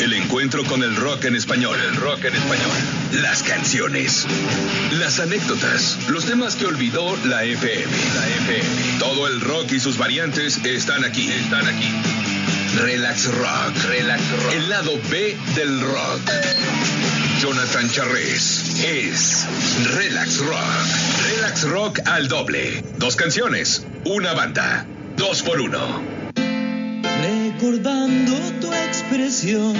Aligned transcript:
El 0.00 0.12
encuentro 0.12 0.62
con 0.64 0.82
el 0.82 0.94
rock 0.94 1.24
en 1.24 1.36
español. 1.36 1.78
El 1.80 1.96
rock 1.96 2.24
en 2.24 2.34
español. 2.34 2.70
Las 3.22 3.42
canciones. 3.42 4.26
Las 4.98 5.20
anécdotas. 5.20 5.98
Los 6.08 6.26
temas 6.26 6.54
que 6.54 6.66
olvidó 6.66 7.16
la 7.24 7.44
FM. 7.44 7.86
La 8.14 8.28
FM. 8.28 8.98
Todo 8.98 9.26
el 9.26 9.40
rock 9.40 9.72
y 9.72 9.80
sus 9.80 9.96
variantes 9.96 10.58
están 10.64 11.02
aquí. 11.04 11.30
Están 11.30 11.66
aquí. 11.66 11.90
Relax 12.76 13.24
Rock. 13.34 13.84
Relax 13.88 14.22
Rock. 14.42 14.52
El 14.52 14.68
lado 14.68 15.00
B 15.10 15.36
del 15.54 15.80
rock. 15.80 16.20
Jonathan 17.40 17.90
Charrés 17.90 18.84
es 18.84 19.46
Relax 19.94 20.38
Rock. 20.38 20.60
Relax 21.30 21.62
Rock 21.64 22.00
al 22.04 22.28
doble. 22.28 22.84
Dos 22.98 23.16
canciones. 23.16 23.86
Una 24.04 24.34
banda. 24.34 24.86
Dos 25.16 25.42
por 25.42 25.58
uno 25.58 26.15
recordando 27.26 28.34
tu 28.60 28.72
expresión, 28.72 29.74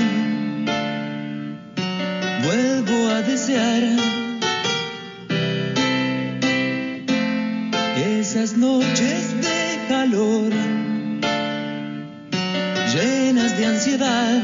vuelvo 2.45 3.09
a 3.15 3.23
desear 3.23 3.83
esas 7.97 8.57
noches 8.57 9.41
de 9.41 9.87
calor 9.89 10.53
llenas 12.93 13.57
de 13.57 13.67
ansiedad. 13.67 14.43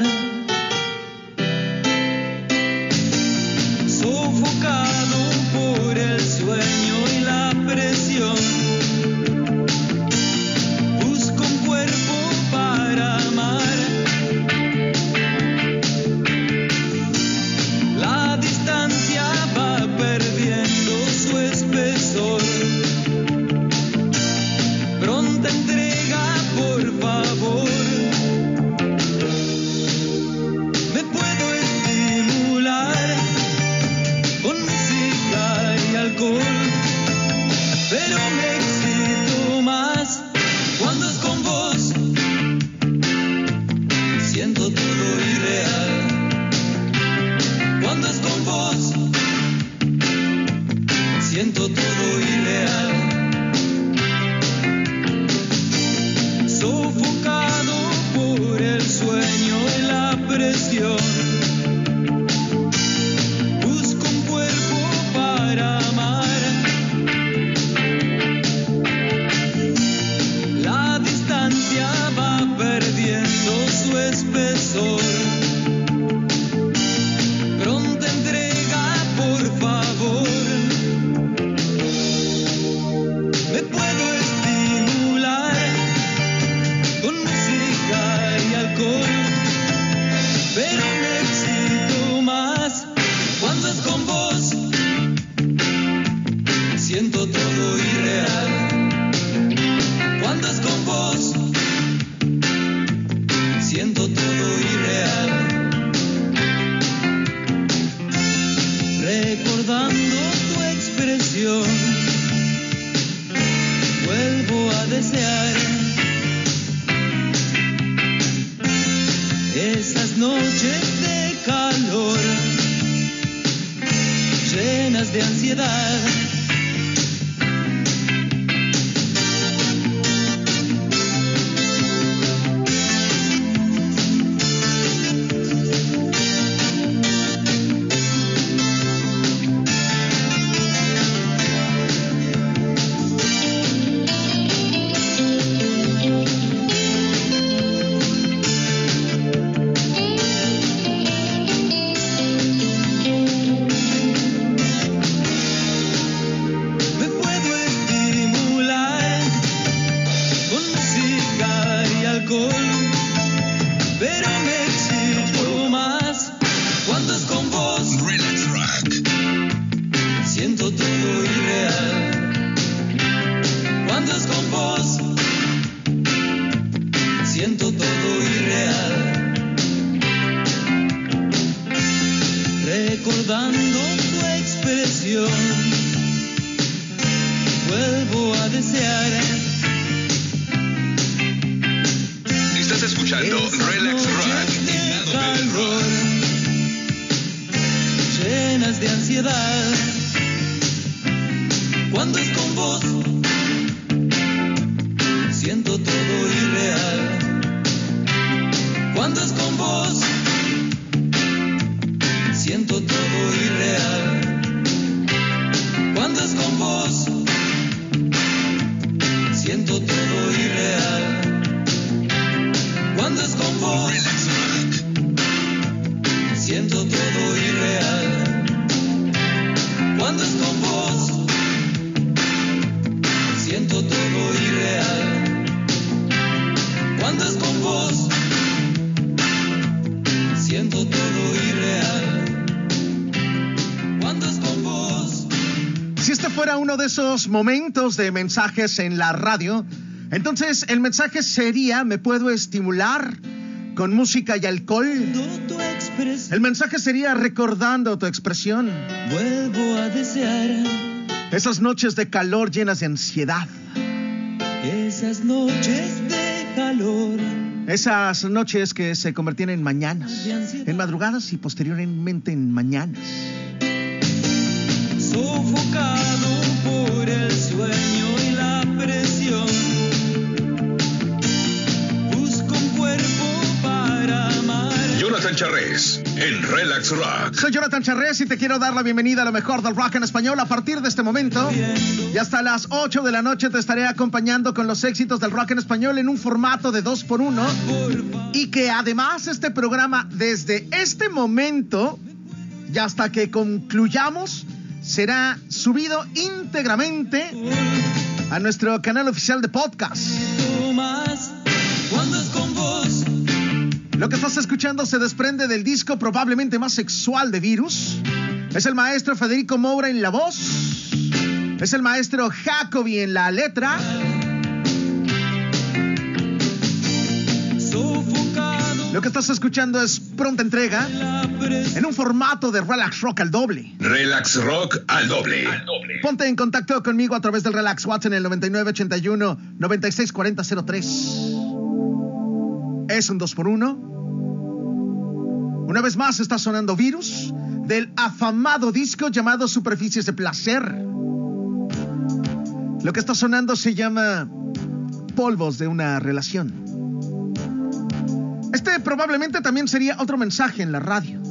de 246.83 246.87
esos 246.87 247.29
momentos 247.29 247.97
de 247.97 248.11
mensajes 248.11 248.81
en 248.81 248.99
la 248.99 249.13
radio. 249.13 249.65
Entonces, 250.11 250.67
el 250.69 250.81
mensaje 250.81 251.23
sería, 251.23 251.85
me 251.85 251.97
puedo 251.97 252.29
estimular 252.29 253.19
con 253.77 253.95
música 253.95 254.37
y 254.37 254.47
alcohol. 254.47 254.89
El 256.31 256.41
mensaje 256.41 256.81
sería 256.81 257.15
recordando 257.15 257.99
tu 257.99 258.07
expresión. 258.07 258.69
Vuelvo 259.11 259.79
a 259.79 259.91
desear. 259.91 260.51
Esas 261.31 261.61
noches 261.61 261.95
de 261.95 262.11
calor 262.11 262.51
llenas 262.51 262.81
de 262.81 262.87
ansiedad. 262.87 263.47
Esas 264.65 265.25
noches 265.25 266.09
de 266.09 266.53
calor. 266.57 267.21
Esas 267.69 268.25
noches 268.25 268.75
que 268.75 268.97
se 268.97 269.15
convertían 269.15 269.51
en 269.51 269.63
mañanas, 269.63 270.27
en 270.27 270.77
madrugadas 270.77 271.33
y 271.33 271.37
posteriormente 271.37 272.33
en 272.33 272.51
mañanas. 272.51 272.99
Sofocado. 274.99 276.32
Jonathan 285.33 285.51
Charrés 285.51 286.03
en 286.17 286.43
Relax 286.43 286.91
Rock. 286.91 287.35
Soy 287.35 287.53
Jonathan 287.53 287.83
Charrés 287.83 288.21
y 288.21 288.27
te 288.27 288.37
quiero 288.37 288.59
dar 288.59 288.75
la 288.75 288.83
bienvenida 288.83 289.23
a 289.23 289.25
lo 289.25 289.33
mejor 289.33 289.63
del 289.63 289.75
rock 289.75 289.95
en 289.95 290.03
español 290.03 290.39
a 290.39 290.45
partir 290.45 290.83
de 290.83 290.89
este 290.91 291.03
momento. 291.03 291.51
Y 292.13 292.19
hasta 292.19 292.43
las 292.43 292.67
8 292.69 293.01
de 293.03 293.13
la 293.13 293.23
noche 293.23 293.49
te 293.49 293.59
estaré 293.59 293.87
acompañando 293.87 294.53
con 294.53 294.67
los 294.67 294.85
éxitos 294.85 295.21
del 295.21 295.31
rock 295.31 295.53
en 295.53 295.59
español 295.59 295.97
en 295.97 296.11
un 296.11 296.19
formato 296.19 296.71
de 296.71 296.83
2 296.83 297.05
por 297.05 297.23
1 297.23 297.47
Y 298.35 298.49
que 298.49 298.71
además 298.71 299.27
este 299.27 299.51
programa 299.51 300.07
desde 300.11 300.69
este 300.71 301.09
momento 301.09 301.99
y 302.73 302.77
hasta 302.77 303.11
que 303.11 303.31
concluyamos 303.31 304.45
será 304.83 305.39
subido 305.49 306.05
íntegramente 306.15 307.31
a 308.31 308.39
nuestro 308.39 308.83
canal 308.83 309.09
oficial 309.09 309.41
de 309.41 309.49
podcast. 309.49 310.03
Cuando 311.91 312.21
es 312.21 312.29
con 312.29 312.55
vos. 312.55 313.02
Lo 314.03 314.09
que 314.09 314.17
estás 314.17 314.37
escuchando 314.37 314.85
se 314.85 314.99
desprende 314.99 315.47
del 315.47 315.63
disco 315.63 315.97
probablemente 315.97 316.59
más 316.59 316.73
sexual 316.73 317.31
de 317.31 317.39
Virus. 317.39 317.99
Es 318.53 318.67
el 318.67 318.75
maestro 318.75 319.15
Federico 319.15 319.59
Moura 319.59 319.91
en 319.91 320.03
la 320.03 320.09
voz. 320.09 320.91
Es 321.61 321.73
el 321.73 321.83
maestro 321.83 322.29
Jacobi 322.29 322.99
en 322.99 323.15
la 323.15 323.31
letra. 323.31 323.79
Lo 328.93 329.01
que 329.01 329.07
estás 329.07 329.31
escuchando 329.31 329.81
es 329.81 330.01
pronta 330.01 330.43
entrega 330.43 330.85
en 331.77 331.87
un 331.87 331.95
formato 331.95 332.51
de 332.51 332.61
relax 332.61 333.03
rock 333.03 333.21
al 333.21 333.31
doble. 333.31 333.73
Relax 333.79 334.35
Rock 334.43 334.79
al 334.89 335.07
doble. 335.07 335.45
Ponte 336.03 336.27
en 336.27 336.35
contacto 336.35 336.83
conmigo 336.83 337.15
a 337.15 337.21
través 337.21 337.45
del 337.45 337.53
Relax 337.53 337.87
WhatsApp 337.87 338.07
en 338.07 338.15
el 338.15 338.25
9981 338.25 339.39
964003. 339.61 340.87
Es 342.89 343.09
un 343.09 343.19
2 343.19 343.35
por 343.37 343.47
1 343.47 343.92
Una 345.67 345.81
vez 345.81 345.97
más 345.97 346.21
está 346.21 346.39
sonando 346.39 346.77
Virus 346.77 347.33
del 347.67 347.93
afamado 347.97 348.73
disco 348.73 349.09
llamado 349.09 349.49
Superficies 349.49 350.07
de 350.07 350.13
Placer. 350.13 350.63
Lo 352.83 352.93
que 352.93 353.01
está 353.01 353.15
sonando 353.15 353.55
se 353.57 353.75
llama 353.75 354.29
Polvos 355.15 355.59
de 355.59 355.69
una 355.69 356.01
relación. 356.01 356.53
Este 358.53 358.81
probablemente 358.81 359.41
también 359.41 359.69
sería 359.69 359.97
otro 359.99 360.19
mensaje 360.19 360.63
en 360.63 360.73
la 360.73 360.81
radio. 360.81 361.22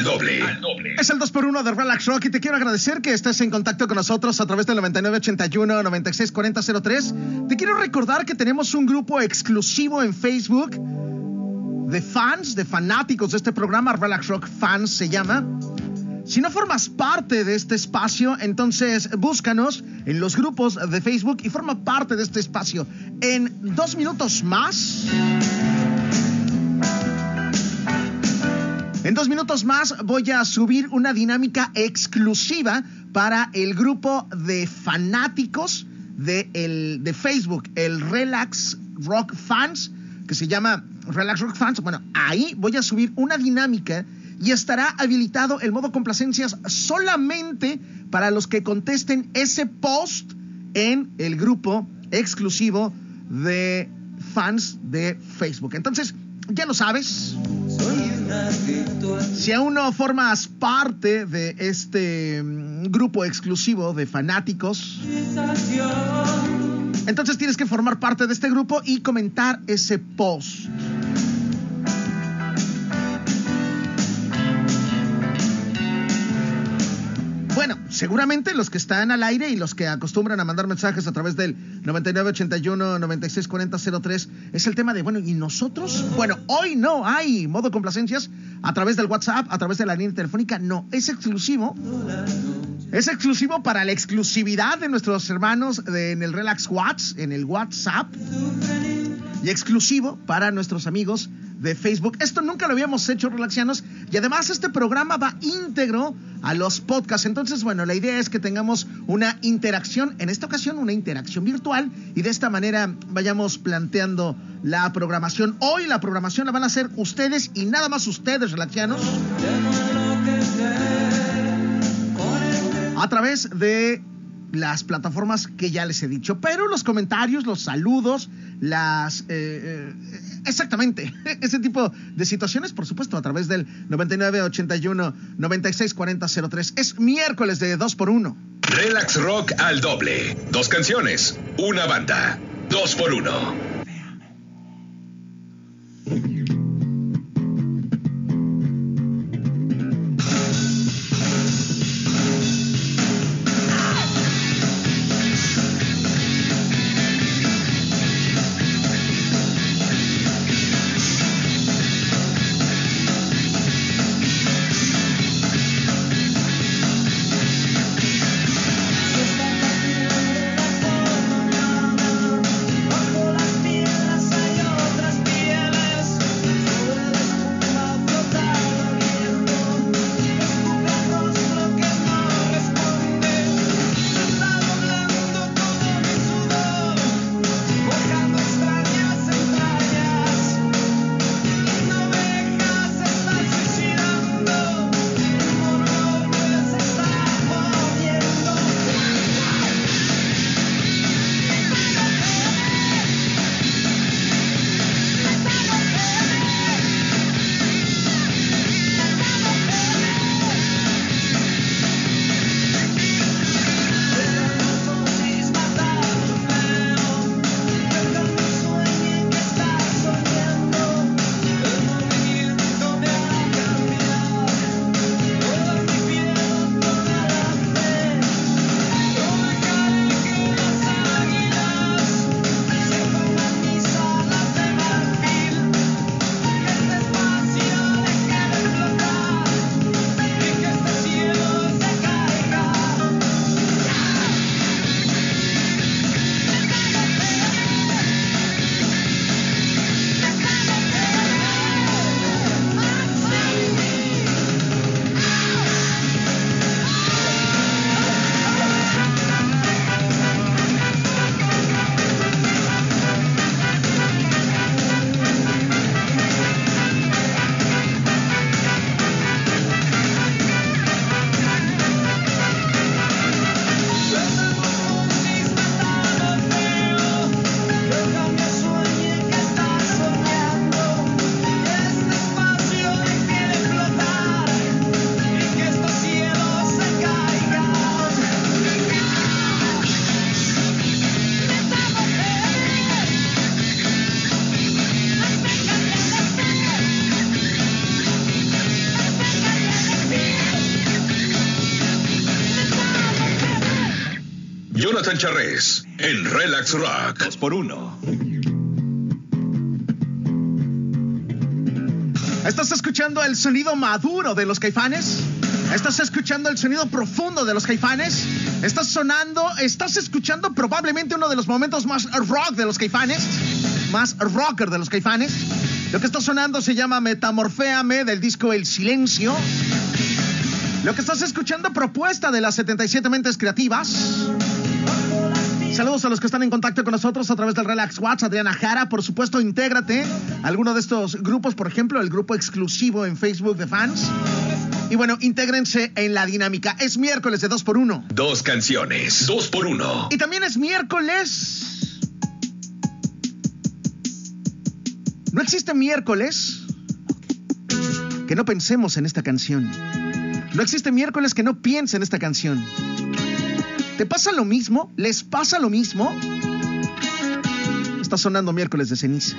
Al 0.00 0.06
doble. 0.06 0.40
Es 0.98 1.10
el 1.10 1.18
2x1 1.18 1.62
de 1.62 1.72
Relax 1.72 2.06
Rock 2.06 2.24
y 2.24 2.30
te 2.30 2.40
quiero 2.40 2.56
agradecer 2.56 3.02
que 3.02 3.12
estés 3.12 3.38
en 3.42 3.50
contacto 3.50 3.86
con 3.86 3.96
nosotros 3.96 4.40
a 4.40 4.46
través 4.46 4.64
del 4.64 4.78
9981-964003. 4.78 7.48
Te 7.48 7.56
quiero 7.56 7.76
recordar 7.76 8.24
que 8.24 8.34
tenemos 8.34 8.72
un 8.72 8.86
grupo 8.86 9.20
exclusivo 9.20 10.02
en 10.02 10.14
Facebook 10.14 10.74
de 11.90 12.00
fans, 12.00 12.54
de 12.54 12.64
fanáticos 12.64 13.32
de 13.32 13.36
este 13.36 13.52
programa, 13.52 13.92
Relax 13.92 14.28
Rock 14.28 14.48
Fans 14.48 14.90
se 14.90 15.10
llama. 15.10 15.44
Si 16.24 16.40
no 16.40 16.50
formas 16.50 16.88
parte 16.88 17.44
de 17.44 17.54
este 17.54 17.74
espacio, 17.74 18.38
entonces 18.40 19.10
búscanos 19.18 19.84
en 20.06 20.18
los 20.18 20.34
grupos 20.34 20.76
de 20.76 21.02
Facebook 21.02 21.42
y 21.42 21.50
forma 21.50 21.84
parte 21.84 22.16
de 22.16 22.22
este 22.22 22.40
espacio. 22.40 22.86
En 23.20 23.74
dos 23.74 23.96
minutos 23.96 24.42
más. 24.44 25.04
En 29.02 29.14
dos 29.14 29.30
minutos 29.30 29.64
más 29.64 29.94
voy 30.04 30.30
a 30.30 30.44
subir 30.44 30.88
una 30.88 31.14
dinámica 31.14 31.72
exclusiva 31.74 32.84
para 33.12 33.48
el 33.54 33.74
grupo 33.74 34.28
de 34.36 34.66
fanáticos 34.66 35.86
de, 36.18 36.50
el, 36.52 37.02
de 37.02 37.14
Facebook, 37.14 37.70
el 37.76 38.02
Relax 38.02 38.76
Rock 38.96 39.34
Fans, 39.34 39.90
que 40.28 40.34
se 40.34 40.48
llama 40.48 40.84
Relax 41.06 41.40
Rock 41.40 41.56
Fans. 41.56 41.80
Bueno, 41.80 42.02
ahí 42.12 42.54
voy 42.58 42.76
a 42.76 42.82
subir 42.82 43.10
una 43.16 43.38
dinámica 43.38 44.04
y 44.38 44.50
estará 44.50 44.94
habilitado 44.98 45.60
el 45.60 45.72
modo 45.72 45.92
complacencias 45.92 46.58
solamente 46.66 47.80
para 48.10 48.30
los 48.30 48.46
que 48.46 48.62
contesten 48.62 49.30
ese 49.32 49.64
post 49.64 50.32
en 50.74 51.10
el 51.16 51.36
grupo 51.36 51.88
exclusivo 52.10 52.92
de 53.30 53.88
fans 54.34 54.78
de 54.82 55.18
Facebook. 55.38 55.74
Entonces, 55.74 56.14
ya 56.48 56.66
lo 56.66 56.74
sabes. 56.74 57.34
Si 59.34 59.52
aún 59.52 59.74
no 59.74 59.92
formas 59.92 60.46
parte 60.46 61.24
de 61.24 61.56
este 61.58 62.42
mm, 62.42 62.84
grupo 62.90 63.24
exclusivo 63.24 63.92
de 63.94 64.06
fanáticos, 64.06 65.00
entonces 67.06 67.38
tienes 67.38 67.56
que 67.56 67.66
formar 67.66 67.98
parte 67.98 68.26
de 68.26 68.32
este 68.32 68.50
grupo 68.50 68.82
y 68.84 69.00
comentar 69.00 69.60
ese 69.66 69.98
post. 69.98 70.68
Bueno, 77.54 77.76
seguramente 77.90 78.54
los 78.54 78.70
que 78.70 78.78
están 78.78 79.10
al 79.10 79.22
aire 79.22 79.50
y 79.50 79.56
los 79.56 79.74
que 79.74 79.86
acostumbran 79.88 80.40
a 80.40 80.44
mandar 80.44 80.66
mensajes 80.66 81.06
a 81.06 81.12
través 81.12 81.36
del 81.36 81.54
9981-964003 81.82 84.28
es 84.52 84.66
el 84.66 84.74
tema 84.74 84.94
de, 84.94 85.02
bueno, 85.02 85.18
¿y 85.18 85.34
nosotros? 85.34 86.06
Bueno, 86.16 86.38
hoy 86.46 86.76
no 86.76 87.06
hay 87.06 87.46
modo 87.46 87.70
complacencias 87.70 88.30
a 88.62 88.72
través 88.72 88.96
del 88.96 89.04
WhatsApp, 89.06 89.46
a 89.50 89.58
través 89.58 89.76
de 89.78 89.86
la 89.86 89.96
línea 89.96 90.14
telefónica, 90.14 90.58
no, 90.58 90.86
es 90.92 91.08
exclusivo. 91.08 91.74
Es 92.92 93.08
exclusivo 93.08 93.62
para 93.62 93.84
la 93.84 93.92
exclusividad 93.92 94.78
de 94.78 94.88
nuestros 94.88 95.28
hermanos 95.30 95.84
de, 95.84 96.12
en 96.12 96.22
el 96.22 96.32
Relax 96.32 96.68
Watch, 96.68 97.12
en 97.16 97.32
el 97.32 97.44
WhatsApp. 97.44 98.08
Y 99.42 99.48
exclusivo 99.48 100.18
para 100.26 100.50
nuestros 100.50 100.86
amigos 100.86 101.30
de 101.60 101.74
Facebook. 101.74 102.16
Esto 102.20 102.40
nunca 102.40 102.66
lo 102.66 102.72
habíamos 102.72 103.08
hecho, 103.08 103.28
relaxianos, 103.28 103.84
y 104.10 104.16
además 104.16 104.50
este 104.50 104.70
programa 104.70 105.18
va 105.18 105.36
íntegro 105.40 106.14
a 106.42 106.54
los 106.54 106.80
podcasts. 106.80 107.26
Entonces, 107.26 107.62
bueno, 107.62 107.79
la 107.86 107.94
idea 107.94 108.18
es 108.18 108.30
que 108.30 108.38
tengamos 108.38 108.86
una 109.06 109.38
interacción, 109.42 110.14
en 110.18 110.28
esta 110.28 110.46
ocasión 110.46 110.78
una 110.78 110.92
interacción 110.92 111.44
virtual, 111.44 111.90
y 112.14 112.22
de 112.22 112.30
esta 112.30 112.50
manera 112.50 112.94
vayamos 113.08 113.58
planteando 113.58 114.36
la 114.62 114.92
programación. 114.92 115.56
Hoy 115.60 115.86
la 115.86 116.00
programación 116.00 116.46
la 116.46 116.52
van 116.52 116.64
a 116.64 116.66
hacer 116.66 116.90
ustedes 116.96 117.50
y 117.54 117.66
nada 117.66 117.88
más 117.88 118.06
ustedes, 118.06 118.50
relaxianos. 118.50 119.00
A 122.96 123.08
través 123.08 123.48
de 123.50 124.02
las 124.52 124.84
plataformas 124.84 125.46
que 125.46 125.70
ya 125.70 125.84
les 125.86 126.02
he 126.02 126.08
dicho. 126.08 126.40
Pero 126.40 126.68
los 126.68 126.84
comentarios, 126.84 127.46
los 127.46 127.62
saludos, 127.62 128.30
las... 128.60 129.22
Eh, 129.22 129.24
eh, 129.28 129.94
exactamente, 130.46 131.12
ese 131.40 131.58
tipo 131.58 131.90
de 131.90 132.26
situaciones, 132.26 132.72
por 132.72 132.86
supuesto, 132.86 133.16
a 133.16 133.22
través 133.22 133.48
del 133.48 133.66
9981 133.88 135.14
964003. 135.38 136.74
Es 136.76 136.98
miércoles 136.98 137.58
de 137.58 137.76
2 137.76 137.94
por 137.96 138.10
1 138.10 138.36
Relax 138.70 139.16
Rock 139.16 139.52
al 139.58 139.80
doble. 139.80 140.36
Dos 140.52 140.68
canciones, 140.68 141.38
una 141.58 141.86
banda. 141.86 142.38
2 142.68 143.79
Jonathan 305.10 305.18
Charres 305.18 305.84
en 305.98 306.24
Relax 306.24 306.72
Rock. 306.72 307.24
2 307.24 307.36
por 307.38 307.52
1 307.52 307.98
¿Estás 312.46 312.70
escuchando 312.70 313.22
el 313.24 313.34
sonido 313.34 313.74
maduro 313.74 314.34
de 314.34 314.46
los 314.46 314.60
caifanes? 314.60 315.18
¿Estás 315.74 315.98
escuchando 315.98 316.48
el 316.48 316.58
sonido 316.58 316.86
profundo 316.86 317.44
de 317.44 317.54
los 317.54 317.66
caifanes? 317.66 318.24
¿Estás 318.62 318.88
sonando, 318.88 319.44
estás 319.60 319.96
escuchando 319.96 320.54
probablemente 320.54 321.16
uno 321.16 321.28
de 321.28 321.36
los 321.36 321.48
momentos 321.48 321.86
más 321.86 322.04
rock 322.12 322.52
de 322.52 322.66
los 322.66 322.78
caifanes? 322.78 323.20
Más 323.90 324.16
rocker 324.18 324.70
de 324.70 324.78
los 324.78 324.88
caifanes. 324.88 325.32
Lo 325.92 325.98
que 325.98 326.06
está 326.06 326.20
sonando 326.20 326.62
se 326.62 326.76
llama 326.76 327.00
Metamorféame 327.00 328.04
del 328.04 328.20
disco 328.20 328.52
El 328.52 328.64
Silencio. 328.64 329.34
Lo 330.84 330.94
que 330.94 331.00
estás 331.00 331.20
escuchando, 331.22 331.72
propuesta 331.72 332.30
de 332.30 332.40
las 332.40 332.54
77 332.54 333.08
mentes 333.08 333.36
creativas. 333.36 334.30
Saludos 335.80 336.04
a 336.04 336.10
los 336.10 336.20
que 336.20 336.26
están 336.26 336.42
en 336.42 336.50
contacto 336.50 336.84
con 336.84 336.92
nosotros 336.92 337.30
a 337.30 337.36
través 337.36 337.54
del 337.54 337.64
Relax 337.64 337.98
Watch, 338.00 338.22
Adriana 338.22 338.52
Jara, 338.52 338.90
por 338.90 339.02
supuesto, 339.02 339.40
intégrate 339.40 340.04
a 340.42 340.46
alguno 340.46 340.74
de 340.74 340.80
estos 340.80 341.16
grupos, 341.22 341.54
por 341.54 341.66
ejemplo, 341.66 342.02
el 342.02 342.10
grupo 342.10 342.34
exclusivo 342.34 343.06
en 343.06 343.16
Facebook 343.16 343.56
de 343.56 343.66
fans. 343.66 344.06
Y 344.90 344.96
bueno, 344.96 345.16
intégrense 345.22 345.90
en 345.94 346.12
la 346.12 346.26
dinámica. 346.26 346.76
Es 346.80 346.98
miércoles 346.98 347.40
de 347.40 347.48
2 347.48 347.64
por 347.64 347.78
1 347.78 348.08
Dos 348.12 348.42
canciones, 348.42 349.26
dos 349.26 349.48
por 349.48 349.64
uno. 349.64 350.08
Y 350.10 350.18
también 350.18 350.42
es 350.42 350.58
miércoles. 350.58 351.98
No 355.32 355.40
existe 355.40 355.72
miércoles 355.72 356.60
que 358.28 358.34
no 358.36 358.44
pensemos 358.44 358.98
en 358.98 359.06
esta 359.06 359.22
canción. 359.22 359.70
No 360.52 360.62
existe 360.62 360.92
miércoles 360.92 361.32
que 361.32 361.42
no 361.42 361.62
piense 361.62 361.96
en 361.96 362.02
esta 362.02 362.18
canción. 362.18 362.62
¿Te 364.00 364.06
pasa 364.06 364.32
lo 364.32 364.46
mismo? 364.46 364.90
¿Les 364.96 365.22
pasa 365.22 365.58
lo 365.58 365.68
mismo? 365.68 366.10
Está 368.00 368.16
sonando 368.16 368.50
miércoles 368.50 368.88
de 368.88 368.96
ceniza. 368.96 369.36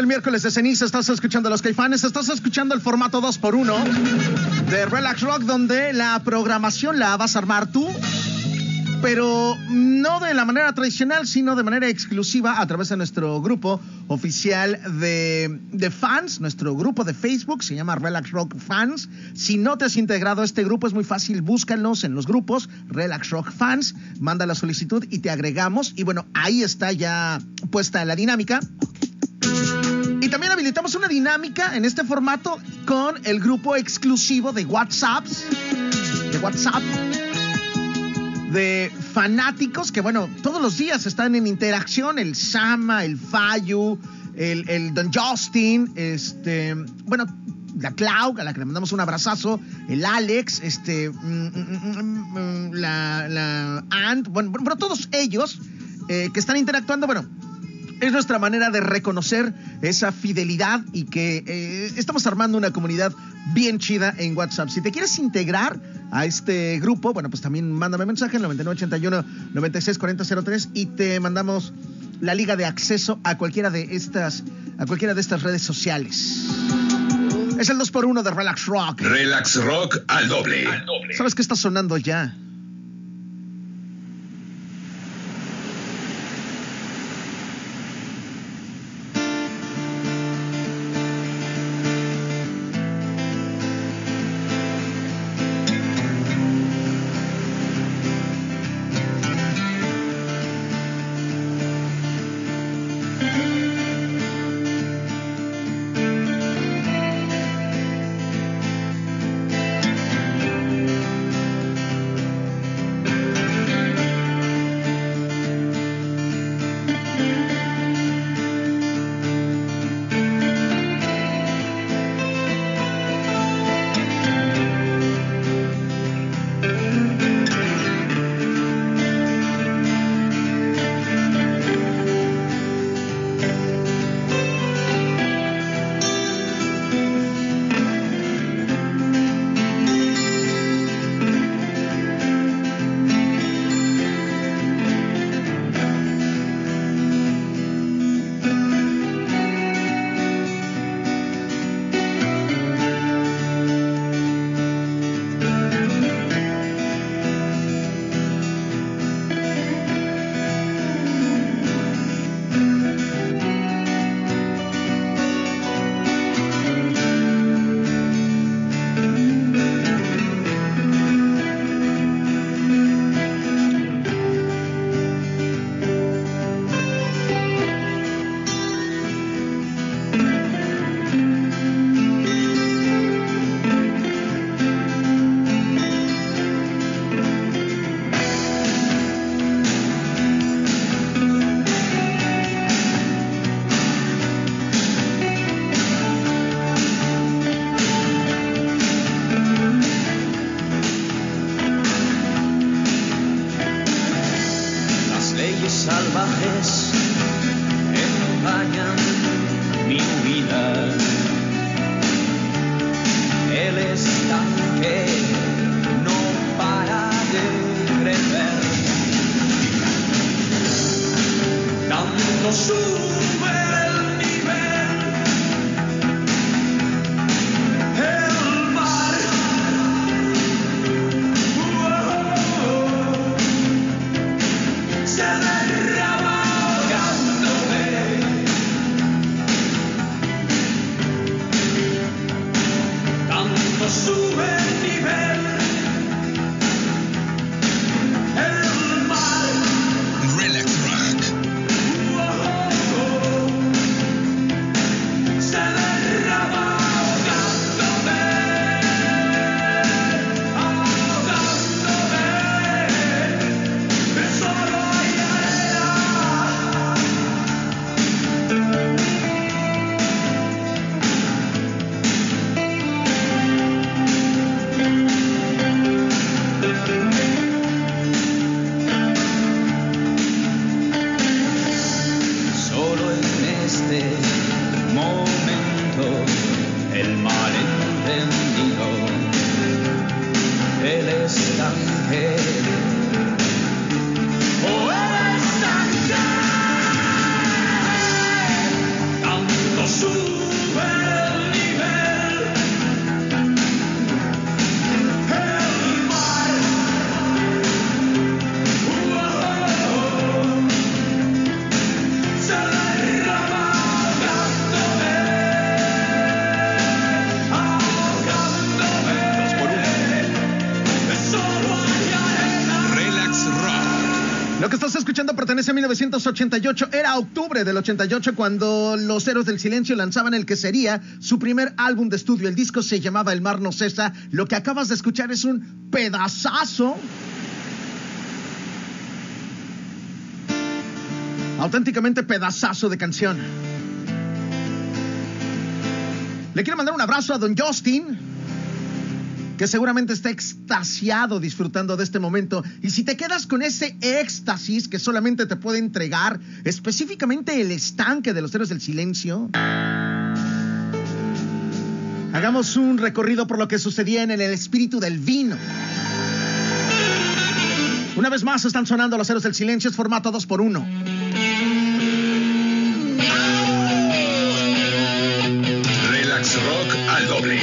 El 0.00 0.06
miércoles 0.06 0.42
de 0.42 0.50
ceniza, 0.50 0.84
estás 0.84 1.08
escuchando 1.08 1.50
los 1.50 1.62
caifanes, 1.62 2.04
estás 2.04 2.28
escuchando 2.28 2.74
el 2.74 2.80
formato 2.80 3.20
2x1 3.20 3.84
de 4.70 4.86
Relax 4.86 5.20
Rock, 5.22 5.42
donde 5.42 5.92
la 5.92 6.20
programación 6.24 6.98
la 6.98 7.16
vas 7.16 7.36
a 7.36 7.40
armar 7.40 7.70
tú 7.70 7.88
pero 9.02 9.56
no 9.68 10.20
de 10.20 10.32
la 10.32 10.44
manera 10.44 10.72
tradicional, 10.74 11.26
sino 11.26 11.56
de 11.56 11.64
manera 11.64 11.88
exclusiva 11.88 12.60
a 12.60 12.66
través 12.68 12.88
de 12.88 12.96
nuestro 12.96 13.42
grupo 13.42 13.80
oficial 14.06 14.78
de, 15.00 15.58
de, 15.72 15.90
fans, 15.90 16.40
nuestro 16.40 16.76
grupo 16.76 17.02
de 17.02 17.12
Facebook, 17.12 17.64
se 17.64 17.74
llama 17.74 17.96
Relax 17.96 18.30
Rock 18.30 18.56
Fans. 18.56 19.08
Si 19.34 19.58
no 19.58 19.76
te 19.76 19.86
has 19.86 19.96
integrado 19.96 20.42
a 20.42 20.44
este 20.44 20.62
grupo, 20.62 20.86
es 20.86 20.94
muy 20.94 21.02
fácil, 21.02 21.42
búscanos 21.42 22.04
en 22.04 22.14
los 22.14 22.28
grupos 22.28 22.68
Relax 22.86 23.30
Rock 23.30 23.50
Fans, 23.50 23.96
manda 24.20 24.46
la 24.46 24.54
solicitud 24.54 25.04
y 25.10 25.18
te 25.18 25.30
agregamos. 25.30 25.94
Y 25.96 26.04
bueno, 26.04 26.26
ahí 26.32 26.62
está 26.62 26.92
ya 26.92 27.40
puesta 27.72 28.04
la 28.04 28.14
dinámica. 28.14 28.60
También 30.32 30.50
habilitamos 30.50 30.94
una 30.94 31.08
dinámica 31.08 31.76
en 31.76 31.84
este 31.84 32.04
formato 32.04 32.58
con 32.86 33.20
el 33.26 33.38
grupo 33.38 33.76
exclusivo 33.76 34.50
de 34.54 34.64
WhatsApp, 34.64 35.26
de 35.26 36.38
WhatsApp 36.38 36.82
de 38.50 38.90
fanáticos 39.12 39.92
que, 39.92 40.00
bueno, 40.00 40.30
todos 40.42 40.62
los 40.62 40.78
días 40.78 41.04
están 41.04 41.34
en 41.34 41.46
interacción, 41.46 42.18
el 42.18 42.34
Sama, 42.34 43.04
el 43.04 43.18
Fayu, 43.18 43.98
el, 44.34 44.94
Don 44.94 45.12
Justin, 45.12 45.92
este, 45.96 46.76
bueno, 47.04 47.26
la 47.78 47.90
Clau, 47.90 48.34
a 48.38 48.42
la 48.42 48.54
que 48.54 48.60
le 48.60 48.64
mandamos 48.64 48.92
un 48.92 49.00
abrazazo, 49.00 49.60
el 49.90 50.02
Alex, 50.02 50.60
este, 50.62 51.10
mm, 51.10 51.46
mm, 51.46 52.68
mm, 52.68 52.72
la, 52.72 53.28
la 53.28 53.84
Ant, 53.90 54.28
bueno, 54.28 54.50
bueno, 54.50 54.76
todos 54.76 55.10
ellos 55.12 55.60
eh, 56.08 56.30
que 56.32 56.40
están 56.40 56.56
interactuando, 56.56 57.06
bueno, 57.06 57.26
es 58.02 58.12
nuestra 58.12 58.38
manera 58.40 58.70
de 58.70 58.80
reconocer 58.80 59.54
esa 59.80 60.10
fidelidad 60.10 60.80
y 60.92 61.04
que 61.04 61.44
eh, 61.46 61.92
estamos 61.96 62.26
armando 62.26 62.58
una 62.58 62.72
comunidad 62.72 63.12
bien 63.54 63.78
chida 63.78 64.12
en 64.18 64.36
WhatsApp. 64.36 64.70
Si 64.70 64.82
te 64.82 64.90
quieres 64.90 65.16
integrar 65.20 65.78
a 66.10 66.26
este 66.26 66.80
grupo, 66.80 67.12
bueno, 67.12 67.30
pues 67.30 67.42
también 67.42 67.70
mándame 67.72 68.04
mensaje 68.04 68.38
en 68.38 68.42
9981-964003 68.42 70.70
y 70.74 70.86
te 70.86 71.20
mandamos 71.20 71.72
la 72.20 72.34
liga 72.34 72.56
de 72.56 72.64
acceso 72.64 73.20
a 73.22 73.38
cualquiera 73.38 73.70
de 73.70 73.94
estas, 73.94 74.42
a 74.78 74.86
cualquiera 74.86 75.14
de 75.14 75.20
estas 75.20 75.44
redes 75.44 75.62
sociales. 75.62 76.48
Es 77.60 77.70
el 77.70 77.78
2x1 77.78 78.24
de 78.24 78.32
Relax 78.32 78.66
Rock. 78.66 79.00
Relax 79.00 79.62
Rock 79.62 80.00
al 80.08 80.26
doble. 80.26 80.66
Al 80.66 80.84
doble. 80.86 81.14
¿Sabes 81.14 81.36
qué 81.36 81.42
está 81.42 81.54
sonando 81.54 81.96
ya? 81.98 82.34
regrese 325.62 325.70
a 325.70 325.74
1988. 325.74 326.88
Era 326.92 327.18
octubre 327.18 327.62
del 327.62 327.76
88 327.76 328.34
cuando 328.34 328.96
los 328.96 329.26
Héroes 329.28 329.46
del 329.46 329.60
Silencio 329.60 329.94
lanzaban 329.94 330.34
el 330.34 330.44
que 330.44 330.56
sería 330.56 331.00
su 331.20 331.38
primer 331.38 331.72
álbum 331.76 332.08
de 332.08 332.16
estudio. 332.16 332.48
El 332.48 332.54
disco 332.54 332.82
se 332.82 333.00
llamaba 333.00 333.32
El 333.32 333.40
Mar 333.40 333.60
No 333.60 333.70
Cesa. 333.70 334.12
Lo 334.32 334.46
que 334.46 334.56
acabas 334.56 334.88
de 334.88 334.94
escuchar 334.94 335.30
es 335.30 335.44
un 335.44 335.88
pedazazo. 335.90 336.96
Auténticamente 341.60 342.24
pedazazo 342.24 342.88
de 342.88 342.98
canción. 342.98 343.38
Le 346.54 346.62
quiero 346.64 346.76
mandar 346.76 346.94
un 346.94 347.00
abrazo 347.00 347.34
a 347.34 347.38
Don 347.38 347.56
Justin 347.56 348.31
que 349.56 349.66
seguramente 349.66 350.12
está 350.12 350.30
extasiado 350.30 351.40
disfrutando 351.40 351.96
de 351.96 352.04
este 352.04 352.18
momento. 352.18 352.64
Y 352.82 352.90
si 352.90 353.04
te 353.04 353.16
quedas 353.16 353.46
con 353.46 353.62
ese 353.62 353.96
éxtasis 354.00 354.88
que 354.88 354.98
solamente 354.98 355.46
te 355.46 355.56
puede 355.56 355.78
entregar 355.78 356.40
específicamente 356.64 357.60
el 357.60 357.70
estanque 357.70 358.32
de 358.32 358.42
los 358.42 358.54
héroes 358.54 358.68
del 358.70 358.80
silencio. 358.80 359.50
Hagamos 362.32 362.76
un 362.76 362.98
recorrido 362.98 363.46
por 363.46 363.58
lo 363.58 363.68
que 363.68 363.78
sucedía 363.78 364.22
en 364.22 364.30
el 364.30 364.40
espíritu 364.40 365.00
del 365.00 365.18
vino. 365.18 365.56
Una 368.16 368.28
vez 368.28 368.42
más 368.42 368.64
están 368.64 368.86
sonando 368.86 369.16
los 369.16 369.28
héroes 369.30 369.42
del 369.42 369.54
silencio, 369.54 369.90
es 369.90 369.96
formato 369.96 370.32
2x1. 370.32 370.86
Relax 376.10 376.54
Rock 376.54 376.96
al 377.08 377.28
doble. 377.28 377.60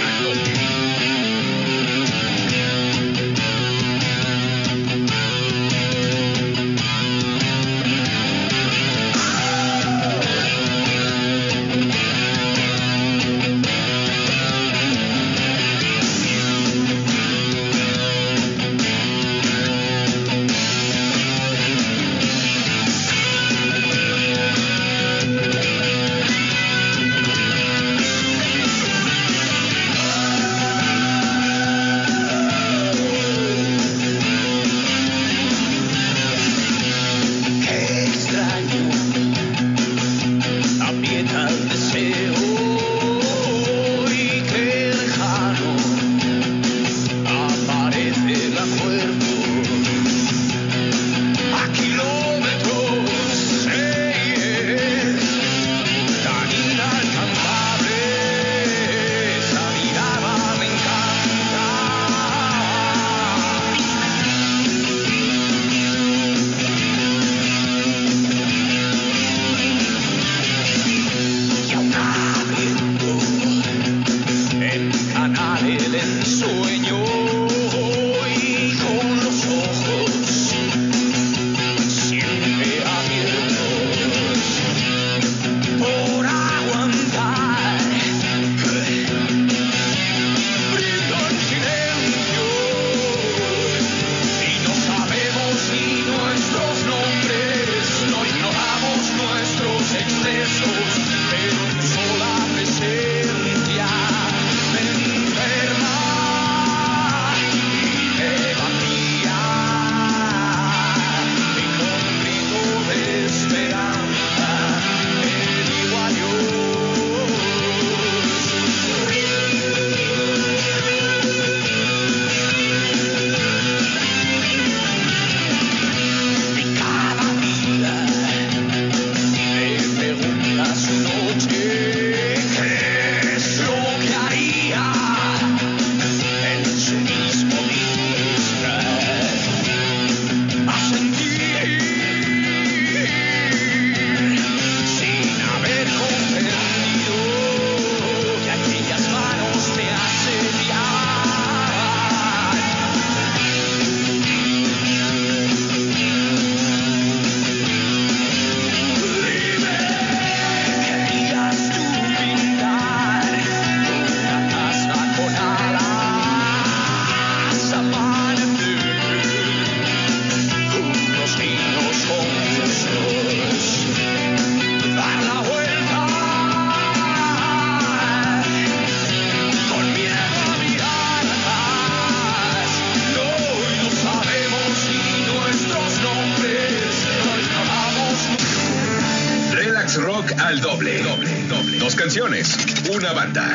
canciones, 192.10 192.58
una 192.89 193.13
banda. 193.13 193.48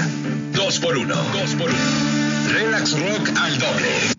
Dos 0.53 0.79
por 0.79 0.97
uno. 0.97 1.17
Dos 1.33 1.55
por 1.57 1.69
uno. 1.69 2.53
Relax 2.53 2.93
Rock 2.93 3.29
al 3.37 3.59
doble. 3.59 4.14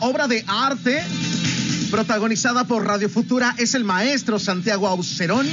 Obra 0.00 0.28
de 0.28 0.44
arte 0.46 1.02
protagonizada 1.90 2.64
por 2.64 2.86
Radio 2.86 3.08
Futura. 3.08 3.54
Es 3.58 3.74
el 3.74 3.84
maestro 3.84 4.38
Santiago 4.38 4.88
Aucerón. 4.88 5.46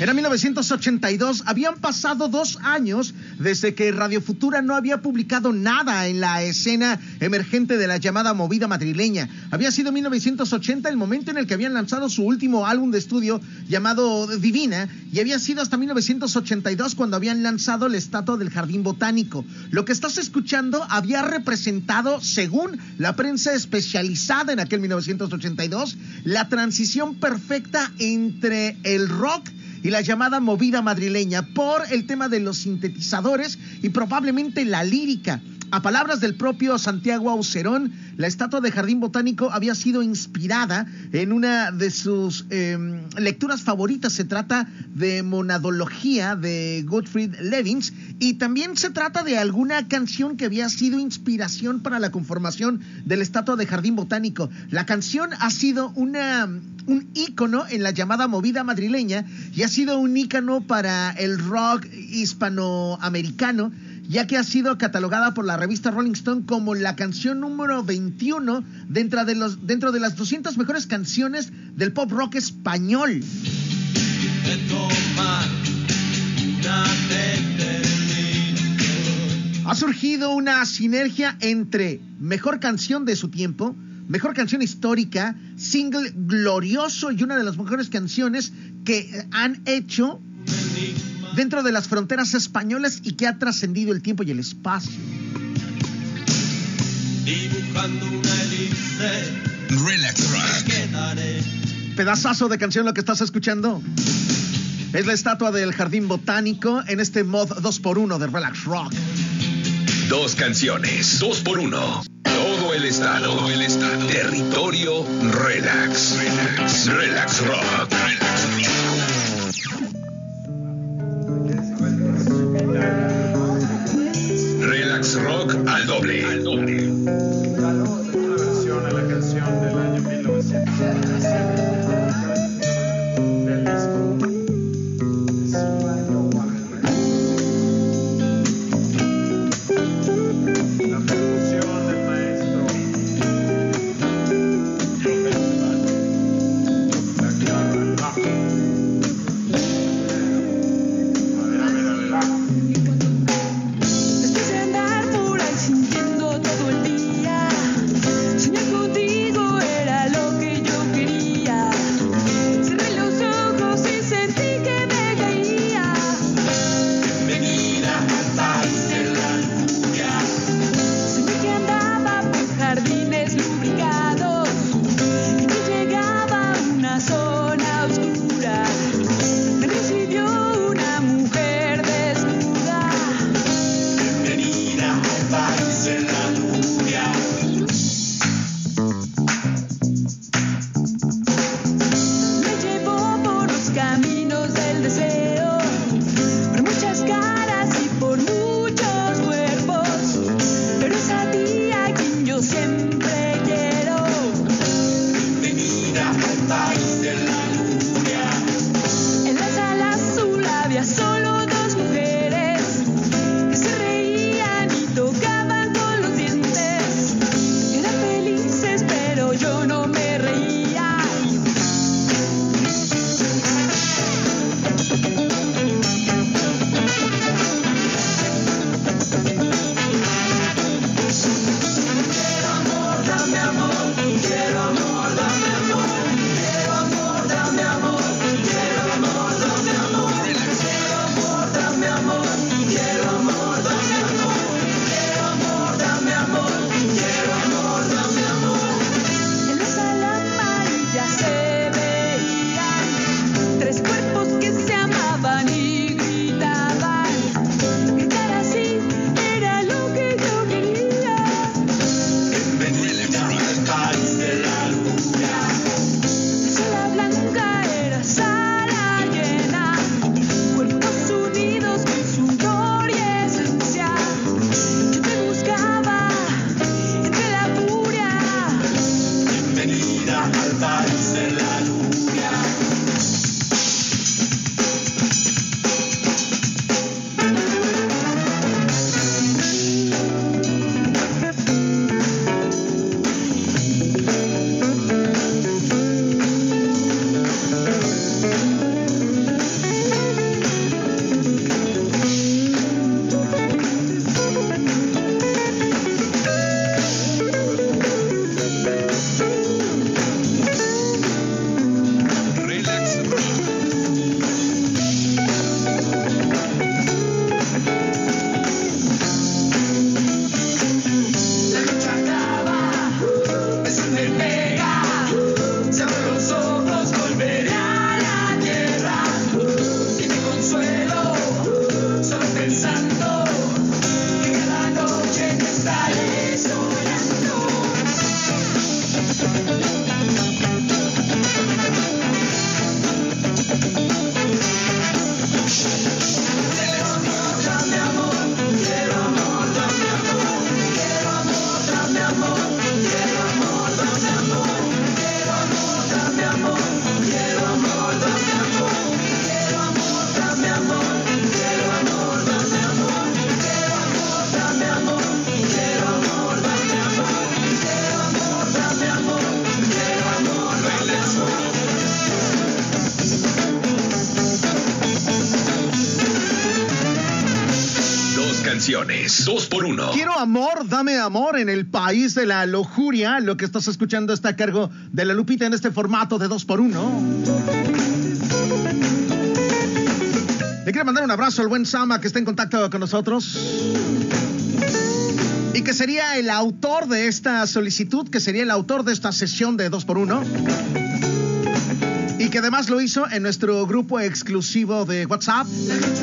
Era 0.00 0.14
1982. 0.14 1.42
Habían 1.46 1.80
pasado 1.80 2.28
dos 2.28 2.60
años 2.62 3.14
desde 3.40 3.74
que 3.74 3.90
Radio 3.90 4.20
Futura 4.20 4.62
no 4.62 4.76
había 4.76 5.02
publicado 5.02 5.52
nada 5.52 6.06
en 6.06 6.20
la 6.20 6.40
escena 6.44 7.00
emergente 7.18 7.76
de 7.76 7.88
la 7.88 7.96
llamada 7.96 8.32
movida 8.32 8.68
madrileña. 8.68 9.28
Había 9.50 9.72
sido 9.72 9.90
1980 9.90 10.88
el 10.88 10.96
momento 10.96 11.32
en 11.32 11.38
el 11.38 11.48
que 11.48 11.54
habían 11.54 11.74
lanzado 11.74 12.08
su 12.08 12.22
último 12.22 12.64
álbum 12.64 12.92
de 12.92 12.98
estudio 12.98 13.40
llamado 13.68 14.28
Divina 14.38 14.88
y 15.12 15.18
había 15.18 15.40
sido 15.40 15.62
hasta 15.62 15.76
1982 15.76 16.94
cuando 16.94 17.16
habían 17.16 17.42
lanzado 17.42 17.88
la 17.88 17.96
estatua 17.96 18.36
del 18.36 18.50
Jardín 18.50 18.84
Botánico. 18.84 19.44
Lo 19.72 19.84
que 19.84 19.92
estás 19.92 20.16
escuchando 20.16 20.86
había 20.90 21.22
representado, 21.22 22.20
según 22.20 22.78
la 22.98 23.16
prensa 23.16 23.52
especializada 23.52 24.52
en 24.52 24.60
aquel 24.60 24.78
1982, 24.78 25.96
la 26.22 26.48
transición 26.48 27.16
perfecta 27.16 27.90
entre 27.98 28.76
el 28.84 29.08
rock 29.08 29.48
y 29.82 29.90
la 29.90 30.00
llamada 30.00 30.40
movida 30.40 30.82
madrileña 30.82 31.42
por 31.42 31.82
el 31.92 32.06
tema 32.06 32.28
de 32.28 32.40
los 32.40 32.58
sintetizadores 32.58 33.58
y 33.82 33.88
probablemente 33.90 34.64
la 34.64 34.84
lírica. 34.84 35.40
A 35.70 35.82
palabras 35.82 36.20
del 36.20 36.34
propio 36.34 36.78
Santiago 36.78 37.28
Aucerón, 37.30 37.92
la 38.16 38.26
estatua 38.26 38.62
de 38.62 38.72
Jardín 38.72 39.00
Botánico 39.00 39.50
había 39.52 39.74
sido 39.74 40.02
inspirada 40.02 40.86
en 41.12 41.30
una 41.30 41.72
de 41.72 41.90
sus 41.90 42.46
eh, 42.48 42.78
lecturas 43.18 43.60
favoritas. 43.60 44.14
Se 44.14 44.24
trata 44.24 44.66
de 44.94 45.22
Monadología 45.22 46.36
de 46.36 46.84
Gottfried 46.86 47.34
Levins 47.42 47.92
y 48.18 48.34
también 48.34 48.78
se 48.78 48.88
trata 48.90 49.22
de 49.22 49.36
alguna 49.36 49.88
canción 49.88 50.38
que 50.38 50.46
había 50.46 50.70
sido 50.70 50.98
inspiración 50.98 51.80
para 51.80 51.98
la 51.98 52.10
conformación 52.10 52.80
de 53.04 53.18
la 53.18 53.22
estatua 53.22 53.56
de 53.56 53.66
Jardín 53.66 53.94
Botánico. 53.94 54.48
La 54.70 54.86
canción 54.86 55.30
ha 55.38 55.50
sido 55.50 55.90
una, 55.96 56.46
un 56.86 57.10
ícono 57.12 57.64
en 57.68 57.82
la 57.82 57.90
llamada 57.90 58.26
movida 58.26 58.64
madrileña 58.64 59.26
y 59.54 59.64
ha 59.64 59.68
sido 59.68 59.98
un 59.98 60.16
ícono 60.16 60.62
para 60.62 61.10
el 61.10 61.38
rock 61.38 61.84
hispanoamericano 61.92 63.70
ya 64.08 64.26
que 64.26 64.38
ha 64.38 64.42
sido 64.42 64.78
catalogada 64.78 65.34
por 65.34 65.44
la 65.44 65.58
revista 65.58 65.90
Rolling 65.90 66.12
Stone 66.12 66.46
como 66.46 66.74
la 66.74 66.96
canción 66.96 67.40
número 67.40 67.84
21 67.84 68.64
dentro 68.88 69.24
de, 69.26 69.34
los, 69.34 69.66
dentro 69.66 69.92
de 69.92 70.00
las 70.00 70.16
200 70.16 70.56
mejores 70.56 70.86
canciones 70.86 71.52
del 71.76 71.92
pop 71.92 72.10
rock 72.10 72.36
español. 72.36 73.22
Ha 79.66 79.74
surgido 79.74 80.30
una 80.30 80.64
sinergia 80.64 81.36
entre 81.40 82.00
mejor 82.18 82.60
canción 82.60 83.04
de 83.04 83.14
su 83.14 83.28
tiempo, 83.28 83.76
mejor 84.08 84.32
canción 84.32 84.62
histórica, 84.62 85.36
single 85.58 86.10
glorioso 86.14 87.12
y 87.12 87.22
una 87.22 87.36
de 87.36 87.44
las 87.44 87.58
mejores 87.58 87.90
canciones 87.90 88.54
que 88.86 89.26
han 89.32 89.60
hecho 89.66 90.18
dentro 91.38 91.62
de 91.62 91.70
las 91.70 91.86
fronteras 91.86 92.34
españolas 92.34 92.98
y 93.04 93.12
que 93.12 93.28
ha 93.28 93.38
trascendido 93.38 93.92
el 93.92 94.02
tiempo 94.02 94.24
y 94.24 94.32
el 94.32 94.40
espacio. 94.40 94.90
Dibujando 97.24 98.06
una 98.06 98.42
elipse, 98.42 99.40
Relax 99.68 100.30
me 100.30 100.36
Rock. 100.36 100.64
quedaré. 100.66 101.40
Pedazazo 101.94 102.48
de 102.48 102.58
canción 102.58 102.84
lo 102.86 102.92
que 102.92 102.98
estás 102.98 103.20
escuchando. 103.20 103.80
Es 104.92 105.06
la 105.06 105.12
estatua 105.12 105.52
del 105.52 105.72
jardín 105.72 106.08
botánico 106.08 106.82
en 106.88 106.98
este 106.98 107.22
mod 107.22 107.48
2x1 107.50 108.18
de 108.18 108.26
Relax 108.26 108.64
Rock. 108.64 108.92
Dos 110.08 110.34
canciones, 110.34 111.20
dos 111.20 111.38
por 111.38 111.60
uno. 111.60 112.02
Todo 112.24 112.74
el 112.74 112.84
estado, 112.84 113.36
todo 113.36 113.48
el 113.48 113.62
estado. 113.62 114.06
Territorio 114.08 115.06
relax. 115.20 116.16
Relax, 116.16 116.86
relax 116.86 117.46
rock. 117.46 117.92
Relax 117.92 118.56
rock. 118.56 119.37
Relax 124.60 125.14
rock 125.22 125.56
al 125.66 125.86
doble. 125.86 126.24
Al 126.24 126.44
doble. 126.44 126.90
Una 126.90 128.36
versión 128.36 128.86
a 128.86 128.90
la 128.90 129.08
canción 129.08 129.60
del 129.60 129.78
año 129.78 130.02
1977. 130.02 131.77
Por 379.50 379.64
uno. 379.64 379.90
Quiero 379.92 380.18
amor, 380.18 380.68
dame 380.68 380.98
amor 380.98 381.38
en 381.38 381.48
el 381.48 381.66
país 381.66 382.14
de 382.14 382.26
la 382.26 382.46
lujuria. 382.46 383.20
Lo 383.20 383.36
que 383.36 383.44
estás 383.44 383.68
escuchando 383.68 384.12
está 384.12 384.30
a 384.30 384.36
cargo 384.36 384.70
de 384.92 385.04
la 385.04 385.14
Lupita 385.14 385.46
en 385.46 385.54
este 385.54 385.70
formato 385.70 386.18
de 386.18 386.28
dos 386.28 386.44
por 386.44 386.60
uno. 386.60 387.02
Le 390.64 390.72
quiero 390.72 390.84
mandar 390.84 391.04
un 391.04 391.10
abrazo 391.10 391.42
al 391.42 391.48
buen 391.48 391.64
Sama 391.64 392.00
que 392.00 392.06
está 392.06 392.18
en 392.18 392.26
contacto 392.26 392.68
con 392.70 392.80
nosotros. 392.80 393.38
Y 395.54 395.62
que 395.62 395.72
sería 395.72 396.18
el 396.18 396.28
autor 396.28 396.86
de 396.88 397.08
esta 397.08 397.46
solicitud, 397.46 398.08
que 398.10 398.20
sería 398.20 398.42
el 398.42 398.50
autor 398.50 398.84
de 398.84 398.92
esta 398.92 399.12
sesión 399.12 399.56
de 399.56 399.70
dos 399.70 399.84
por 399.84 399.96
uno. 399.96 400.22
Y 402.28 402.30
que 402.30 402.40
además 402.40 402.68
lo 402.68 402.78
hizo 402.78 403.10
en 403.10 403.22
nuestro 403.22 403.66
grupo 403.66 404.00
exclusivo 404.00 404.84
de 404.84 405.06
WhatsApp. 405.06 405.46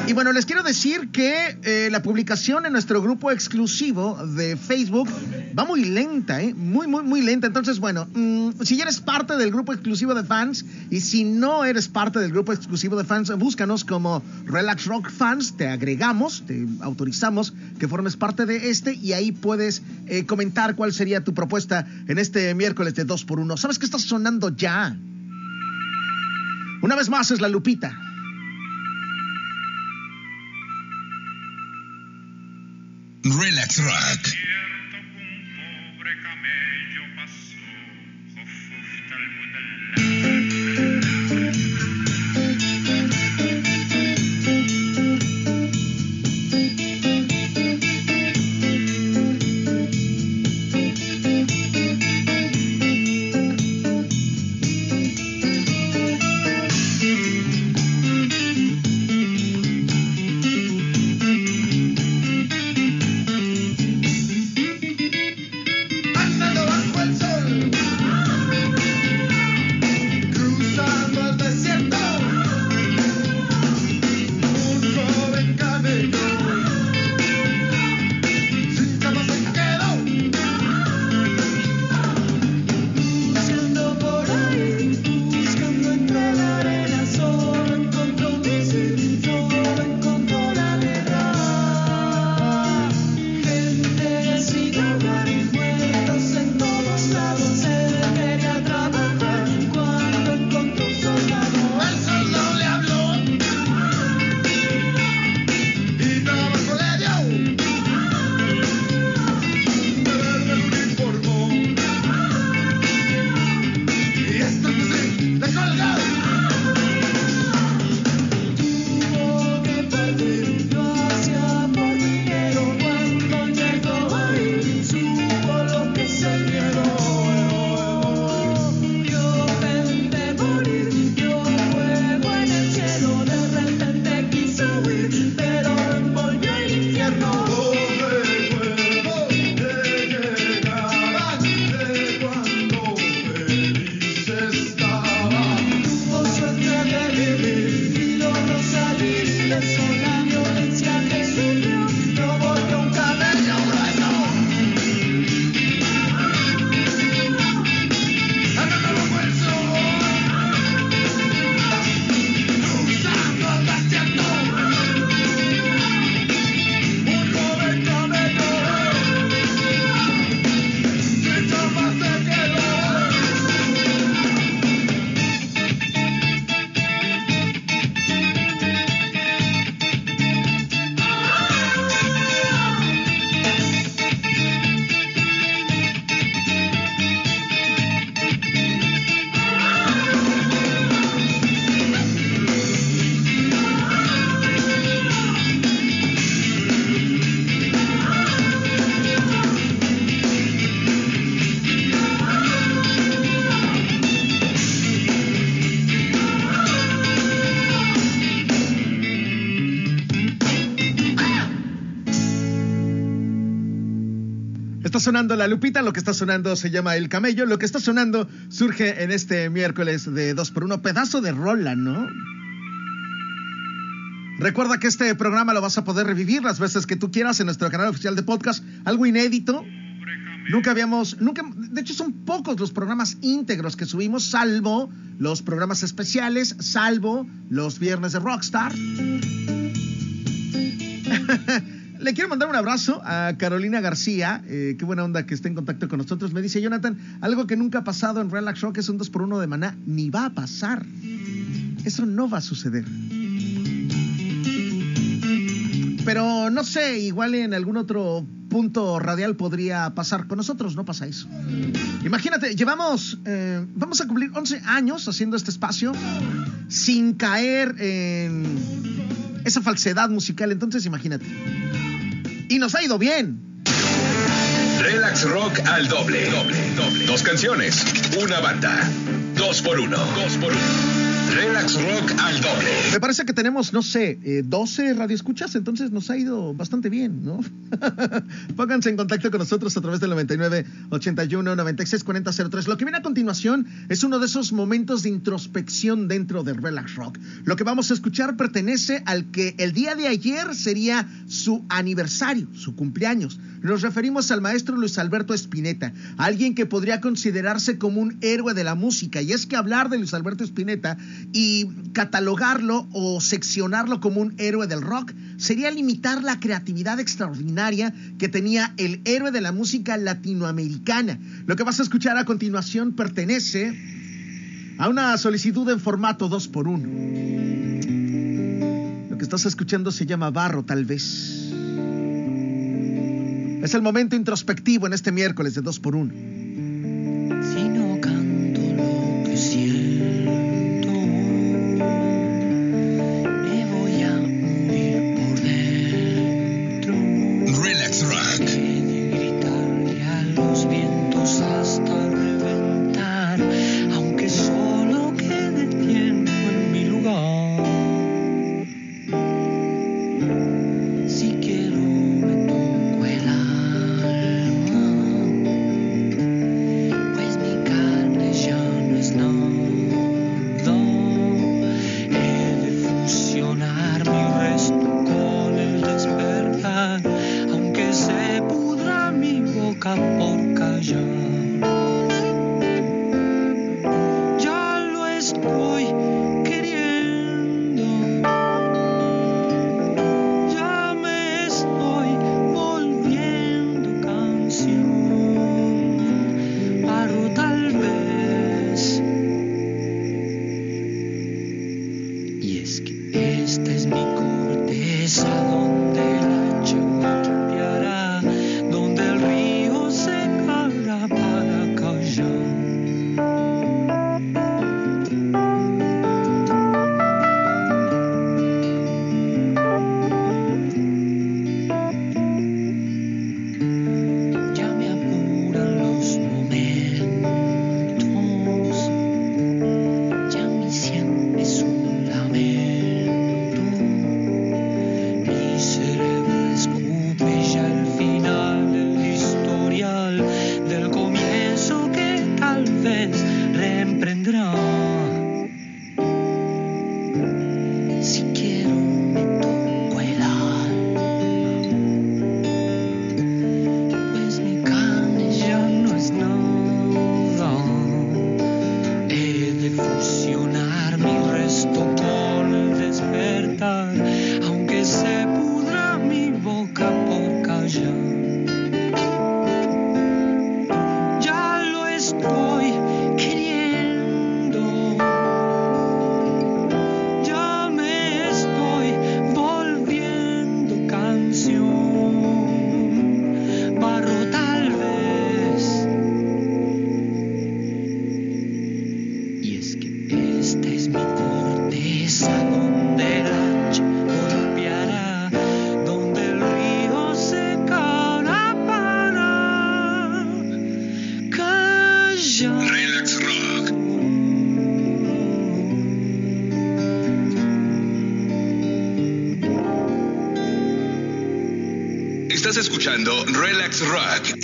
Y 0.08 0.14
bueno, 0.14 0.32
les 0.32 0.48
quiero 0.48 0.64
decir 0.64 1.12
que 1.12 1.56
eh, 1.62 1.90
la 1.92 2.02
publicación 2.02 2.66
en 2.66 2.72
nuestro 2.72 3.00
grupo 3.00 3.30
exclusivo 3.30 4.18
de 4.26 4.58
Facebook 4.58 5.08
va 5.56 5.66
muy 5.66 5.86
lenta, 5.86 6.42
¿eh? 6.42 6.56
Muy, 6.56 6.88
muy, 6.88 7.04
muy 7.04 7.22
lenta. 7.22 7.46
Entonces, 7.46 7.80
bueno, 7.80 8.08
mmm, 8.12 8.54
si 8.64 8.82
eres 8.82 9.02
parte 9.02 9.38
del 9.38 9.52
grupo 9.52 9.72
exclusivo 9.72 10.16
de 10.16 10.24
fans 10.24 10.66
y 10.90 11.02
si 11.02 11.26
no 11.26 11.64
eres 11.64 11.90
parte 11.90 12.18
del 12.18 12.32
grupo 12.32 12.54
exclusivo 12.54 12.96
de 12.96 13.04
fans, 13.04 13.30
búscanos 13.38 13.86
como 13.86 14.24
Relax 14.48 14.88
Rock 14.88 15.12
Fans, 15.12 15.56
te 15.58 15.68
agregamos, 15.68 16.44
te 16.48 16.66
autorizamos 16.82 17.54
que 17.78 17.88
formes 17.88 18.18
parte 18.18 18.48
de 18.48 18.72
este 18.72 18.96
y 18.96 19.14
ahí 19.14 19.32
puedes 19.32 19.84
eh, 20.08 20.26
comentar 20.26 20.76
cuál 20.76 20.92
sería 20.92 21.24
tu 21.24 21.36
propuesta 21.36 21.86
en 22.08 22.18
este 22.18 22.56
miércoles 22.56 22.96
de 22.96 23.04
2 23.04 23.26
por 23.26 23.40
1 23.40 23.58
¿Sabes 23.58 23.78
qué 23.78 23.86
está 23.86 24.00
sonando 24.00 24.50
ya? 24.50 24.98
Una 26.86 26.96
vez 26.96 27.10
más 27.10 27.32
es 27.32 27.42
la 27.42 27.48
Lupita. 27.48 28.00
Relax 33.24 33.84
Rock. 33.84 34.65
Sonando 215.06 215.36
la 215.36 215.48
Lupita, 215.48 215.84
lo 215.84 215.94
que 215.94 216.00
está 216.00 216.16
sonando 216.16 216.56
se 216.56 216.72
llama 216.72 216.96
El 216.96 217.10
Camello, 217.10 217.46
lo 217.46 217.60
que 217.60 217.68
está 217.68 217.80
sonando 217.80 218.28
surge 218.50 219.04
en 219.04 219.12
este 219.12 219.52
miércoles 219.52 220.12
de 220.12 220.34
2 220.34 220.50
por 220.50 220.64
1 220.64 220.82
pedazo 220.82 221.22
de 221.22 221.32
rola, 221.32 221.76
¿no? 221.76 222.10
Recuerda 224.40 224.80
que 224.80 224.88
este 224.88 225.14
programa 225.14 225.54
lo 225.54 225.62
vas 225.62 225.78
a 225.78 225.84
poder 225.84 226.08
revivir 226.08 226.42
las 226.42 226.60
veces 226.60 226.88
que 226.88 226.96
tú 226.96 227.12
quieras 227.12 227.40
en 227.40 227.46
nuestro 227.46 227.70
canal 227.70 227.90
oficial 227.90 228.16
de 228.16 228.24
podcast, 228.24 228.64
algo 228.84 229.06
inédito. 229.06 229.64
Nunca 230.50 230.72
habíamos, 230.72 231.22
nunca, 231.22 231.44
de 231.56 231.82
hecho 231.82 231.94
son 231.94 232.12
pocos 232.26 232.60
los 232.60 232.72
programas 232.72 233.20
íntegros 233.22 233.76
que 233.76 233.86
subimos, 233.86 234.24
salvo 234.24 234.90
los 235.20 235.44
programas 235.44 235.84
especiales, 235.84 236.56
salvo 236.58 237.28
los 237.52 237.78
viernes 237.78 238.14
de 238.14 238.20
Rockstar. 238.20 238.74
Le 242.06 242.14
quiero 242.14 242.30
mandar 242.30 242.48
un 242.48 242.56
abrazo 242.56 243.02
a 243.04 243.34
Carolina 243.36 243.82
García. 243.82 244.44
Eh, 244.46 244.76
qué 244.78 244.86
buena 244.86 245.04
onda 245.04 245.26
que 245.26 245.34
esté 245.34 245.48
en 245.48 245.56
contacto 245.56 245.90
con 245.90 245.98
nosotros. 245.98 246.34
Me 246.34 246.44
dice 246.44 246.62
Jonathan, 246.62 247.00
algo 247.20 247.48
que 247.48 247.58
nunca 247.58 247.80
ha 247.80 247.84
pasado 247.84 248.22
en 248.22 248.30
Relax 248.30 248.62
Rock 248.62 248.78
es 248.78 248.90
un 248.90 249.00
2 249.00 249.10
por 249.10 249.24
1 249.24 249.40
de 249.40 249.48
maná. 249.48 249.76
Ni 249.88 250.12
va 250.12 250.28
a 250.28 250.30
pasar. 250.30 250.86
Eso 251.84 252.06
no 252.06 252.30
va 252.30 252.38
a 252.38 252.42
suceder. 252.42 252.86
Pero 256.06 256.52
no 256.52 256.64
sé, 256.64 257.00
igual 257.00 257.34
en 257.34 257.56
algún 257.56 257.76
otro 257.76 258.24
punto 258.52 259.00
radial 259.00 259.36
podría 259.36 259.96
pasar. 259.96 260.28
Con 260.28 260.38
nosotros 260.38 260.76
no 260.76 260.86
pasa 260.86 261.08
eso. 261.08 261.28
Imagínate, 262.04 262.56
llevamos, 262.56 263.18
eh, 263.26 263.66
vamos 263.74 264.00
a 264.00 264.06
cumplir 264.06 264.30
11 264.32 264.62
años 264.68 265.08
haciendo 265.08 265.38
este 265.38 265.50
espacio 265.50 265.92
sin 266.68 267.16
caer 267.16 267.74
en 267.80 268.46
esa 269.44 269.64
falsedad 269.64 270.12
musical. 270.12 270.52
Entonces, 270.52 270.86
imagínate. 270.86 271.26
Y 272.50 272.60
nos 272.60 272.76
ha 272.76 272.84
ido 272.84 272.98
bien. 272.98 273.64
Relax 274.80 275.24
Rock 275.24 275.60
al 275.66 275.88
doble. 275.88 276.30
doble, 276.30 276.58
doble. 276.76 277.06
Dos 277.06 277.24
canciones, 277.24 277.86
una 278.22 278.40
banda. 278.40 278.90
Dos 279.36 279.62
por 279.62 279.80
uno. 279.80 279.98
Dos 279.98 280.38
por 280.38 280.52
uno. 280.52 281.05
Relax 281.34 281.76
Rock 281.76 282.12
al 282.20 282.42
doble. 282.42 282.70
Me 282.92 283.00
parece 283.00 283.26
que 283.26 283.34
tenemos, 283.34 283.74
no 283.74 283.82
sé, 283.82 284.20
eh, 284.24 284.44
12 284.46 284.94
radioescuchas, 284.94 285.56
entonces 285.56 285.92
nos 285.92 286.10
ha 286.10 286.18
ido 286.18 286.54
bastante 286.54 286.90
bien, 286.90 287.24
¿no? 287.24 287.40
Pónganse 288.56 288.90
en 288.90 288.98
contacto 288.98 289.32
con 289.32 289.40
nosotros 289.40 289.76
a 289.76 289.82
través 289.82 290.00
del 290.00 290.12
99 290.12 290.66
81 290.90 291.56
96 291.56 292.04
40 292.04 292.32
03. 292.50 292.68
Lo 292.68 292.78
que 292.78 292.86
viene 292.86 292.98
a 292.98 293.02
continuación 293.02 293.68
es 293.90 294.04
uno 294.04 294.20
de 294.20 294.26
esos 294.28 294.54
momentos 294.54 295.04
de 295.04 295.10
introspección 295.10 296.08
dentro 296.08 296.44
de 296.44 296.54
Relax 296.54 296.96
Rock. 296.96 297.20
Lo 297.44 297.56
que 297.56 297.64
vamos 297.64 297.92
a 297.92 297.94
escuchar 297.94 298.38
pertenece 298.38 299.02
al 299.06 299.32
que 299.32 299.56
el 299.58 299.74
día 299.74 299.96
de 299.96 300.08
ayer 300.08 300.56
sería 300.56 301.08
su 301.28 301.66
aniversario, 301.70 302.48
su 302.54 302.76
cumpleaños. 302.76 303.40
Nos 303.62 303.82
referimos 303.82 304.30
al 304.30 304.42
maestro 304.42 304.78
Luis 304.78 305.00
Alberto 305.00 305.34
Spinetta, 305.34 305.92
alguien 306.18 306.54
que 306.54 306.68
podría 306.68 307.02
considerarse 307.02 307.80
como 307.80 308.00
un 308.00 308.18
héroe 308.22 308.54
de 308.54 308.64
la 308.64 308.76
música. 308.76 309.24
Y 309.24 309.32
es 309.32 309.48
que 309.48 309.56
hablar 309.56 309.90
de 309.90 309.98
Luis 309.98 310.14
Alberto 310.14 310.44
Spinetta 310.44 310.98
y 311.34 311.68
catalogarlo 311.94 312.88
o 312.92 313.20
seccionarlo 313.22 314.00
como 314.00 314.22
un 314.22 314.34
héroe 314.38 314.68
del 314.68 314.82
rock 314.82 315.14
sería 315.38 315.72
limitar 315.72 316.24
la 316.24 316.40
creatividad 316.40 317.00
extraordinaria 317.00 317.94
que 318.18 318.30
tenía 318.30 318.74
el 318.78 319.02
héroe 319.06 319.32
de 319.32 319.42
la 319.42 319.52
música 319.52 319.98
latinoamericana. 319.98 321.20
Lo 321.46 321.56
que 321.56 321.64
vas 321.64 321.80
a 321.80 321.84
escuchar 321.84 322.18
a 322.18 322.26
continuación 322.26 322.94
pertenece 322.94 323.74
a 324.78 324.90
una 324.90 325.18
solicitud 325.18 325.70
en 325.70 325.80
formato 325.80 326.28
2 326.28 326.48
por 326.50 326.68
1 326.68 326.88
Lo 329.10 329.18
que 329.18 329.24
estás 329.24 329.46
escuchando 329.46 329.92
se 329.92 330.06
llama 330.06 330.32
Barro, 330.32 330.64
tal 330.64 330.86
vez. 330.86 331.52
Es 333.64 333.74
el 333.74 333.82
momento 333.82 334.16
introspectivo 334.16 334.86
en 334.86 334.94
este 334.94 335.12
miércoles 335.12 335.56
de 335.56 335.62
2 335.62 335.80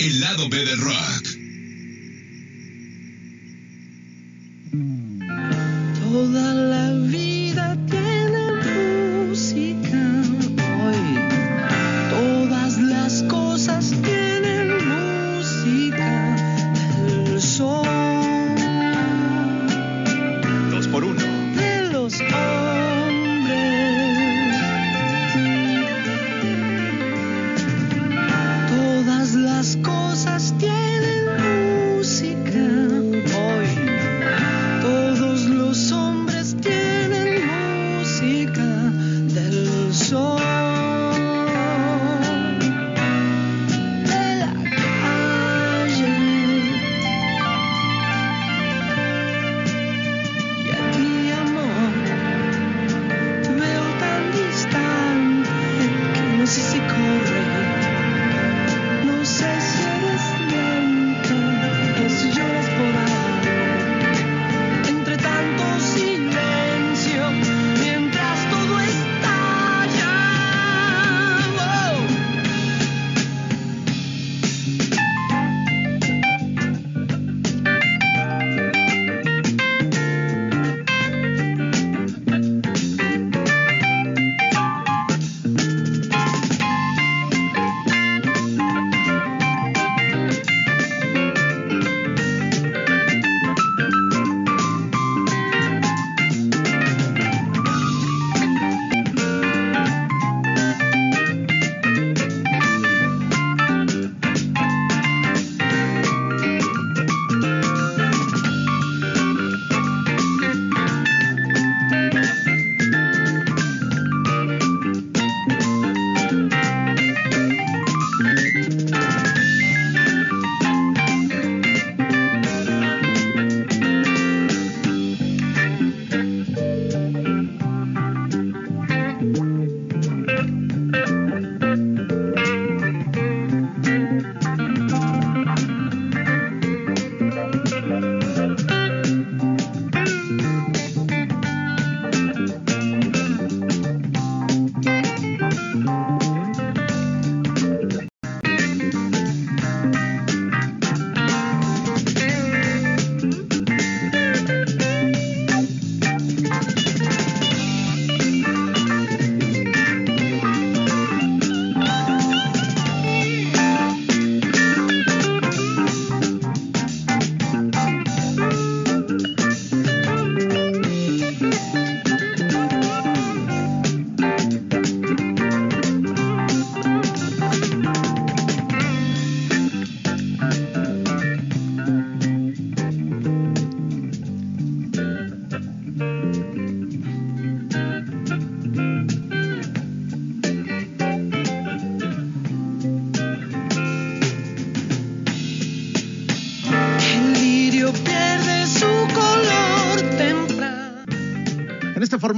El 0.00 0.20
lado 0.20 0.48
B 0.48 0.64
del 0.64 0.80
rock. 0.80 1.31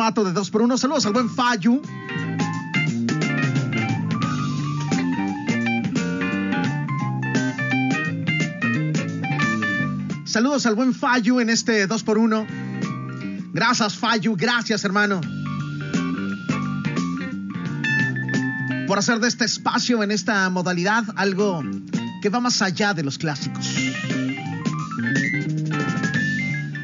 Formato 0.04 0.24
de 0.24 0.32
2 0.32 0.50
por 0.50 0.62
1 0.62 0.76
Saludos 0.76 1.06
al 1.06 1.12
buen 1.14 1.30
Fayu. 1.30 1.80
Saludos 10.26 10.66
al 10.66 10.74
buen 10.74 10.92
Fayu 10.92 11.40
en 11.40 11.48
este 11.48 11.86
2 11.86 12.02
por 12.02 12.18
1 12.18 12.46
Gracias, 13.54 13.96
Fayu. 13.96 14.36
Gracias, 14.36 14.84
hermano. 14.84 15.20
Por 18.86 18.98
hacer 18.98 19.20
de 19.20 19.28
este 19.28 19.46
espacio 19.46 20.02
en 20.02 20.10
esta 20.10 20.50
modalidad 20.50 21.04
algo 21.16 21.62
que 22.20 22.28
va 22.28 22.40
más 22.40 22.60
allá 22.60 22.92
de 22.92 23.04
los 23.04 23.16
clásicos. 23.16 23.74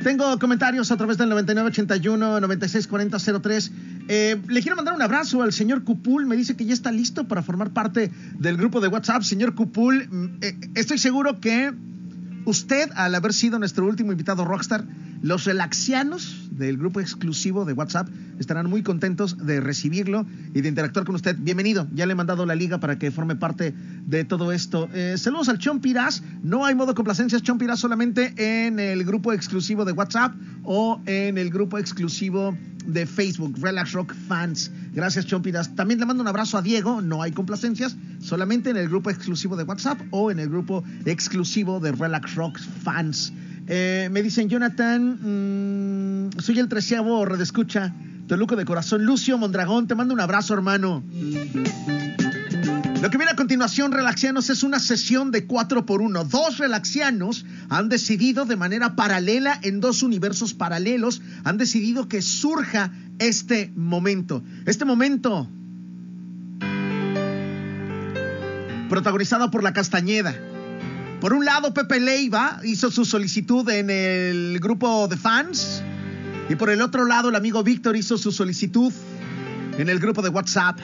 Tengo 0.03 0.39
comentarios 0.39 0.91
a 0.91 0.97
través 0.97 1.19
del 1.19 1.31
9981-964003. 1.31 3.71
Eh, 4.09 4.41
le 4.49 4.63
quiero 4.63 4.77
mandar 4.77 4.95
un 4.95 5.03
abrazo 5.03 5.43
al 5.43 5.53
señor 5.53 5.85
Cupul. 5.85 6.25
Me 6.25 6.37
dice 6.37 6.57
que 6.57 6.65
ya 6.65 6.73
está 6.73 6.91
listo 6.91 7.29
para 7.29 7.43
formar 7.43 7.69
parte 7.71 8.11
del 8.39 8.57
grupo 8.57 8.81
de 8.81 8.89
WhatsApp. 8.89 9.21
Señor 9.23 9.55
Cupul, 9.55 10.09
mm, 10.09 10.39
eh, 10.41 10.57
estoy 10.75 10.97
seguro 10.97 11.39
que 11.39 11.75
usted, 12.47 12.89
al 12.95 13.15
haber 13.15 13.35
sido 13.35 13.59
nuestro 13.59 13.87
último 13.87 14.13
invitado 14.13 14.47
Rockstar, 14.47 14.85
los 15.23 15.45
relaxianos 15.45 16.49
del 16.51 16.79
grupo 16.79 17.01
exclusivo 17.01 17.65
de 17.65 17.73
WhatsApp 17.75 18.09
estarán 18.39 18.71
muy 18.71 18.83
contentos 18.83 19.37
de 19.39 19.61
recibirlo 19.61 20.27
y 20.55 20.63
de 20.63 20.69
interactuar 20.69 21.05
con 21.05 21.15
usted. 21.15 21.37
Bienvenido, 21.39 21.87
ya 21.93 22.07
le 22.07 22.13
he 22.13 22.15
mandado 22.15 22.47
la 22.47 22.55
liga 22.55 22.79
para 22.79 22.99
que 22.99 23.11
forme 23.11 23.37
parte 23.37 23.75
de 24.07 24.25
todo 24.25 24.51
esto. 24.51 24.89
Eh, 24.95 25.17
saludos 25.19 25.49
al 25.51 25.59
Chompiras. 25.59 26.23
No 26.43 26.65
hay 26.65 26.75
modo 26.75 26.95
complacencias 26.95 27.43
Chompiras 27.43 27.81
solamente 27.81 28.33
en 28.37 28.79
el 28.79 29.05
grupo 29.05 29.33
exclusivo 29.33 29.85
de 29.85 29.93
WhatsApp 29.93 30.35
o 30.65 31.01
en 31.05 31.37
el 31.37 31.51
grupo 31.51 31.79
exclusivo 31.79 32.57
de 32.87 33.05
Facebook, 33.07 33.57
Relax 33.61 33.93
Rock 33.93 34.15
Fans. 34.27 34.71
Gracias, 34.93 35.27
Chompiras. 35.27 35.75
También 35.77 36.01
le 36.01 36.07
mando 36.07 36.23
un 36.23 36.29
abrazo 36.29 36.57
a 36.57 36.63
Diego. 36.63 37.03
No 37.03 37.23
hay 37.23 37.33
complacencias, 37.33 37.97
solamente 38.21 38.71
en 38.71 38.79
el 38.79 38.89
grupo 38.89 39.11
exclusivo 39.11 39.57
de 39.57 39.65
WhatsApp 39.65 40.01
o 40.11 40.31
en 40.31 40.39
el 40.39 40.49
grupo 40.49 40.83
exclusivo 41.05 41.79
de 41.79 41.93
Relax 41.93 42.35
Rock 42.35 42.59
Fans. 42.59 43.33
Eh, 43.73 44.09
me 44.11 44.21
dicen, 44.21 44.49
Jonathan, 44.49 46.27
mm, 46.27 46.41
soy 46.41 46.59
el 46.59 46.69
treceavo 46.69 47.25
redescucha, 47.25 47.95
Toluco 48.27 48.57
de 48.57 48.65
corazón. 48.65 49.05
Lucio 49.05 49.39
Mondragón, 49.39 49.87
te 49.87 49.95
mando 49.95 50.13
un 50.13 50.19
abrazo, 50.19 50.55
hermano. 50.55 51.05
Lo 53.01 53.11
que 53.11 53.17
viene 53.17 53.31
a 53.31 53.37
continuación, 53.37 53.93
relaxianos, 53.93 54.51
es 54.51 54.65
una 54.65 54.81
sesión 54.81 55.31
de 55.31 55.47
cuatro 55.47 55.87
por 55.87 56.03
uno. 56.03 56.25
Dos 56.25 56.59
relaxianos 56.59 57.47
han 57.69 57.89
decidido 57.89 58.45
de 58.45 58.57
manera 58.57 58.97
paralela 58.97 59.57
en 59.63 59.81
dos 59.81 60.03
universos 60.03 60.53
paralelos, 60.53 61.23
han 61.45 61.57
decidido 61.57 62.09
que 62.09 62.23
surja 62.23 62.93
este 63.21 63.73
momento. 63.77 64.43
Este 64.67 64.85
momento 64.85 65.49
protagonizado 68.89 69.53
por 69.53 69.63
la 69.63 69.73
Castañeda. 69.73 70.35
Por 71.21 71.35
un 71.35 71.45
lado, 71.45 71.75
Pepe 71.75 72.01
Leiva 72.01 72.61
hizo 72.65 72.91
su 72.91 73.05
solicitud 73.05 73.69
en 73.69 73.91
el 73.91 74.59
grupo 74.59 75.07
de 75.07 75.19
fans. 75.19 75.83
Y 76.49 76.57
por 76.57 76.71
el 76.71 76.81
otro 76.81 77.05
lado, 77.05 77.29
el 77.29 77.37
amigo 77.37 77.63
Víctor 77.63 77.95
hizo 77.95 78.17
su 78.17 78.33
solicitud 78.33 78.91
en 79.77 79.89
el 79.91 80.01
grupo 80.01 80.23
de 80.23 80.31
WhatsApp. 80.31 80.79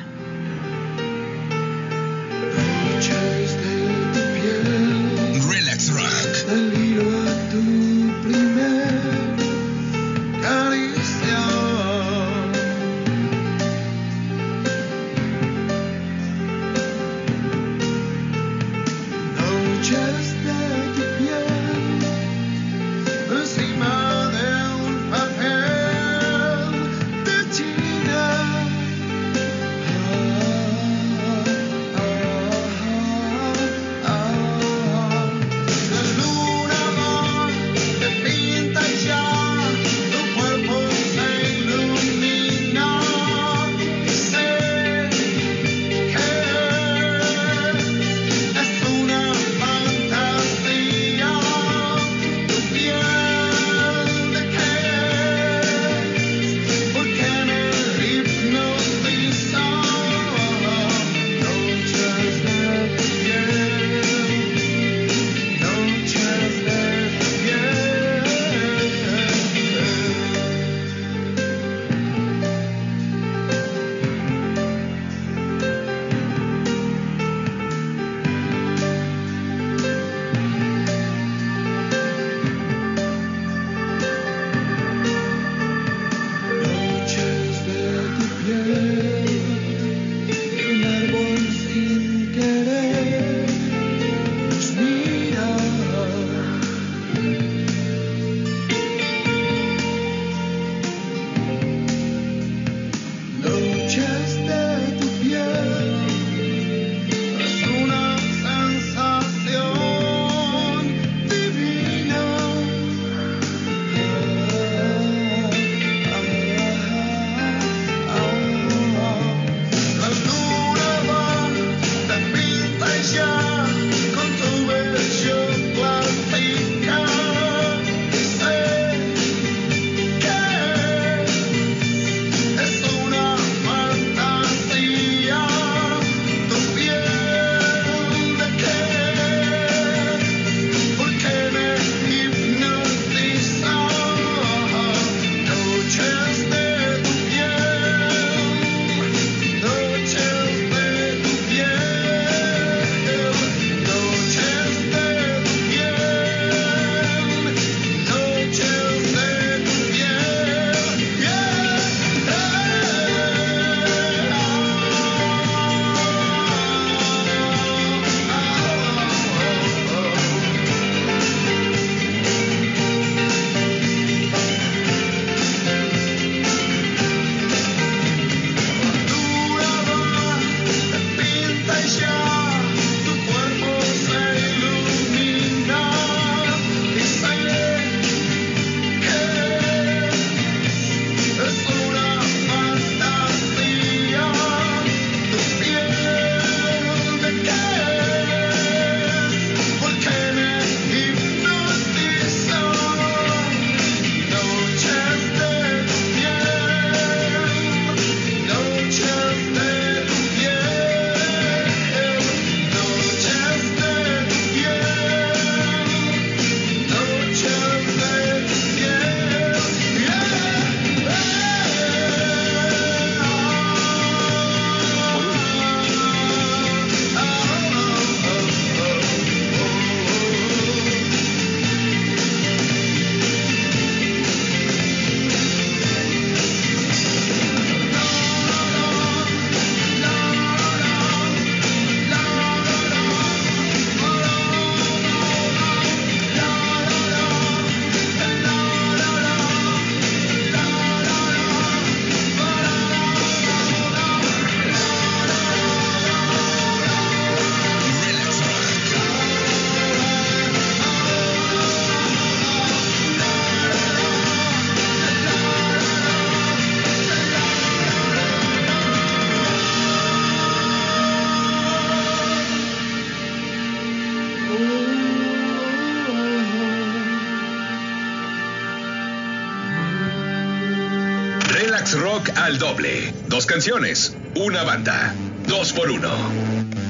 Al 282.47 282.59
doble. 282.59 283.12
Dos 283.26 283.44
canciones, 283.44 284.16
una 284.36 284.62
banda. 284.62 285.12
Dos 285.49 285.72
por 285.72 285.90
uno. 285.90 286.86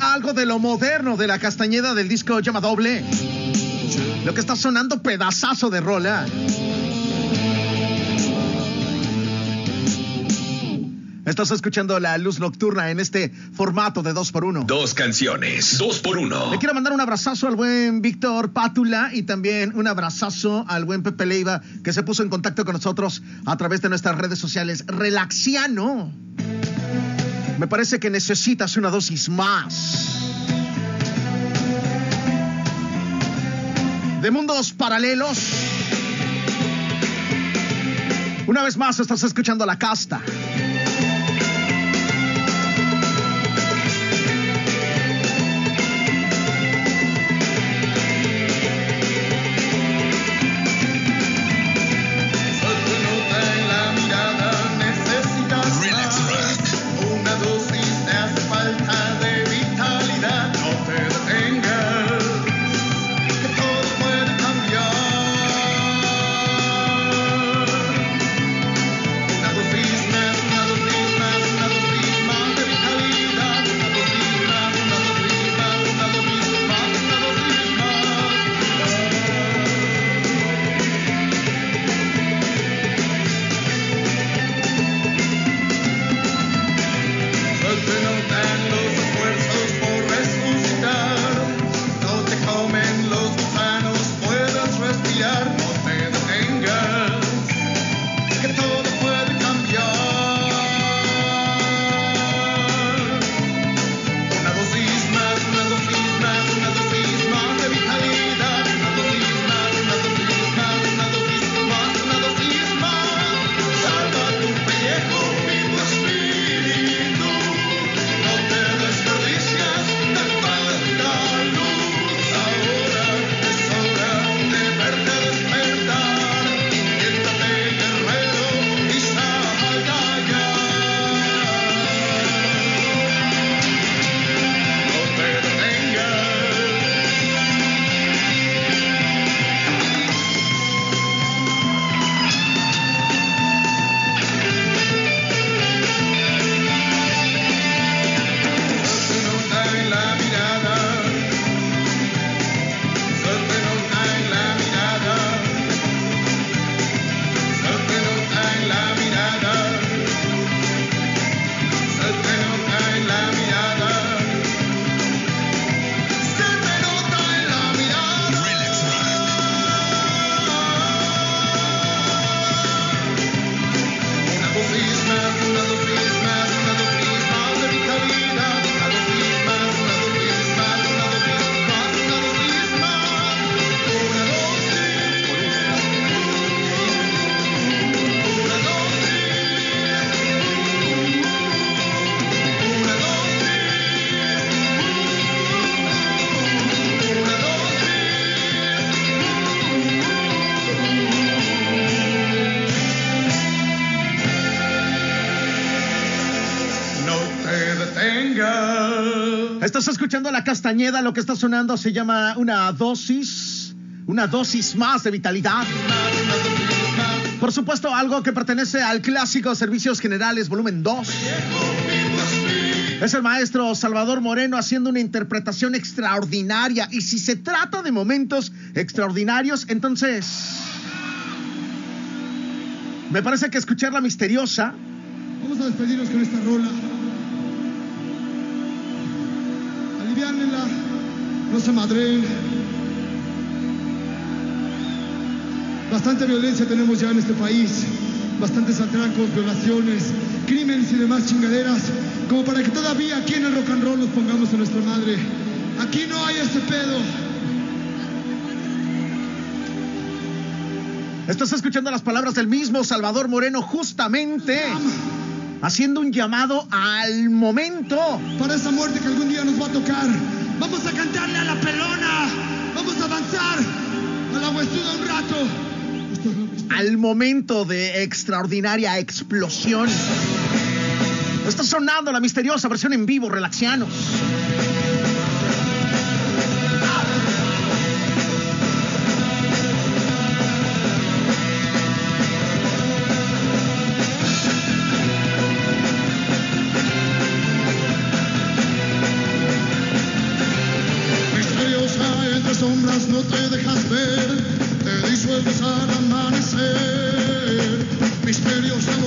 Algo 0.00 0.34
de 0.34 0.44
lo 0.44 0.58
moderno 0.58 1.16
de 1.16 1.26
la 1.26 1.38
castañeda 1.38 1.94
del 1.94 2.06
disco 2.06 2.40
llama 2.40 2.60
doble. 2.60 3.02
Lo 4.26 4.34
que 4.34 4.40
está 4.40 4.56
sonando 4.56 5.02
pedazazo 5.02 5.70
de 5.70 5.80
rola. 5.80 6.26
Estás 11.24 11.50
escuchando 11.50 11.98
la 11.98 12.18
luz 12.18 12.40
nocturna 12.40 12.90
en 12.90 13.00
este 13.00 13.32
formato 13.54 14.02
de 14.02 14.12
2 14.12 14.32
por 14.32 14.44
1 14.44 14.64
Dos 14.66 14.92
canciones, 14.92 15.78
2 15.78 16.00
por 16.00 16.18
1 16.18 16.50
Le 16.50 16.58
quiero 16.58 16.74
mandar 16.74 16.92
un 16.92 17.00
abrazazo 17.00 17.46
al 17.46 17.54
buen 17.54 18.02
Víctor 18.02 18.52
Pátula 18.52 19.10
y 19.14 19.22
también 19.22 19.72
un 19.76 19.86
abrazazo 19.86 20.64
al 20.68 20.84
buen 20.84 21.02
Pepe 21.02 21.24
Leiva 21.24 21.62
que 21.84 21.92
se 21.92 22.02
puso 22.02 22.22
en 22.24 22.28
contacto 22.28 22.64
con 22.64 22.74
nosotros 22.74 23.22
a 23.46 23.56
través 23.56 23.80
de 23.80 23.88
nuestras 23.88 24.18
redes 24.18 24.38
sociales. 24.40 24.84
Relaxiano. 24.88 26.12
Me 27.62 27.68
parece 27.68 28.00
que 28.00 28.10
necesitas 28.10 28.76
una 28.76 28.90
dosis 28.90 29.28
más. 29.28 30.18
De 34.20 34.32
mundos 34.32 34.72
paralelos. 34.72 35.38
Una 38.48 38.64
vez 38.64 38.76
más 38.76 38.98
estás 38.98 39.22
escuchando 39.22 39.64
la 39.64 39.78
casta. 39.78 40.20
Estás 209.72 209.88
escuchando 209.88 210.30
la 210.30 210.44
Castañeda, 210.44 211.00
lo 211.00 211.14
que 211.14 211.20
está 211.20 211.34
sonando 211.34 211.78
se 211.78 211.94
llama 211.94 212.34
una 212.36 212.70
dosis, 212.72 213.74
una 214.06 214.26
dosis 214.26 214.76
más 214.76 215.02
de 215.02 215.10
vitalidad. 215.10 215.64
Por 217.40 217.52
supuesto, 217.52 217.94
algo 217.94 218.22
que 218.22 218.34
pertenece 218.34 218.82
al 218.82 219.00
clásico 219.00 219.54
Servicios 219.54 219.98
Generales, 219.98 220.50
volumen 220.50 220.82
2. 220.82 221.08
Es 223.00 223.14
el 223.14 223.22
maestro 223.22 223.74
Salvador 223.74 224.20
Moreno 224.20 224.58
haciendo 224.58 224.90
una 224.90 225.00
interpretación 225.00 225.74
extraordinaria. 225.74 226.86
Y 226.90 227.00
si 227.00 227.18
se 227.18 227.36
trata 227.36 227.80
de 227.80 227.92
momentos 227.92 228.52
extraordinarios, 228.74 229.64
entonces... 229.70 230.26
Me 233.10 233.22
parece 233.22 233.48
que 233.48 233.56
escuchar 233.56 233.94
la 233.94 234.02
misteriosa... 234.02 234.74
Vamos 235.42 235.60
a 235.60 235.64
despedirnos 235.64 236.10
con 236.10 236.20
esta 236.20 236.38
rola. 236.44 236.68
No 241.52 241.58
se 241.58 241.72
madren. 241.72 242.22
Bastante 245.90 246.26
violencia 246.26 246.66
tenemos 246.66 247.00
ya 247.00 247.10
en 247.10 247.18
este 247.18 247.32
país, 247.34 247.84
bastantes 248.40 248.80
atracos, 248.80 249.34
violaciones, 249.34 250.04
crímenes 250.46 250.92
y 250.92 250.96
demás 250.96 251.26
chingaderas, 251.26 251.82
como 252.28 252.44
para 252.44 252.62
que 252.62 252.70
todavía 252.70 253.16
aquí 253.16 253.34
en 253.34 253.46
el 253.46 253.54
rock 253.54 253.70
and 253.70 253.82
roll 253.82 253.98
nos 253.98 254.10
pongamos 254.10 254.50
en 254.52 254.58
nuestra 254.58 254.80
madre. 254.82 255.18
Aquí 255.80 256.06
no 256.08 256.24
hay 256.24 256.36
ese 256.36 256.60
pedo. 256.60 256.98
Estás 261.26 261.52
escuchando 261.52 261.90
las 261.90 262.02
palabras 262.02 262.34
del 262.34 262.46
mismo 262.46 262.84
Salvador 262.84 263.28
Moreno 263.28 263.60
justamente 263.60 264.62
haciendo 265.62 266.00
un 266.00 266.12
llamado 266.12 266.66
al 266.70 267.30
momento. 267.30 267.98
Para 268.38 268.54
esa 268.54 268.70
muerte 268.70 269.00
que 269.00 269.06
algún 269.06 269.28
día 269.28 269.44
nos 269.44 269.60
va 269.60 269.66
a 269.66 269.72
tocar, 269.72 270.06
vamos 270.58 270.86
a 270.86 270.92
cantarle 270.92 271.38
a 271.38 271.44
la 271.44 271.60
pelona, 271.60 272.28
vamos 272.74 273.00
a 273.00 273.04
avanzar 273.04 273.58
a 274.34 274.38
la 274.40 274.50
huesuda 274.50 274.92
un 275.00 275.08
rato. 275.08 275.36
Al 276.76 276.98
momento 276.98 277.64
de 277.64 278.02
extraordinaria 278.02 278.98
explosión. 278.98 279.88
Está 281.46 281.64
sonando 281.64 282.12
la 282.12 282.20
misteriosa 282.20 282.68
versión 282.68 282.92
en 282.92 283.06
vivo, 283.06 283.28
relaxianos. 283.28 283.88
Te 303.32 303.48
dejas 303.48 303.88
ver, 303.88 304.28
te 304.84 305.10
disuelves 305.10 305.60
al 305.62 305.90
amanecer. 305.90 307.86
Misteriosa 308.24 309.01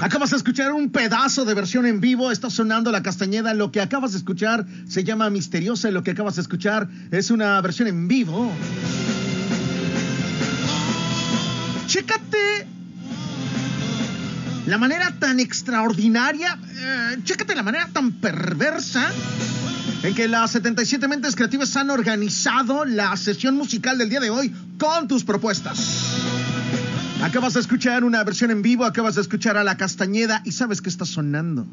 Acabas 0.00 0.30
de 0.30 0.36
escuchar 0.36 0.72
un 0.72 0.90
pedazo 0.90 1.44
de 1.44 1.52
versión 1.52 1.84
en 1.84 2.00
vivo, 2.00 2.30
está 2.30 2.48
sonando 2.48 2.90
la 2.90 3.02
castañeda. 3.02 3.52
Lo 3.52 3.70
que 3.70 3.82
acabas 3.82 4.12
de 4.12 4.18
escuchar 4.18 4.64
se 4.88 5.04
llama 5.04 5.28
Misteriosa 5.28 5.90
lo 5.90 6.02
que 6.02 6.12
acabas 6.12 6.36
de 6.36 6.42
escuchar 6.42 6.88
es 7.10 7.30
una 7.30 7.60
versión 7.60 7.88
en 7.88 8.08
vivo. 8.08 8.50
Chécate 11.86 12.66
la 14.66 14.78
manera 14.78 15.12
tan 15.18 15.38
extraordinaria, 15.38 16.58
eh, 16.74 17.18
chécate 17.24 17.54
la 17.54 17.62
manera 17.62 17.88
tan 17.92 18.12
perversa 18.12 19.10
en 20.02 20.14
que 20.14 20.28
las 20.28 20.52
77 20.52 21.08
mentes 21.08 21.36
creativas 21.36 21.76
han 21.76 21.90
organizado 21.90 22.84
la 22.86 23.14
sesión 23.16 23.56
musical 23.56 23.98
del 23.98 24.08
día 24.08 24.20
de 24.20 24.30
hoy 24.30 24.54
con 24.78 25.08
tus 25.08 25.24
propuestas. 25.24 26.31
Acabas 27.22 27.54
de 27.54 27.60
escuchar 27.60 28.02
una 28.02 28.24
versión 28.24 28.50
en 28.50 28.62
vivo, 28.62 28.84
acabas 28.84 29.14
de 29.14 29.20
escuchar 29.20 29.56
a 29.56 29.62
La 29.62 29.76
Castañeda 29.76 30.42
y 30.44 30.50
sabes 30.52 30.82
que 30.82 30.88
está 30.88 31.04
sonando. 31.04 31.66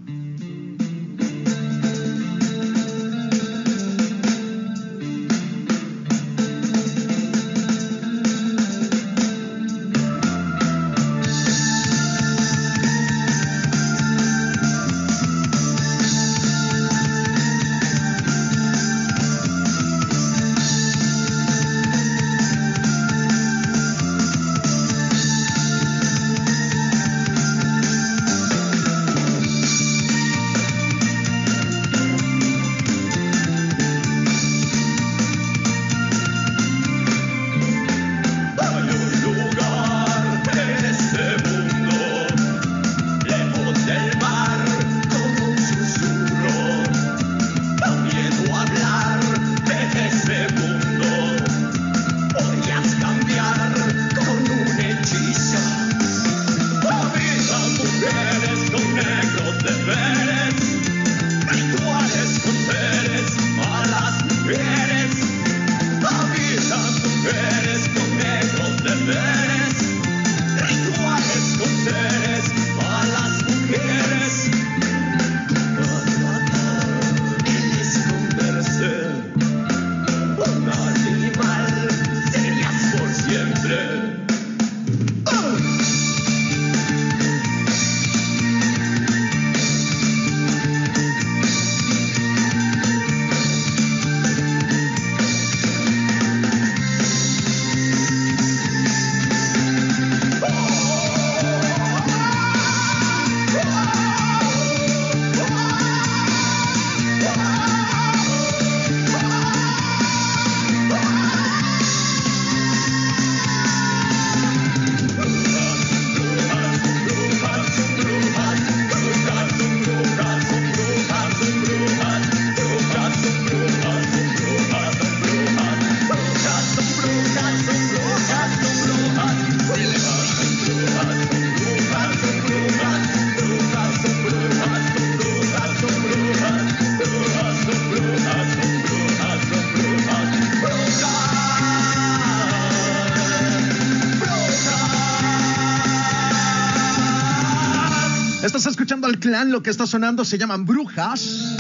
Clan, 149.20 149.52
lo 149.52 149.62
que 149.62 149.70
está 149.70 149.86
sonando 149.86 150.26
se 150.26 150.38
llaman 150.38 150.66
brujas. 150.66 151.56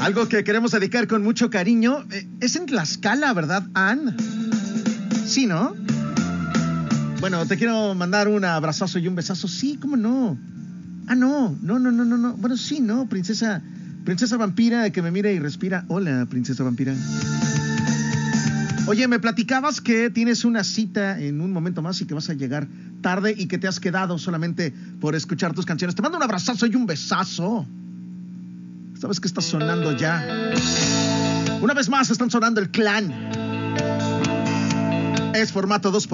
Algo 0.00 0.28
que 0.28 0.44
queremos 0.44 0.72
dedicar 0.72 1.06
con 1.06 1.22
mucho 1.22 1.50
cariño. 1.50 2.04
Eh, 2.10 2.28
es 2.40 2.56
en 2.56 2.66
Tlaxcala, 2.66 3.32
¿verdad, 3.32 3.64
Ann? 3.74 4.16
Sí, 5.26 5.46
¿no? 5.46 5.74
Bueno, 7.20 7.44
te 7.46 7.56
quiero 7.56 7.94
mandar 7.94 8.28
un 8.28 8.44
abrazazo 8.44 8.98
y 8.98 9.08
un 9.08 9.14
besazo. 9.14 9.48
Sí, 9.48 9.78
¿cómo 9.80 9.96
no? 9.96 10.38
Ah, 11.08 11.14
no, 11.14 11.56
no, 11.62 11.78
no, 11.78 11.90
no, 11.90 12.04
no, 12.04 12.16
no. 12.16 12.34
Bueno, 12.34 12.56
sí, 12.56 12.80
no, 12.80 13.08
princesa, 13.08 13.62
princesa 14.04 14.36
vampira 14.36 14.90
que 14.90 15.02
me 15.02 15.10
mira 15.10 15.30
y 15.30 15.38
respira. 15.38 15.84
Hola, 15.88 16.26
princesa 16.28 16.62
vampira. 16.62 16.94
Oye, 18.88 19.08
me 19.08 19.18
platicabas 19.18 19.80
que 19.80 20.10
tienes 20.10 20.44
una 20.44 20.62
cita 20.62 21.18
en 21.18 21.40
un 21.40 21.52
momento 21.52 21.82
más 21.82 22.00
y 22.00 22.06
que 22.06 22.14
vas 22.14 22.30
a 22.30 22.34
llegar 22.34 22.68
tarde 23.02 23.34
y 23.36 23.46
que 23.46 23.58
te 23.58 23.66
has 23.66 23.80
quedado 23.80 24.16
solamente 24.18 24.72
por 25.00 25.14
escuchar 25.14 25.54
tus 25.54 25.66
canciones. 25.66 25.94
Te 25.96 26.02
mando 26.02 26.18
un 26.18 26.22
abrazazo 26.22 26.66
y 26.66 26.74
un 26.76 26.86
besazo. 26.86 27.66
Sabes 29.00 29.20
que 29.20 29.28
está 29.28 29.40
sonando 29.40 29.92
ya. 29.96 30.24
Una 31.60 31.74
vez 31.74 31.88
más 31.88 32.10
están 32.10 32.30
sonando 32.30 32.60
el 32.60 32.70
clan. 32.70 33.12
Es 35.34 35.52
formato 35.52 35.90
2 35.90 36.06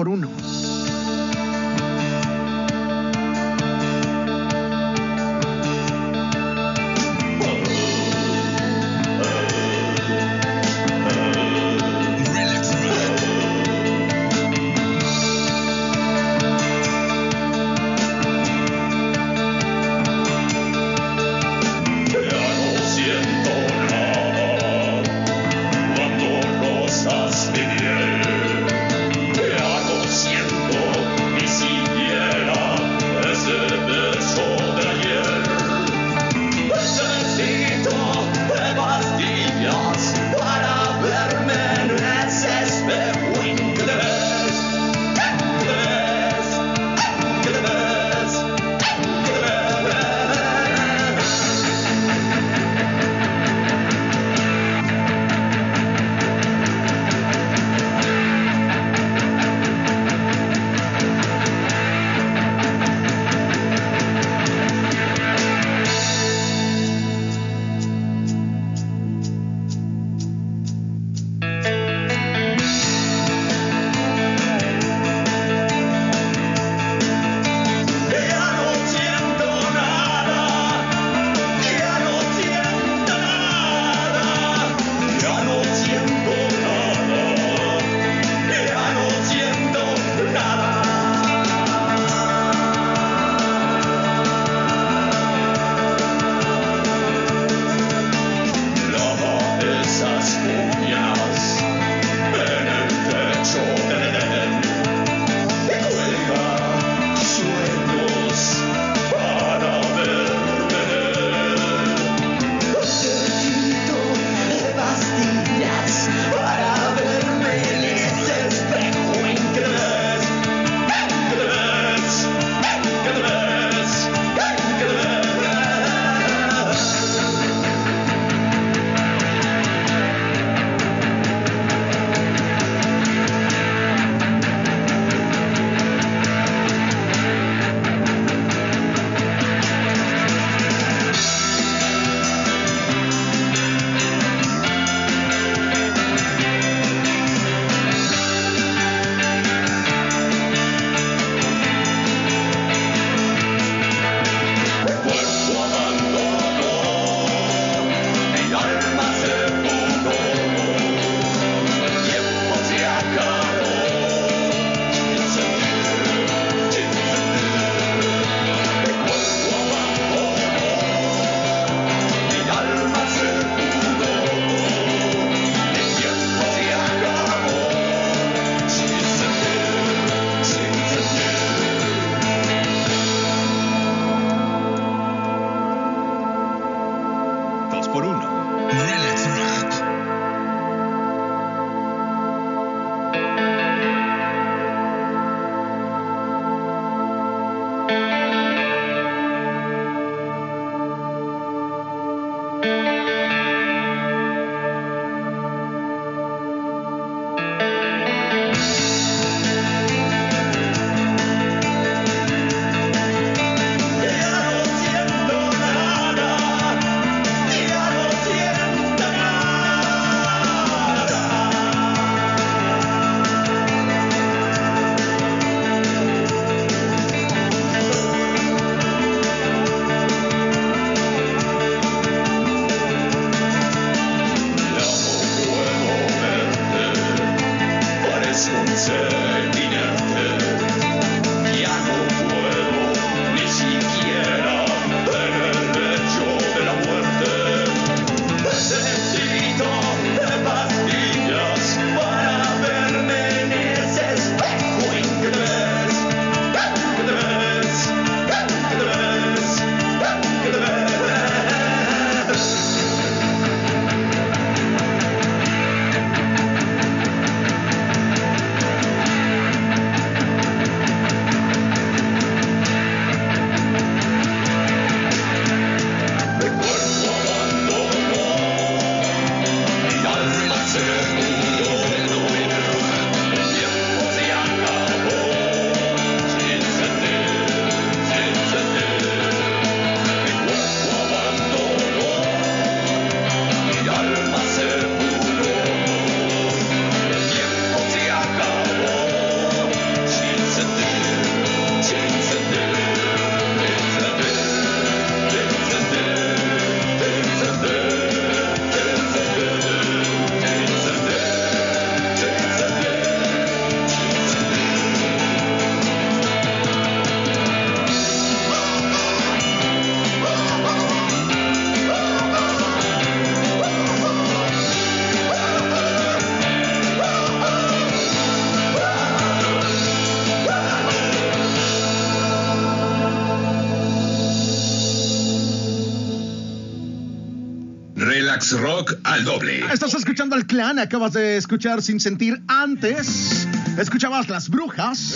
Rock 338.51 338.95
al 339.03 339.23
doble. 339.23 339.63
Estás 339.71 339.93
escuchando 339.93 340.35
al 340.35 340.45
clan, 340.45 340.77
acabas 340.77 341.13
de 341.13 341.37
escuchar 341.37 341.81
sin 341.81 341.99
sentir 341.99 342.41
antes. 342.47 343.47
Escuchabas 343.77 344.27
las 344.27 344.49
brujas. 344.49 345.15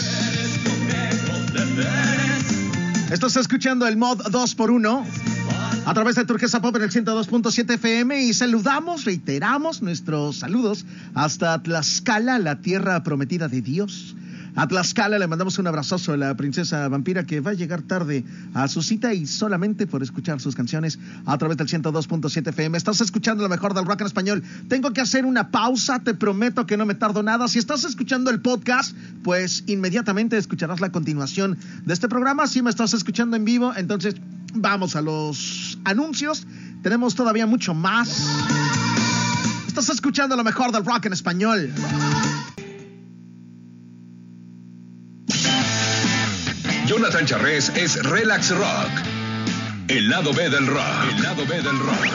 Estás 3.11 3.35
escuchando 3.35 3.85
el 3.85 3.97
mod 3.97 4.21
2x1 4.21 5.05
a 5.85 5.93
través 5.93 6.15
de 6.15 6.25
Turquesa 6.25 6.61
Pop 6.61 6.75
en 6.77 6.83
el 6.83 6.91
102.7 6.91 7.73
FM 7.73 8.21
y 8.21 8.33
saludamos, 8.33 9.03
reiteramos 9.03 9.81
nuestros 9.81 10.37
saludos 10.37 10.85
hasta 11.13 11.61
Tlaxcala, 11.61 12.39
la 12.39 12.61
tierra 12.61 13.03
prometida 13.03 13.49
de 13.49 13.61
Dios. 13.61 14.16
A 14.57 14.67
Tlaxcala 14.67 15.19
le 15.19 15.27
mandamos 15.27 15.59
un 15.59 15.67
abrazoso 15.67 16.13
a 16.13 16.17
la 16.17 16.35
princesa 16.35 16.87
vampira 16.87 17.27
que 17.27 17.41
va 17.41 17.51
a 17.51 17.53
llegar 17.53 17.83
tarde 17.83 18.25
a 18.55 18.67
su 18.67 18.81
cita 18.81 19.13
y 19.13 19.27
solamente 19.27 19.85
por 19.85 20.01
escuchar 20.01 20.41
sus 20.41 20.55
canciones 20.55 20.97
a 21.27 21.37
través 21.37 21.57
del 21.57 21.67
102.7 21.67 22.49
FM. 22.49 22.75
Estás 22.75 22.99
escuchando 23.01 23.43
lo 23.43 23.49
mejor 23.49 23.75
del 23.75 23.85
rock 23.85 24.01
en 24.01 24.07
español. 24.07 24.43
Tengo 24.67 24.93
que 24.93 25.01
hacer 25.01 25.25
una 25.25 25.51
pausa, 25.51 25.99
te 25.99 26.15
prometo 26.15 26.65
que 26.65 26.75
no 26.75 26.87
me 26.87 26.95
tardo 26.95 27.21
nada. 27.21 27.47
Si 27.47 27.59
estás 27.59 27.83
escuchando 27.83 28.31
el 28.31 28.41
podcast, 28.41 28.97
pues 29.23 29.63
inmediatamente 29.67 30.39
escucharás 30.39 30.81
la 30.81 30.91
continuación 30.91 31.55
de 31.85 31.93
este 31.93 32.07
programa. 32.07 32.47
Si 32.47 32.63
me 32.63 32.71
estás 32.71 32.95
escuchando 32.95 33.37
en 33.37 33.45
vivo, 33.45 33.73
entonces 33.77 34.15
vamos 34.55 34.95
a 34.95 35.01
los 35.01 35.77
anuncios. 35.83 36.47
Tenemos 36.81 37.13
todavía 37.13 37.45
mucho 37.45 37.75
más. 37.75 38.25
Estás 39.67 39.89
escuchando 39.89 40.35
lo 40.35 40.43
mejor 40.43 40.71
del 40.71 40.83
rock 40.83 41.05
en 41.05 41.13
español. 41.13 41.71
Jonathan 46.87 47.25
Charrés 47.25 47.69
es 47.75 48.01
Relax 48.01 48.51
Rock. 48.51 48.89
El 49.89 50.09
lado 50.09 50.31
B 50.31 50.49
del 50.49 50.65
rock. 50.67 51.11
El 51.11 51.21
lado 51.21 51.45
B 51.45 51.61
del 51.61 51.79
rock. 51.79 52.07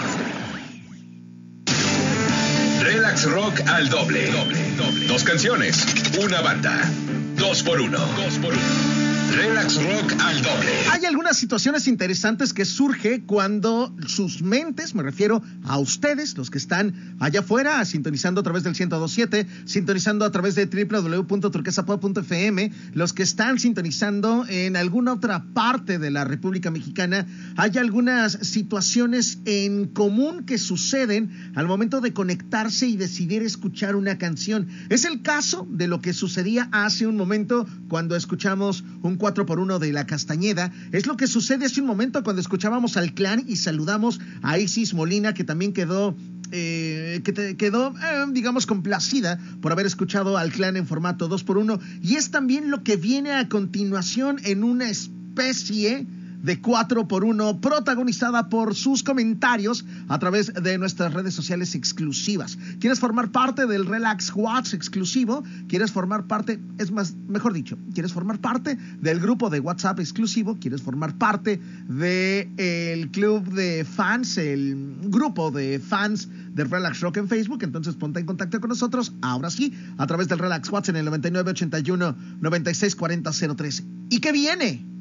Relax 2.81 3.25
Rock 3.25 3.61
al 3.69 3.91
doble. 3.91 4.31
doble, 4.33 4.59
doble. 4.79 5.07
Dos 5.09 5.25
canciones, 5.25 5.85
una 6.19 6.41
banda. 6.41 6.91
Dos 7.37 7.63
por 7.63 7.83
uno. 7.83 7.99
Dos 7.99 8.39
por 8.39 8.55
uno. 8.55 9.12
Relax 9.33 9.77
Rock 9.77 10.13
al 10.21 10.43
doble. 10.43 10.71
Hay 10.91 11.07
algunas 11.07 11.39
situaciones 11.39 11.89
interesantes 11.89 12.53
que 12.53 12.65
surge 12.65 13.23
cuando 13.23 13.95
sus 14.07 14.43
mentes, 14.43 14.95
me 14.95 15.03
refiero 15.03 15.43
a 15.65 15.79
ustedes, 15.79 16.37
los 16.37 16.51
que 16.51 16.59
están 16.59 17.17
allá 17.19 17.41
afuera, 17.41 17.85
sintonizando 17.85 18.41
a 18.41 18.45
través 18.45 18.63
del 18.63 18.73
1027, 18.73 19.47
sintonizando 19.65 20.25
a 20.25 20.31
través 20.31 20.55
de 20.55 20.67
www.turquesapop.fm, 20.67 22.73
los 22.93 23.13
que 23.13 23.23
están 23.23 23.59
sintonizando 23.59 24.45
en 24.49 24.77
alguna 24.77 25.15
otra 25.15 25.45
parte 25.55 25.99
de 25.99 26.11
la 26.11 26.25
República 26.25 26.71
Mexicana, 26.71 27.27
hay 27.57 27.79
algunas 27.79 28.33
situaciones 28.43 29.39
en 29.45 29.87
común 29.87 30.45
que 30.45 30.59
suceden 30.59 31.53
al 31.55 31.67
momento 31.67 32.01
de 32.01 32.13
conectarse 32.13 32.87
y 32.87 32.97
decidir 32.97 33.43
escuchar 33.43 33.97
una 33.97 34.19
canción. 34.19 34.69
Es 34.91 35.05
el 35.05 35.23
caso 35.23 35.67
de 35.71 35.89
lo 35.89 36.01
que 36.01 36.13
sucedía 36.13 36.69
hace 36.73 37.07
un 37.07 37.17
momento 37.17 37.67
cuando 37.89 38.17
escuchamos 38.17 38.85
un 39.03 39.17
4 39.23 39.47
por 39.47 39.61
1 39.61 39.79
de 39.79 39.93
la 39.93 40.05
Castañeda. 40.05 40.73
Es 40.91 41.07
lo 41.07 41.17
que 41.17 41.29
sucede 41.29 41.67
hace 41.67 41.81
un 41.81 41.87
momento 41.87 42.25
cuando 42.25 42.43
escuchábamos 42.43 42.97
al 42.97 43.15
clan 43.15 43.45
y 43.47 43.55
saludamos 43.55 44.19
a 44.43 44.59
Isis 44.59 44.95
Molina, 44.95 45.33
que 45.33 45.45
también 45.45 45.73
quedó 45.73 46.17
eh, 46.51 47.21
que 47.23 47.33
te 47.33 47.57
quedó, 47.57 47.91
eh, 47.91 48.27
digamos, 48.33 48.67
complacida 48.67 49.39
por 49.61 49.71
haber 49.71 49.87
escuchado 49.87 50.39
al 50.39 50.51
clan 50.51 50.77
en 50.77 50.89
formato 50.89 51.29
2 51.29 51.45
por 51.45 51.57
1 51.57 51.79
Y 52.03 52.17
es 52.17 52.33
también 52.33 52.69
lo 52.73 52.83
que 52.83 52.97
viene 52.97 53.31
a 53.31 53.49
continuación 53.49 54.41
en 54.43 54.65
una 54.65 54.91
especie 54.91 56.05
de 56.43 56.61
4 56.61 57.09
por 57.09 57.25
1 57.25 57.61
protagonizada 57.61 58.49
por 58.49 58.75
sus 58.75 59.03
comentarios 59.03 59.85
a 60.09 60.19
través 60.19 60.53
de 60.53 60.79
nuestras 60.79 61.15
redes 61.15 61.35
sociales 61.35 61.75
exclusivas. 61.75 62.59
¿Quieres 62.81 63.01
formar 63.01 63.31
parte 63.31 63.67
del 63.67 63.87
Relax 63.87 64.33
Watch 64.35 64.75
exclusivo? 64.75 65.45
¿Quieres 65.69 65.93
formar 65.93 66.27
parte, 66.27 66.61
es 66.79 66.91
más, 66.91 67.15
mejor 67.29 67.53
dicho, 67.53 67.79
quieres 67.95 68.13
formar 68.13 68.41
parte 68.41 68.77
del 69.01 69.21
grupo 69.21 69.51
de 69.51 69.61
WhatsApp 69.61 70.01
exclusivo? 70.01 70.59
¿Quieres 70.61 70.83
formar 70.83 71.17
parte 71.17 71.61
del 71.89 73.11
club 73.11 73.45
de 73.53 73.85
fans, 73.85 74.37
el 74.39 74.97
grupo 75.05 75.51
de 75.51 75.79
fans 75.79 76.29
del 76.55 76.71
Relax 76.71 77.01
Rock 77.01 77.19
en 77.19 77.29
Facebook? 77.29 77.63
Entonces 77.63 77.95
ponte 77.95 78.21
en 78.21 78.27
contacto 78.27 78.61
con 78.61 78.69
nosotros, 78.69 79.13
ahora 79.23 79.51
sí, 79.51 79.73
a 79.99 80.07
través 80.07 80.29
del 80.29 80.39
Relax 80.39 80.71
Watch 80.71 80.89
en 80.89 80.97
el 80.97 81.05
9981 81.05 82.17
964003. 82.41 83.85
¿Y 84.11 84.19
qué 84.21 84.33
viene? 84.33 84.92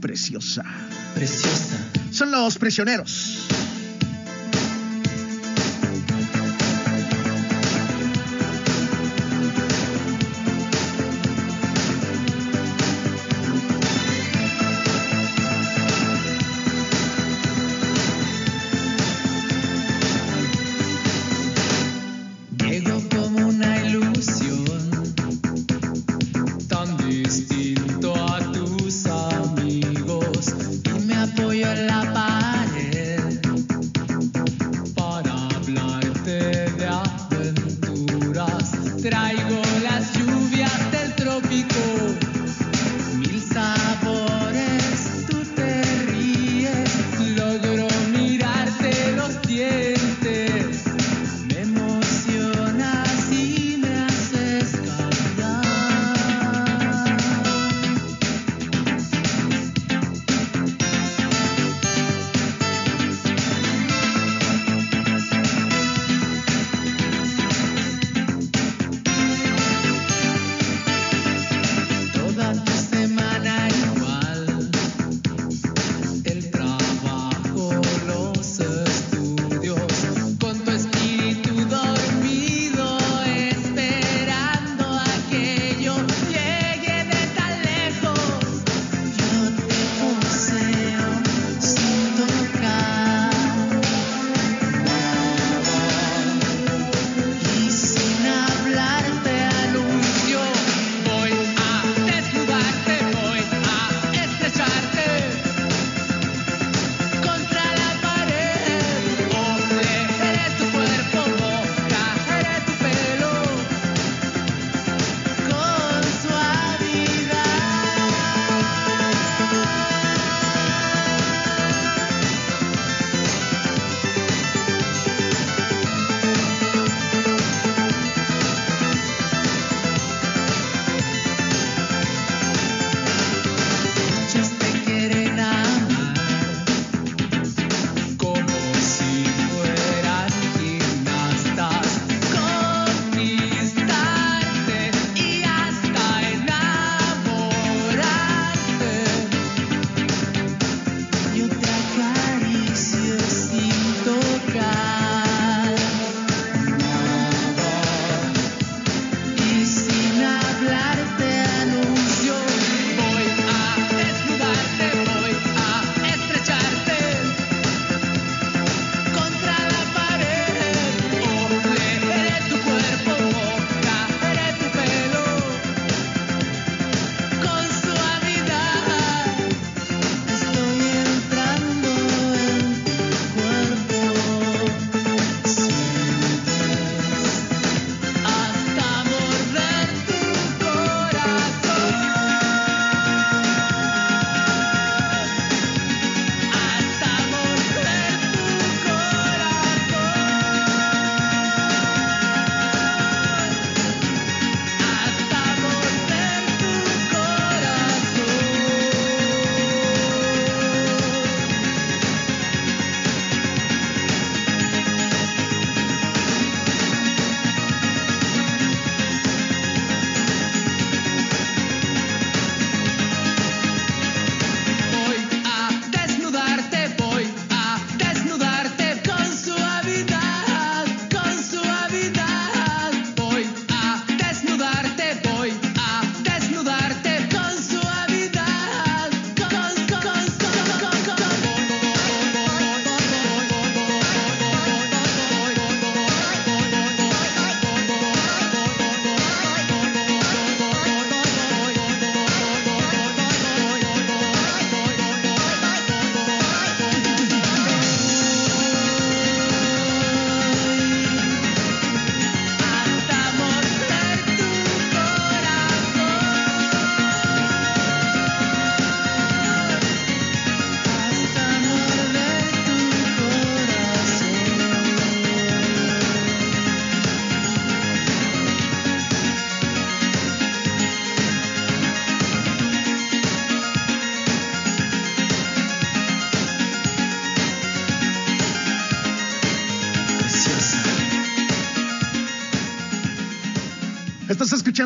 Preciosa. 0.00 0.64
Preciosa. 1.14 1.78
Son 2.10 2.30
los 2.30 2.58
prisioneros. 2.58 3.46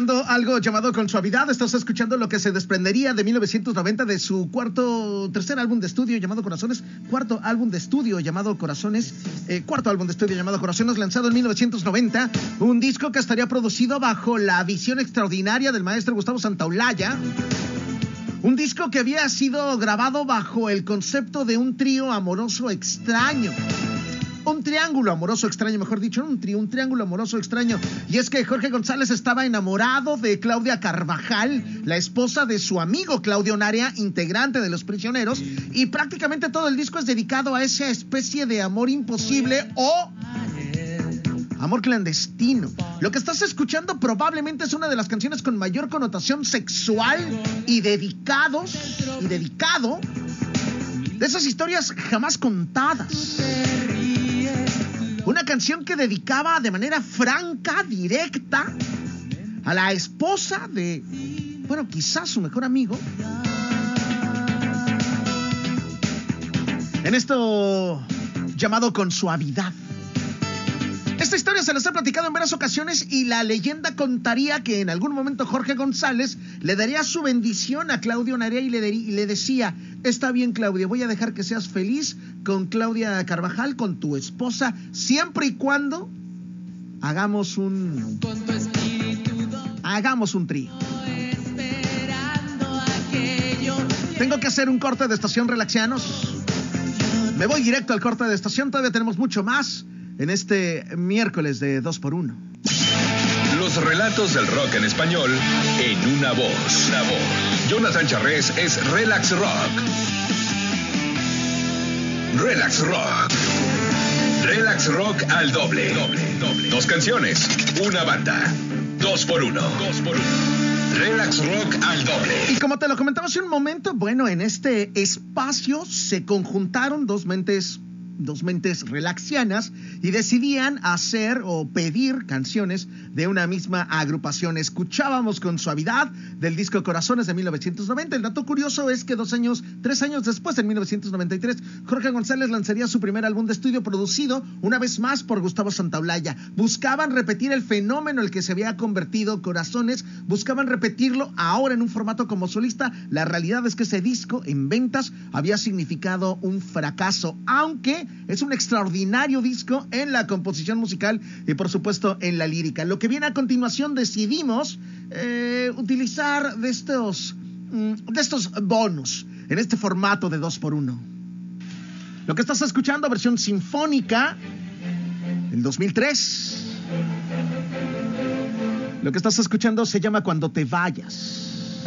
Escuchando 0.05 0.31
algo 0.31 0.59
llamado 0.59 0.93
Con 0.93 1.09
Suavidad, 1.09 1.49
estás 1.49 1.73
escuchando 1.73 2.19
lo 2.19 2.29
que 2.29 2.39
se 2.39 2.53
desprendería 2.53 3.15
de 3.15 3.25
1990 3.25 4.05
de 4.05 4.19
su 4.19 4.51
cuarto, 4.51 5.31
tercer 5.33 5.59
álbum 5.59 5.81
de 5.81 5.87
estudio 5.87 6.19
llamado 6.19 6.43
Corazones, 6.43 6.85
cuarto 7.09 7.41
álbum 7.43 7.71
de 7.71 7.79
estudio 7.79 8.21
llamado 8.21 8.59
Corazones, 8.59 9.15
eh, 9.49 9.63
cuarto 9.65 9.89
álbum 9.89 10.07
de 10.07 10.11
estudio 10.11 10.37
llamado 10.37 10.61
Corazones, 10.61 10.99
lanzado 10.99 11.29
en 11.29 11.35
1990, 11.35 12.31
un 12.61 12.81
disco 12.81 13.13
que 13.13 13.19
estaría 13.19 13.47
producido 13.47 13.99
bajo 13.99 14.37
la 14.37 14.63
visión 14.65 15.01
extraordinaria 15.01 15.73
del 15.73 15.85
maestro 15.85 16.15
Gustavo 16.15 16.39
Santaolalla. 16.39 17.17
Un 18.43 18.57
disco 18.57 18.91
que 18.91 18.99
había 18.99 19.27
sido 19.31 19.79
grabado 19.79 20.27
bajo 20.27 20.69
el 20.69 20.85
concepto 20.85 21.47
de 21.47 21.57
un 21.57 21.79
trío 21.79 22.13
amoroso 22.13 22.69
extraño 22.69 23.53
un 24.45 24.63
triángulo 24.63 25.13
amoroso 25.13 25.47
extraño, 25.47 25.79
mejor 25.79 26.01
dicho, 26.01 26.25
un, 26.25 26.41
tri 26.41 26.55
un 26.55 26.69
triángulo 26.69 27.05
amoroso 27.05 27.39
extraño. 27.39 27.79
Y 28.09 28.19
es 28.19 28.31
que 28.31 28.45
Jorge 28.45 28.71
González 28.71 29.11
estaba 29.11 29.47
enamorado 29.47 30.17
de 30.17 30.41
Claudia 30.41 30.81
Carvajal, 30.81 31.83
la 31.85 31.97
esposa 31.97 32.47
de 32.47 32.59
su 32.59 32.81
amigo 32.81 33.23
Claudio 33.23 33.57
Narea, 33.57 33.93
integrante 33.97 34.61
de 34.61 34.71
Los 34.71 34.85
Prisioneros, 34.85 35.43
y 35.73 35.87
prácticamente 35.87 36.49
todo 36.51 36.69
el 36.69 36.77
disco 36.77 36.99
es 36.99 37.07
dedicado 37.07 37.55
a 37.55 37.63
esa 37.63 37.89
especie 37.89 38.47
de 38.47 38.63
amor 38.63 38.91
imposible 38.91 39.69
o 39.75 40.11
amor 41.61 41.81
clandestino. 41.83 42.71
Lo 43.01 43.11
que 43.11 43.19
estás 43.19 43.43
escuchando 43.43 43.99
probablemente 43.99 44.65
es 44.65 44.75
una 44.75 44.89
de 44.89 44.97
las 44.97 45.09
canciones 45.09 45.43
con 45.43 45.57
mayor 45.57 45.89
connotación 45.89 46.45
sexual 46.45 47.19
y 47.67 47.81
dedicados 47.81 48.75
y 49.21 49.27
dedicado 49.27 49.99
de 51.19 51.27
esas 51.27 51.47
historias 51.47 51.93
jamás 51.93 52.39
contadas. 52.39 53.39
Canción 55.45 55.85
que 55.85 55.95
dedicaba 55.95 56.59
de 56.59 56.71
manera 56.71 57.01
franca, 57.01 57.83
directa, 57.83 58.65
a 59.65 59.75
la 59.75 59.93
esposa 59.93 60.69
de, 60.71 61.03
bueno, 61.69 61.87
quizás 61.89 62.31
su 62.31 62.41
mejor 62.41 62.65
amigo. 62.65 62.99
En 67.05 67.15
esto 67.15 68.03
llamado 68.57 68.93
con 68.93 69.11
suavidad. 69.11 69.73
Esta 71.21 71.37
historia 71.37 71.63
se 71.63 71.73
les 71.73 71.87
ha 71.87 71.93
platicado 71.93 72.27
en 72.27 72.33
varias 72.33 72.53
ocasiones 72.53 73.07
y 73.11 73.25
la 73.25 73.45
leyenda 73.45 73.95
contaría 73.97 74.63
que 74.63 74.81
en 74.81 74.91
algún 74.91 75.13
momento 75.13 75.47
Jorge 75.47 75.75
González 75.75 76.39
le 76.61 76.75
daría 76.75 77.05
su 77.05 77.23
bendición 77.23 77.91
a 77.91 78.01
Claudio 78.01 78.37
Narea 78.37 78.61
y 78.61 78.71
le 78.71 79.27
decía, 79.27 79.75
está 80.05 80.33
bien 80.33 80.53
Claudia, 80.53 80.87
voy 80.87 81.03
a 81.03 81.09
dejar 81.09 81.35
que 81.35 81.43
seas 81.43 81.69
feliz 81.69 82.17
con 82.45 82.67
Claudia 82.67 83.25
Carvajal, 83.27 83.77
con 83.77 83.99
tu 83.99 84.17
esposa, 84.17 84.75
siempre 84.93 85.47
y 85.47 85.55
cuando 85.55 86.09
hagamos 87.01 87.59
un... 87.59 88.21
Hagamos 89.83 90.35
un 90.35 90.47
trío. 90.47 90.71
Tengo 94.19 94.39
que 94.39 94.47
hacer 94.47 94.69
un 94.69 94.79
corte 94.79 95.09
de 95.09 95.15
estación 95.15 95.49
relaxianos. 95.49 96.43
Me 97.37 97.47
voy 97.47 97.63
directo 97.63 97.93
al 97.93 98.01
corte 98.01 98.25
de 98.25 98.35
estación, 98.35 98.71
todavía 98.71 98.93
tenemos 98.93 99.19
mucho 99.19 99.43
más 99.43 99.85
en 100.19 100.31
este 100.31 100.85
miércoles 100.97 101.61
de 101.61 101.81
2 101.81 101.99
por 101.99 102.15
1 102.15 102.54
Los 103.75 103.85
relatos 103.85 104.35
del 104.35 104.47
rock 104.47 104.75
en 104.75 104.85
español 104.85 105.37
en 105.81 106.17
una 106.17 106.31
voz. 106.31 106.89
Una 106.91 107.03
voz. 107.03 107.69
Jonathan 107.69 108.07
Charrés 108.07 108.53
es 108.57 108.89
Relax 108.93 109.33
Rock. 109.33 109.51
Relax 112.37 112.81
Rock. 112.87 113.33
Relax 114.45 114.87
Rock 114.93 115.25
al 115.29 115.51
doble. 115.51 115.93
doble, 115.93 116.21
doble. 116.39 116.69
Dos 116.69 116.87
canciones, 116.87 117.49
una 117.85 118.05
banda. 118.05 118.39
Dos 119.01 119.25
por 119.25 119.43
uno. 119.43 119.61
Dos 119.61 120.01
por 120.03 120.15
uno. 120.15 120.25
Relax 120.97 121.39
Rock 121.39 121.75
al 121.85 122.05
doble. 122.05 122.35
Y 122.51 122.59
como 122.61 122.79
te 122.79 122.87
lo 122.87 122.97
comentaba 122.97 123.27
hace 123.27 123.41
un 123.41 123.49
momento, 123.49 123.93
bueno, 123.93 124.29
en 124.29 124.41
este 124.41 124.93
espacio 124.95 125.85
se 125.85 126.25
conjuntaron 126.25 127.07
dos 127.09 127.27
mentes 127.27 127.81
dos 128.19 128.43
mentes 128.43 128.89
relaxianas 128.89 129.73
y 130.03 130.11
decidían 130.11 130.79
hacer 130.83 131.43
o 131.45 131.69
pedir 131.69 132.27
canciones 132.27 132.89
de 133.13 133.27
una 133.27 133.47
misma 133.47 133.83
agrupación. 133.83 134.57
Escuchábamos 134.57 135.41
con 135.41 135.59
suavidad 135.59 136.11
del 136.39 136.57
disco 136.57 136.83
Corazones 136.83 137.27
de 137.27 137.35
1990. 137.35 138.17
El 138.17 138.23
dato 138.23 138.45
curioso 138.45 138.91
es 138.91 139.05
que 139.05 139.17
dos 139.17 139.33
años, 139.33 139.65
tres 139.83 140.03
años 140.03 140.25
después, 140.25 140.59
en 140.59 140.67
1993, 140.67 141.63
Jorge 141.87 142.11
González 142.11 142.51
lanzaría 142.51 142.87
su 142.87 143.01
primer 143.01 143.25
álbum 143.25 143.47
de 143.47 143.53
estudio 143.53 143.83
producido 143.83 144.45
una 144.63 144.79
vez 144.79 144.99
más 144.99 145.23
por 145.23 145.41
Gustavo 145.41 145.71
Santaolalla. 145.71 146.37
Buscaban 146.57 147.13
repetir 147.13 147.53
el 147.53 147.63
fenómeno 147.63 148.21
en 148.21 148.27
el 148.27 148.31
que 148.31 148.43
se 148.43 148.53
había 148.53 148.77
convertido 148.77 149.43
Corazones, 149.43 150.05
buscaban 150.27 150.67
repetirlo 150.67 151.33
ahora 151.37 151.75
en 151.75 151.83
un 151.83 151.89
formato 151.89 152.29
como 152.29 152.49
solista. 152.49 152.93
La 153.11 153.25
realidad 153.25 153.67
es 153.67 153.77
que 153.77 153.85
ese 153.85 154.01
disco 154.01 154.43
en 154.45 154.69
ventas 154.69 155.13
había 155.33 155.59
significado 155.59 156.39
un 156.43 156.61
fracaso, 156.61 157.37
aunque 157.47 158.04
es 158.29 158.43
un 158.43 158.53
extraordinario 158.53 159.43
disco 159.43 159.87
en 159.91 160.13
la 160.13 160.27
composición 160.27 160.79
musical 160.79 161.21
y 161.47 161.55
por 161.55 161.69
supuesto 161.69 162.19
en 162.21 162.39
la 162.39 162.47
lírica. 162.47 162.85
Lo 162.85 162.99
que 162.99 163.09
viene 163.09 163.27
a 163.27 163.35
continuación 163.35 163.95
decidimos 163.95 164.79
eh, 165.11 165.71
utilizar 165.77 166.57
de 166.57 166.71
estos, 166.71 167.35
mm, 167.71 168.13
de 168.13 168.21
estos 168.21 168.51
bonus 168.63 169.27
en 169.49 169.59
este 169.59 169.77
formato 169.77 170.31
de 170.31 170.39
2 170.39 170.59
por 170.59 170.75
1 170.75 170.99
Lo 172.27 172.35
que 172.35 172.41
estás 172.41 172.63
escuchando, 172.63 173.09
versión 173.09 173.37
sinfónica, 173.37 174.37
el 175.53 175.63
2003. 175.63 176.65
Lo 179.03 179.13
que 179.13 179.19
estás 179.19 179.39
escuchando 179.39 179.85
se 179.85 180.01
llama 180.01 180.23
Cuando 180.23 180.51
te 180.51 180.65
vayas. 180.65 181.83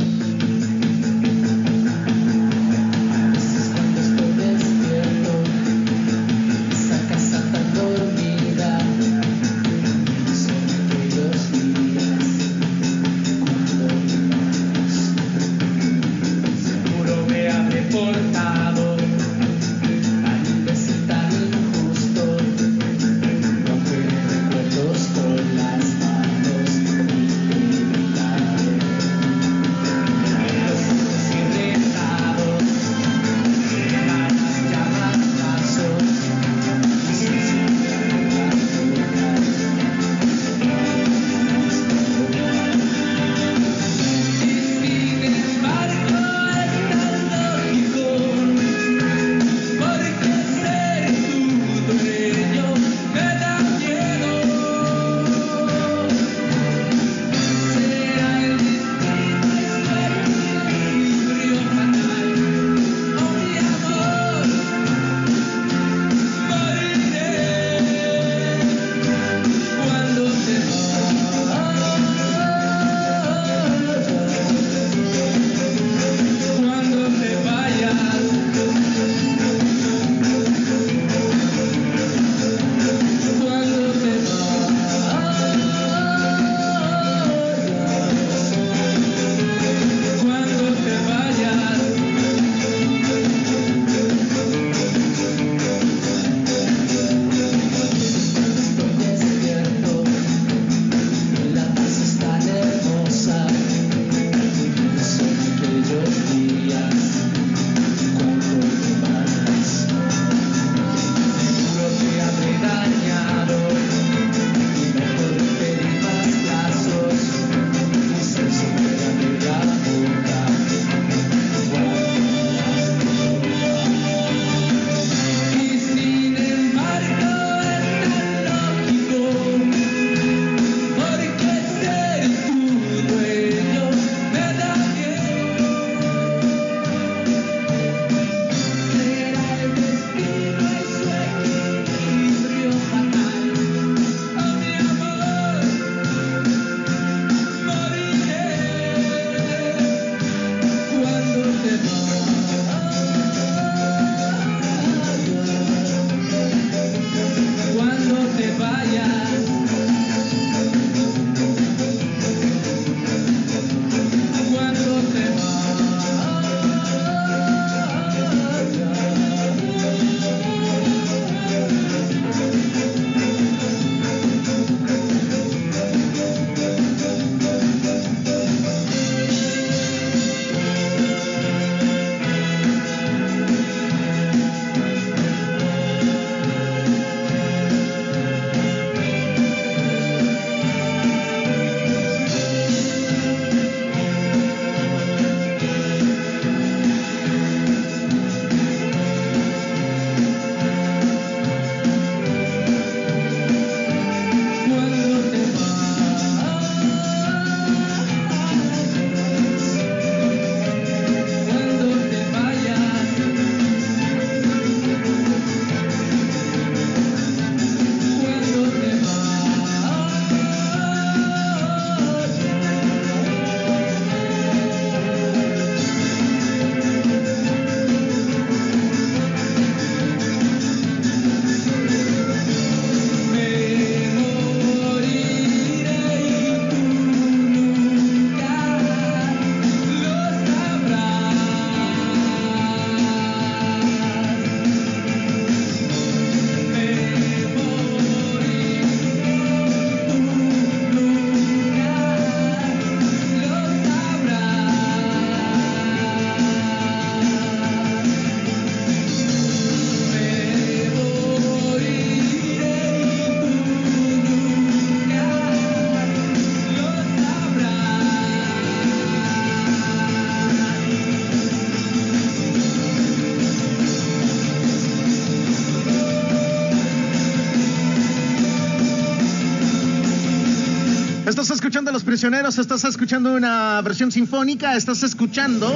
prisioneros, 282.17 282.57
estás 282.57 282.83
escuchando 282.83 283.35
una 283.35 283.79
versión 283.83 284.11
sinfónica, 284.11 284.75
estás 284.75 285.03
escuchando 285.03 285.71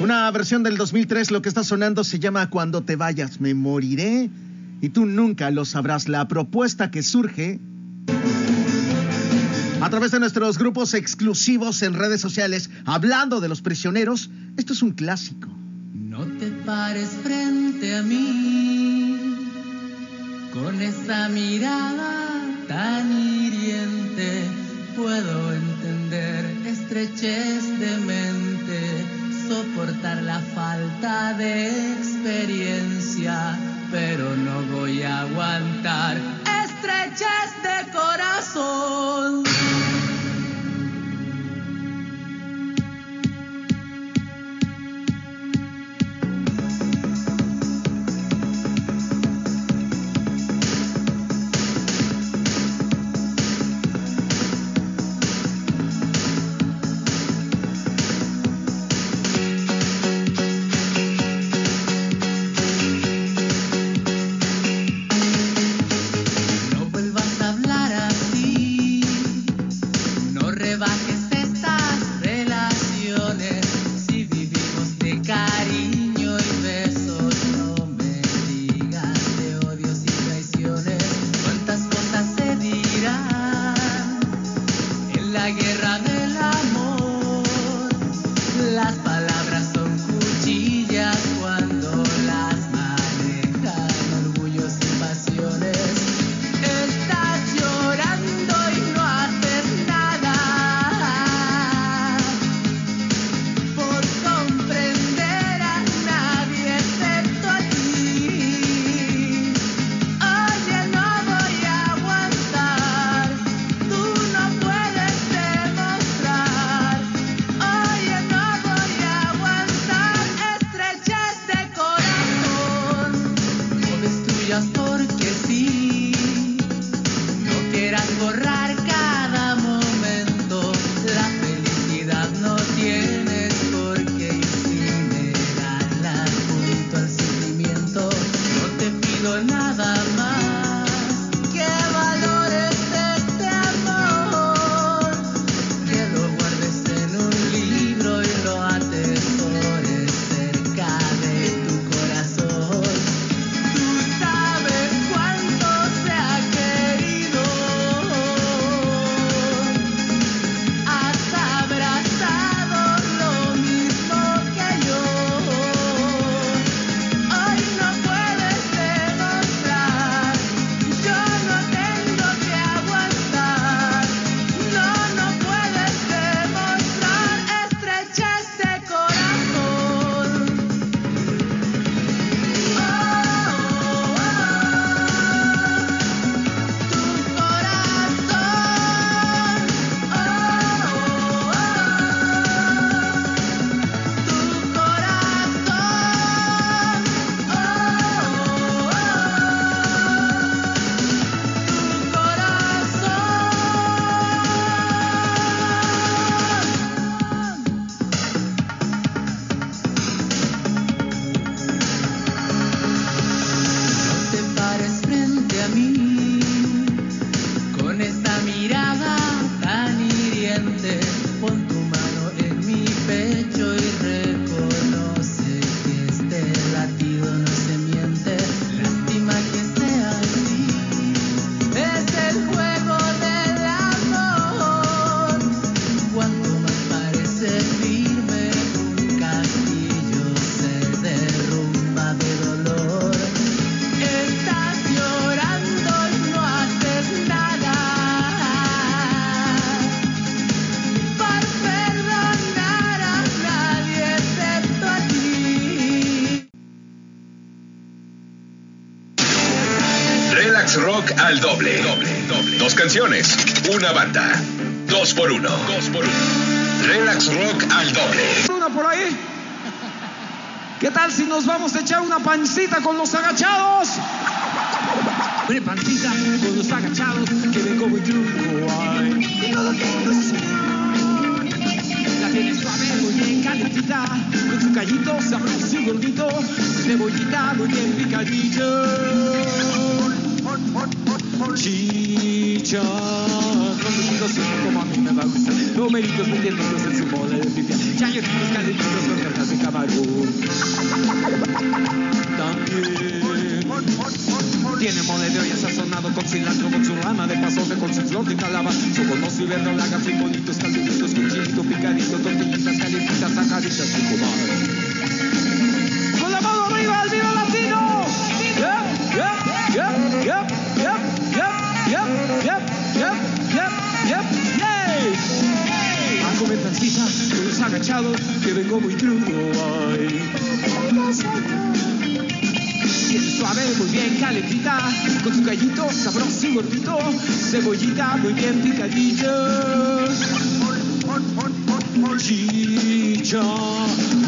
una 0.00 0.30
versión 0.30 0.62
del 0.62 0.76
2003, 0.76 1.32
lo 1.32 1.42
que 1.42 1.48
está 1.48 1.64
sonando 1.64 2.04
se 2.04 2.20
llama 2.20 2.48
Cuando 2.48 2.84
te 2.84 2.94
vayas 2.94 3.40
me 3.40 3.54
moriré 3.54 4.30
y 4.80 4.90
tú 4.90 5.04
nunca 5.04 5.50
lo 5.50 5.64
sabrás. 5.64 6.08
La 6.08 6.28
propuesta 6.28 6.92
que 6.92 7.02
surge 7.02 7.58
a 9.80 9.90
través 9.90 10.12
de 10.12 10.20
nuestros 10.20 10.58
grupos 10.58 10.94
exclusivos 10.94 11.82
en 11.82 11.94
redes 11.94 12.20
sociales, 12.20 12.70
hablando 12.84 13.40
de 13.40 13.48
los 13.48 13.62
prisioneros, 13.62 14.30
esto 14.56 14.74
es 14.74 14.82
un 14.84 14.92
clásico. 14.92 15.48
No 15.92 16.24
te 16.24 16.52
pares 16.64 17.10
frente 17.24 17.96
a 17.96 18.02
mí 18.04 19.18
con 20.52 20.80
esa 20.80 21.28
mirada 21.30 22.44
tan 22.68 23.10
hiriente 23.10 24.05
puedo 24.96 25.52
entender 25.52 26.44
estrechez 26.66 27.78
de 27.78 27.96
mente, 27.98 29.06
soportar 29.48 30.22
la 30.22 30.40
falta 30.40 31.34
de 31.34 31.92
experiencia, 31.92 33.58
pero 33.90 34.34
no 34.36 34.62
voy 34.74 35.02
a 35.02 35.20
aguantar 35.20 36.16
estrechez 36.64 37.50
de 37.62 37.92
corazón. 37.92 39.45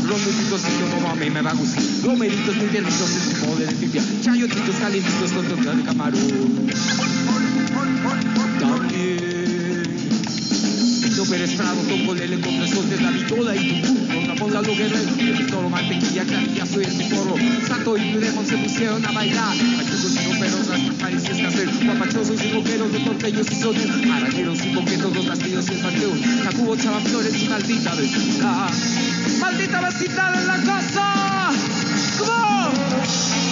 Los 0.09 0.25
benditos 0.25 0.63
y 0.63 0.81
yo 0.81 0.89
no 0.89 1.07
mame, 1.07 1.29
me 1.29 1.43
va 1.43 1.51
a 1.51 1.55
gustar. 1.55 1.85
Romeritos 2.03 2.57
muy 2.57 2.67
deliciosos 2.67 3.11
en 3.11 3.37
su 3.37 3.47
modo 3.47 3.59
de 3.59 3.67
pipia. 3.67 4.03
Chayotitos 4.23 4.77
calentitos 4.77 5.33
con 5.33 5.47
torta 5.47 5.75
de 5.75 5.83
camarón. 5.83 6.71
También. 8.59 9.19
Pito 11.03 11.25
Pérez 11.27 11.53
Prado, 11.57 11.83
Tocolele 11.83 12.41
con 12.41 12.57
tres 12.57 12.91
de 12.91 13.01
la 13.03 13.11
vitola 13.11 13.55
y 13.55 13.83
tu 13.83 14.09
con 14.09 14.27
Ramón 14.29 14.55
la 14.55 14.63
loguera 14.63 14.99
del 14.99 15.47
toro, 15.47 15.69
mantequilla, 15.69 16.25
clarillazo 16.25 16.81
y 16.81 16.85
el 16.85 16.93
picorro. 16.95 17.35
Santo 17.67 17.99
y 17.99 18.13
Demon 18.13 18.47
se 18.47 18.57
pusieron 18.57 19.05
a 19.05 19.13
bailar. 19.13 19.57
Machucos 19.57 20.17
y 20.17 20.33
roperos, 20.33 20.69
raspajares 20.69 21.23
y 21.23 21.33
escasez. 21.33 21.85
Guapachosos 21.85 22.45
y 22.45 22.53
boqueros 22.55 22.93
de 22.93 23.01
tortellos 23.01 23.51
y 23.51 23.55
sones. 23.57 23.91
Araneros 24.11 24.65
y 24.65 24.75
boquetos, 24.75 25.15
los 25.15 25.27
castillos 25.27 25.69
y 25.69 25.75
el 25.75 25.81
panteón. 25.81 26.23
Jacubo, 26.45 26.77
chavaflores 26.77 27.43
y 27.43 27.49
maldita 27.49 27.95
vecindad. 27.95 28.71
Maldita 29.39 29.81
vecindad 29.81 30.35
en 30.35 30.47
la 30.47 30.57
casa. 30.57 31.51
¡Cómo! 32.19 32.73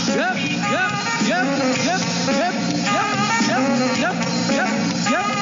Yep, 0.08 0.36
yep, 0.36 0.90
yep, 1.26 1.46
yep, 1.46 1.46
yep, 1.86 2.00
yep, 2.26 2.52
yep, 3.48 3.64
yep, 3.98 4.14
yep, 4.50 4.66
yep. 5.10 5.35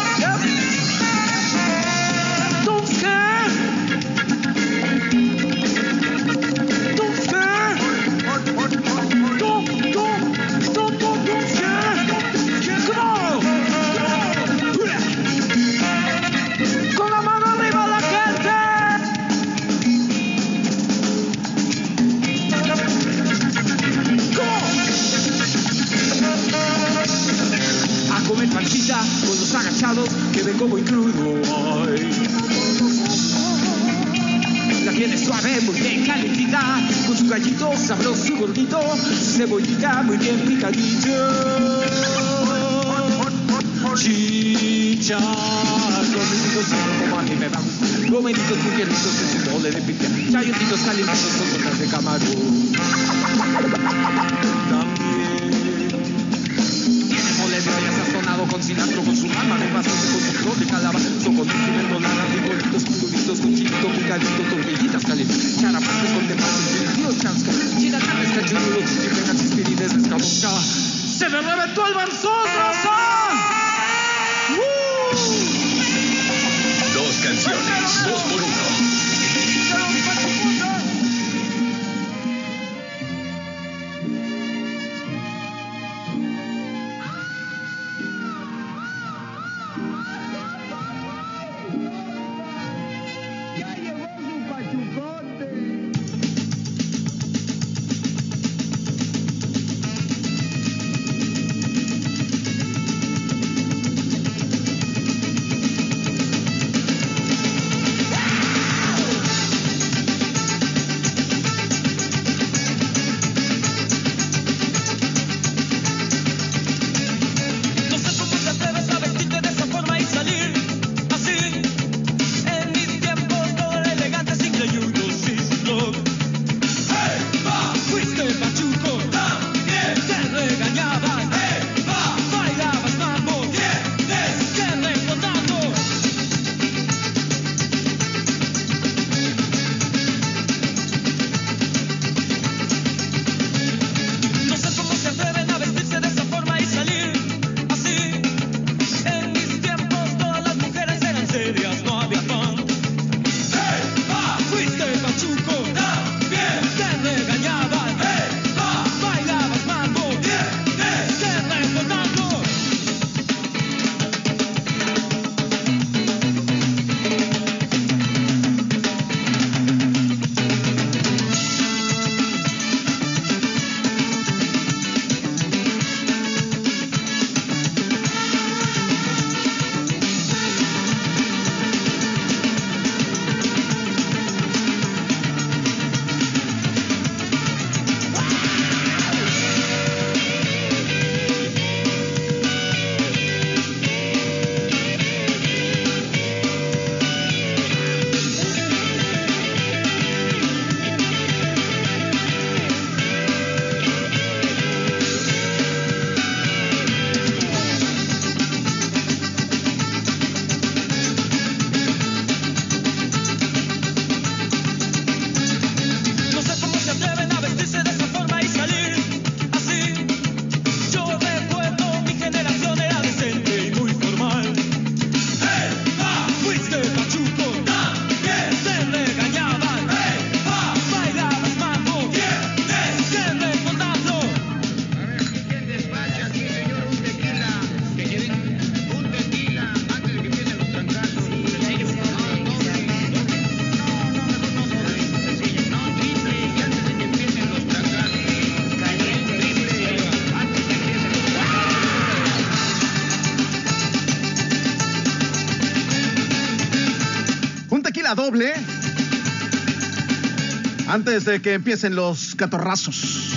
Antes 261.15 261.33
de 261.33 261.41
que 261.41 261.53
empiecen 261.53 261.95
los 261.95 262.35
catorrazos. 262.35 263.37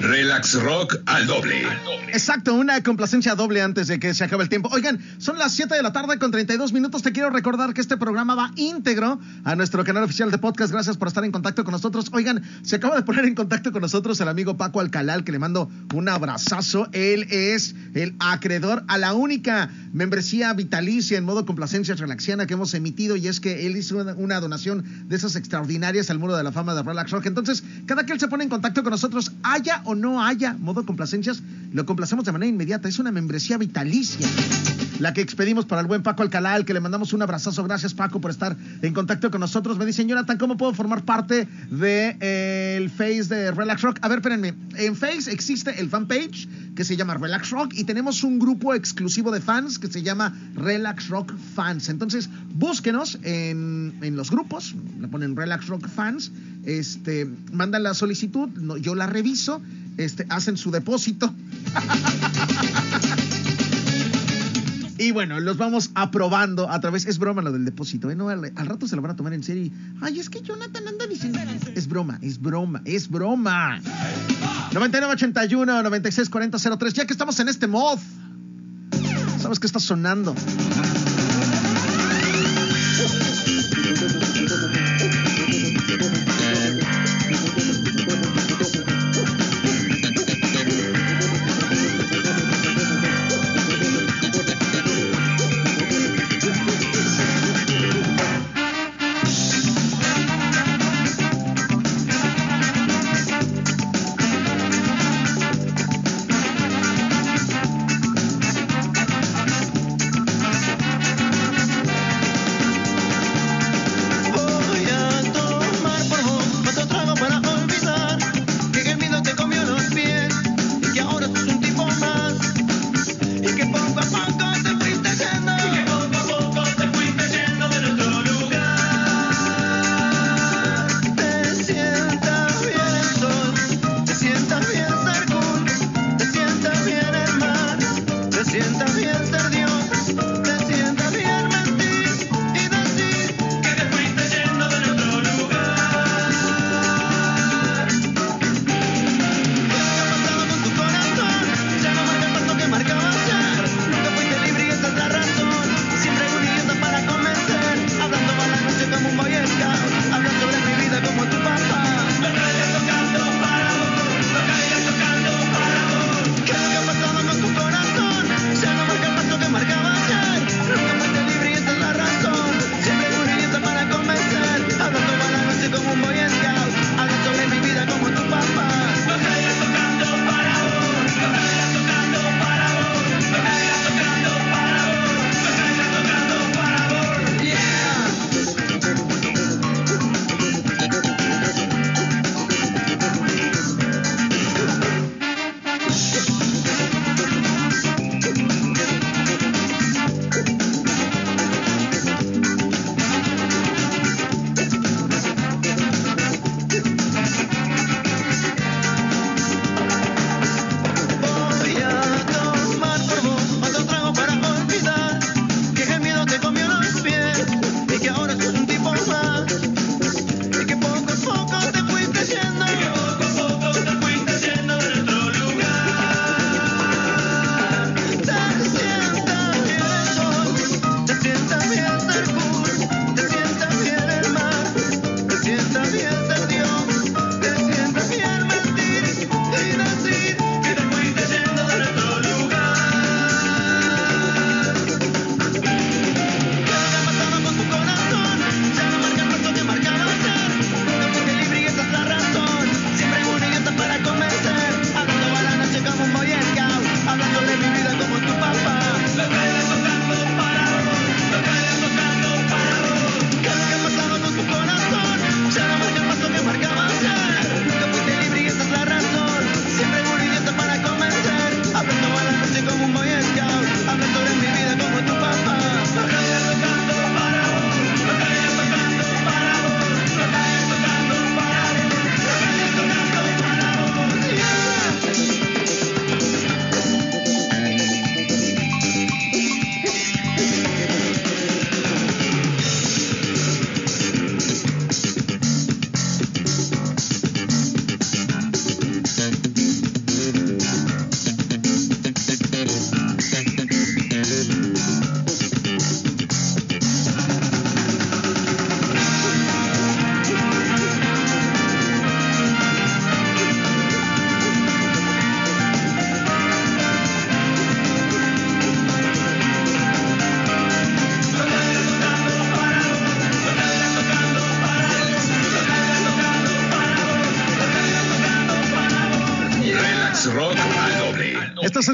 Relax 0.00 0.54
Rock 0.62 0.98
al 1.06 1.26
doble. 1.26 1.66
Exacto, 2.16 2.54
una 2.54 2.82
complacencia 2.82 3.34
doble 3.34 3.60
antes 3.60 3.88
de 3.88 4.00
que 4.00 4.14
se 4.14 4.24
acabe 4.24 4.42
el 4.42 4.48
tiempo. 4.48 4.70
Oigan, 4.72 4.98
son 5.18 5.36
las 5.36 5.52
7 5.52 5.74
de 5.74 5.82
la 5.82 5.92
tarde 5.92 6.18
con 6.18 6.30
32 6.30 6.72
minutos. 6.72 7.02
Te 7.02 7.12
quiero 7.12 7.28
recordar 7.28 7.74
que 7.74 7.82
este 7.82 7.98
programa 7.98 8.34
va 8.34 8.52
íntegro 8.56 9.20
a 9.44 9.54
nuestro 9.54 9.84
canal 9.84 10.02
oficial 10.02 10.30
de 10.30 10.38
podcast. 10.38 10.72
Gracias 10.72 10.96
por 10.96 11.08
estar 11.08 11.26
en 11.26 11.30
contacto 11.30 11.62
con 11.62 11.72
nosotros. 11.72 12.06
Oigan, 12.14 12.42
se 12.62 12.76
acaba 12.76 12.96
de 12.96 13.02
poner 13.02 13.26
en 13.26 13.34
contacto 13.34 13.70
con 13.70 13.82
nosotros 13.82 14.18
el 14.22 14.28
amigo 14.28 14.56
Paco 14.56 14.80
Alcalá, 14.80 15.22
que 15.24 15.30
le 15.30 15.38
mando 15.38 15.70
un 15.92 16.08
abrazazo. 16.08 16.88
Él 16.92 17.26
es 17.28 17.74
el 17.92 18.14
acreedor 18.18 18.82
a 18.88 18.96
la 18.96 19.12
única 19.12 19.68
membresía 19.92 20.54
vitalicia 20.54 21.18
en 21.18 21.24
modo 21.24 21.44
complacencia 21.44 21.94
relaxiana 21.96 22.46
que 22.46 22.54
hemos 22.54 22.72
emitido 22.72 23.16
y 23.16 23.28
es 23.28 23.40
que 23.40 23.66
él 23.66 23.76
hizo 23.76 23.98
una, 24.16 24.40
donación 24.40 24.84
de 25.06 25.16
esas 25.16 25.36
extraordinarias 25.36 26.08
al 26.08 26.18
muro 26.18 26.34
de 26.34 26.42
la 26.42 26.52
fama 26.52 26.74
de 26.74 26.82
Relax 26.82 27.10
Rock. 27.10 27.26
Entonces, 27.26 27.62
cada 27.84 28.06
que 28.06 28.14
él 28.14 28.20
se 28.20 28.28
pone 28.28 28.44
en 28.44 28.50
contacto 28.50 28.82
con 28.82 28.90
nosotros, 28.90 29.32
haya 29.42 29.82
o 29.84 29.94
no 29.94 30.24
haya 30.24 30.54
modo 30.54 30.86
complacencias, 30.86 31.42
lo 31.72 31.84
complacemos 32.06 32.24
de 32.24 32.32
manera 32.32 32.50
inmediata. 32.50 32.88
Es 32.88 33.00
una 33.00 33.10
membresía 33.10 33.58
vitalicia. 33.58 34.28
La 35.00 35.12
que 35.12 35.20
expedimos 35.20 35.66
para 35.66 35.80
el 35.80 35.88
buen 35.88 36.04
Paco 36.04 36.22
Alcalá, 36.22 36.54
al 36.54 36.64
que 36.64 36.72
le 36.72 36.78
mandamos 36.78 37.12
un 37.12 37.20
abrazazo. 37.20 37.64
Gracias, 37.64 37.94
Paco, 37.94 38.20
por 38.20 38.30
estar 38.30 38.56
en 38.80 38.94
contacto 38.94 39.28
con 39.30 39.40
nosotros. 39.40 39.76
Me 39.76 39.84
dice, 39.84 40.06
Jonathan, 40.06 40.38
¿cómo 40.38 40.56
puedo 40.56 40.72
formar 40.72 41.02
parte 41.02 41.48
del 41.68 41.80
de, 41.80 42.16
eh, 42.20 42.88
Face 42.96 43.24
de 43.24 43.50
Relax 43.50 43.82
Rock? 43.82 43.98
A 44.02 44.08
ver, 44.08 44.18
espérenme. 44.18 44.54
En 44.76 44.94
Face 44.94 45.30
existe 45.32 45.80
el 45.80 45.90
fanpage 45.90 46.48
que 46.76 46.84
se 46.84 46.96
llama 46.96 47.14
Relax 47.14 47.50
Rock 47.50 47.74
y 47.74 47.84
tenemos 47.84 48.22
un 48.22 48.38
grupo 48.38 48.74
exclusivo 48.74 49.32
de 49.32 49.40
fans 49.40 49.80
que 49.80 49.88
se 49.88 50.02
llama 50.02 50.36
Relax 50.54 51.08
Rock 51.08 51.34
Fans. 51.54 51.88
Entonces, 51.88 52.28
búsquenos 52.54 53.18
en, 53.22 53.94
en 54.02 54.14
los 54.14 54.30
grupos, 54.30 54.76
le 55.00 55.08
ponen 55.08 55.34
Relax 55.34 55.66
Rock 55.66 55.88
Fans, 55.88 56.30
este, 56.64 57.28
mandan 57.52 57.82
la 57.82 57.94
solicitud, 57.94 58.50
yo 58.80 58.94
la 58.94 59.06
reviso, 59.06 59.60
este, 59.96 60.26
hacen 60.28 60.56
su 60.56 60.70
depósito. 60.70 61.34
Y 64.98 65.10
bueno, 65.10 65.38
los 65.40 65.58
vamos 65.58 65.90
aprobando 65.94 66.70
a 66.70 66.80
través. 66.80 67.06
Es 67.06 67.18
broma 67.18 67.42
lo 67.42 67.52
del 67.52 67.66
depósito, 67.66 68.10
¿eh? 68.10 68.16
Al, 68.18 68.52
al 68.56 68.66
rato 68.66 68.88
se 68.88 68.96
lo 68.96 69.02
van 69.02 69.10
a 69.10 69.16
tomar 69.16 69.34
en 69.34 69.42
serio. 69.42 69.70
Ay, 70.00 70.18
es 70.18 70.30
que 70.30 70.40
Jonathan 70.40 70.88
anda 70.88 71.06
diciendo. 71.06 71.38
Es 71.74 71.86
broma, 71.86 72.18
es 72.22 72.40
broma, 72.40 72.80
es 72.86 73.08
broma. 73.08 73.78
9981 74.72 75.82
964003 75.82 76.94
Ya 76.94 77.06
que 77.06 77.12
estamos 77.12 77.38
en 77.40 77.48
este 77.48 77.66
mod. 77.66 77.98
¿Sabes 79.40 79.60
qué 79.60 79.66
está 79.66 79.80
sonando? 79.80 80.34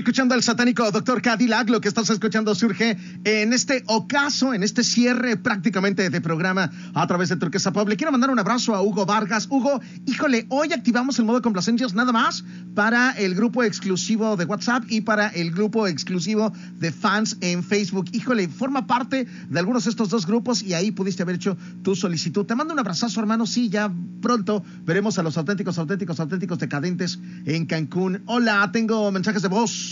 Escuchando 0.03 0.35
al 0.35 0.43
satánico 0.43 0.91
Doctor 0.91 1.23
Cadillac. 1.23 1.71
Lo 1.71 1.81
que 1.81 1.87
estás 1.87 2.11
escuchando 2.11 2.57
surge 2.57 2.97
en 3.23 3.53
este 3.53 3.85
ocaso, 3.87 4.53
en 4.53 4.65
este 4.65 4.83
cierre 4.83 5.37
prácticamente 5.37 6.11
de 6.11 6.21
programa 6.21 6.73
a 6.93 7.07
través 7.07 7.29
de 7.29 7.37
Turquesa 7.37 7.73
Pop. 7.73 7.89
Quiero 7.97 8.11
mandar 8.11 8.31
un 8.31 8.39
abrazo 8.41 8.75
a 8.75 8.83
Hugo 8.83 9.07
Vargas. 9.07 9.47
Hugo, 9.49 9.81
híjole, 10.07 10.47
hoy 10.49 10.73
activamos 10.73 11.21
el 11.21 11.25
modo 11.25 11.41
complacencias 11.41 11.95
nada 11.95 12.11
más 12.11 12.45
para 12.75 13.13
el 13.13 13.37
grupo 13.37 13.63
exclusivo 13.63 14.37
de 14.37 14.45
WhatsApp 14.45 14.83
y 14.89 15.03
para 15.03 15.29
el 15.29 15.53
grupo 15.53 15.87
exclusivo 15.87 16.53
de 16.81 16.91
fans 16.91 17.37
en 17.41 17.63
Facebook. 17.63 18.07
Híjole, 18.11 18.49
forma 18.49 18.89
parte 18.89 19.29
de 19.49 19.59
algunos 19.61 19.85
de 19.85 19.91
estos 19.91 20.09
dos 20.09 20.27
grupos 20.27 20.65
y 20.65 20.75
ahí 20.75 20.91
pudiste 20.91 21.23
haber 21.23 21.37
hecho 21.37 21.57
tu 21.85 21.95
solicitud. 21.95 22.45
Te 22.45 22.57
mando 22.57 22.75
un 22.75 22.81
abrazazo, 22.81 23.21
hermano. 23.21 23.47
Sí, 23.47 23.69
ya 23.69 23.93
pronto 24.21 24.65
veremos 24.85 25.17
a 25.21 25.23
los 25.23 25.39
auténticos, 25.39 25.79
auténticos, 25.79 26.19
auténticos 26.19 26.59
decadentes 26.59 27.21
en 27.47 27.67
Cancún. 27.67 28.25
Hola, 28.27 28.69
tengo 28.73 29.13
mensajes 29.13 29.43
de 29.43 29.49
voz. 29.49 29.92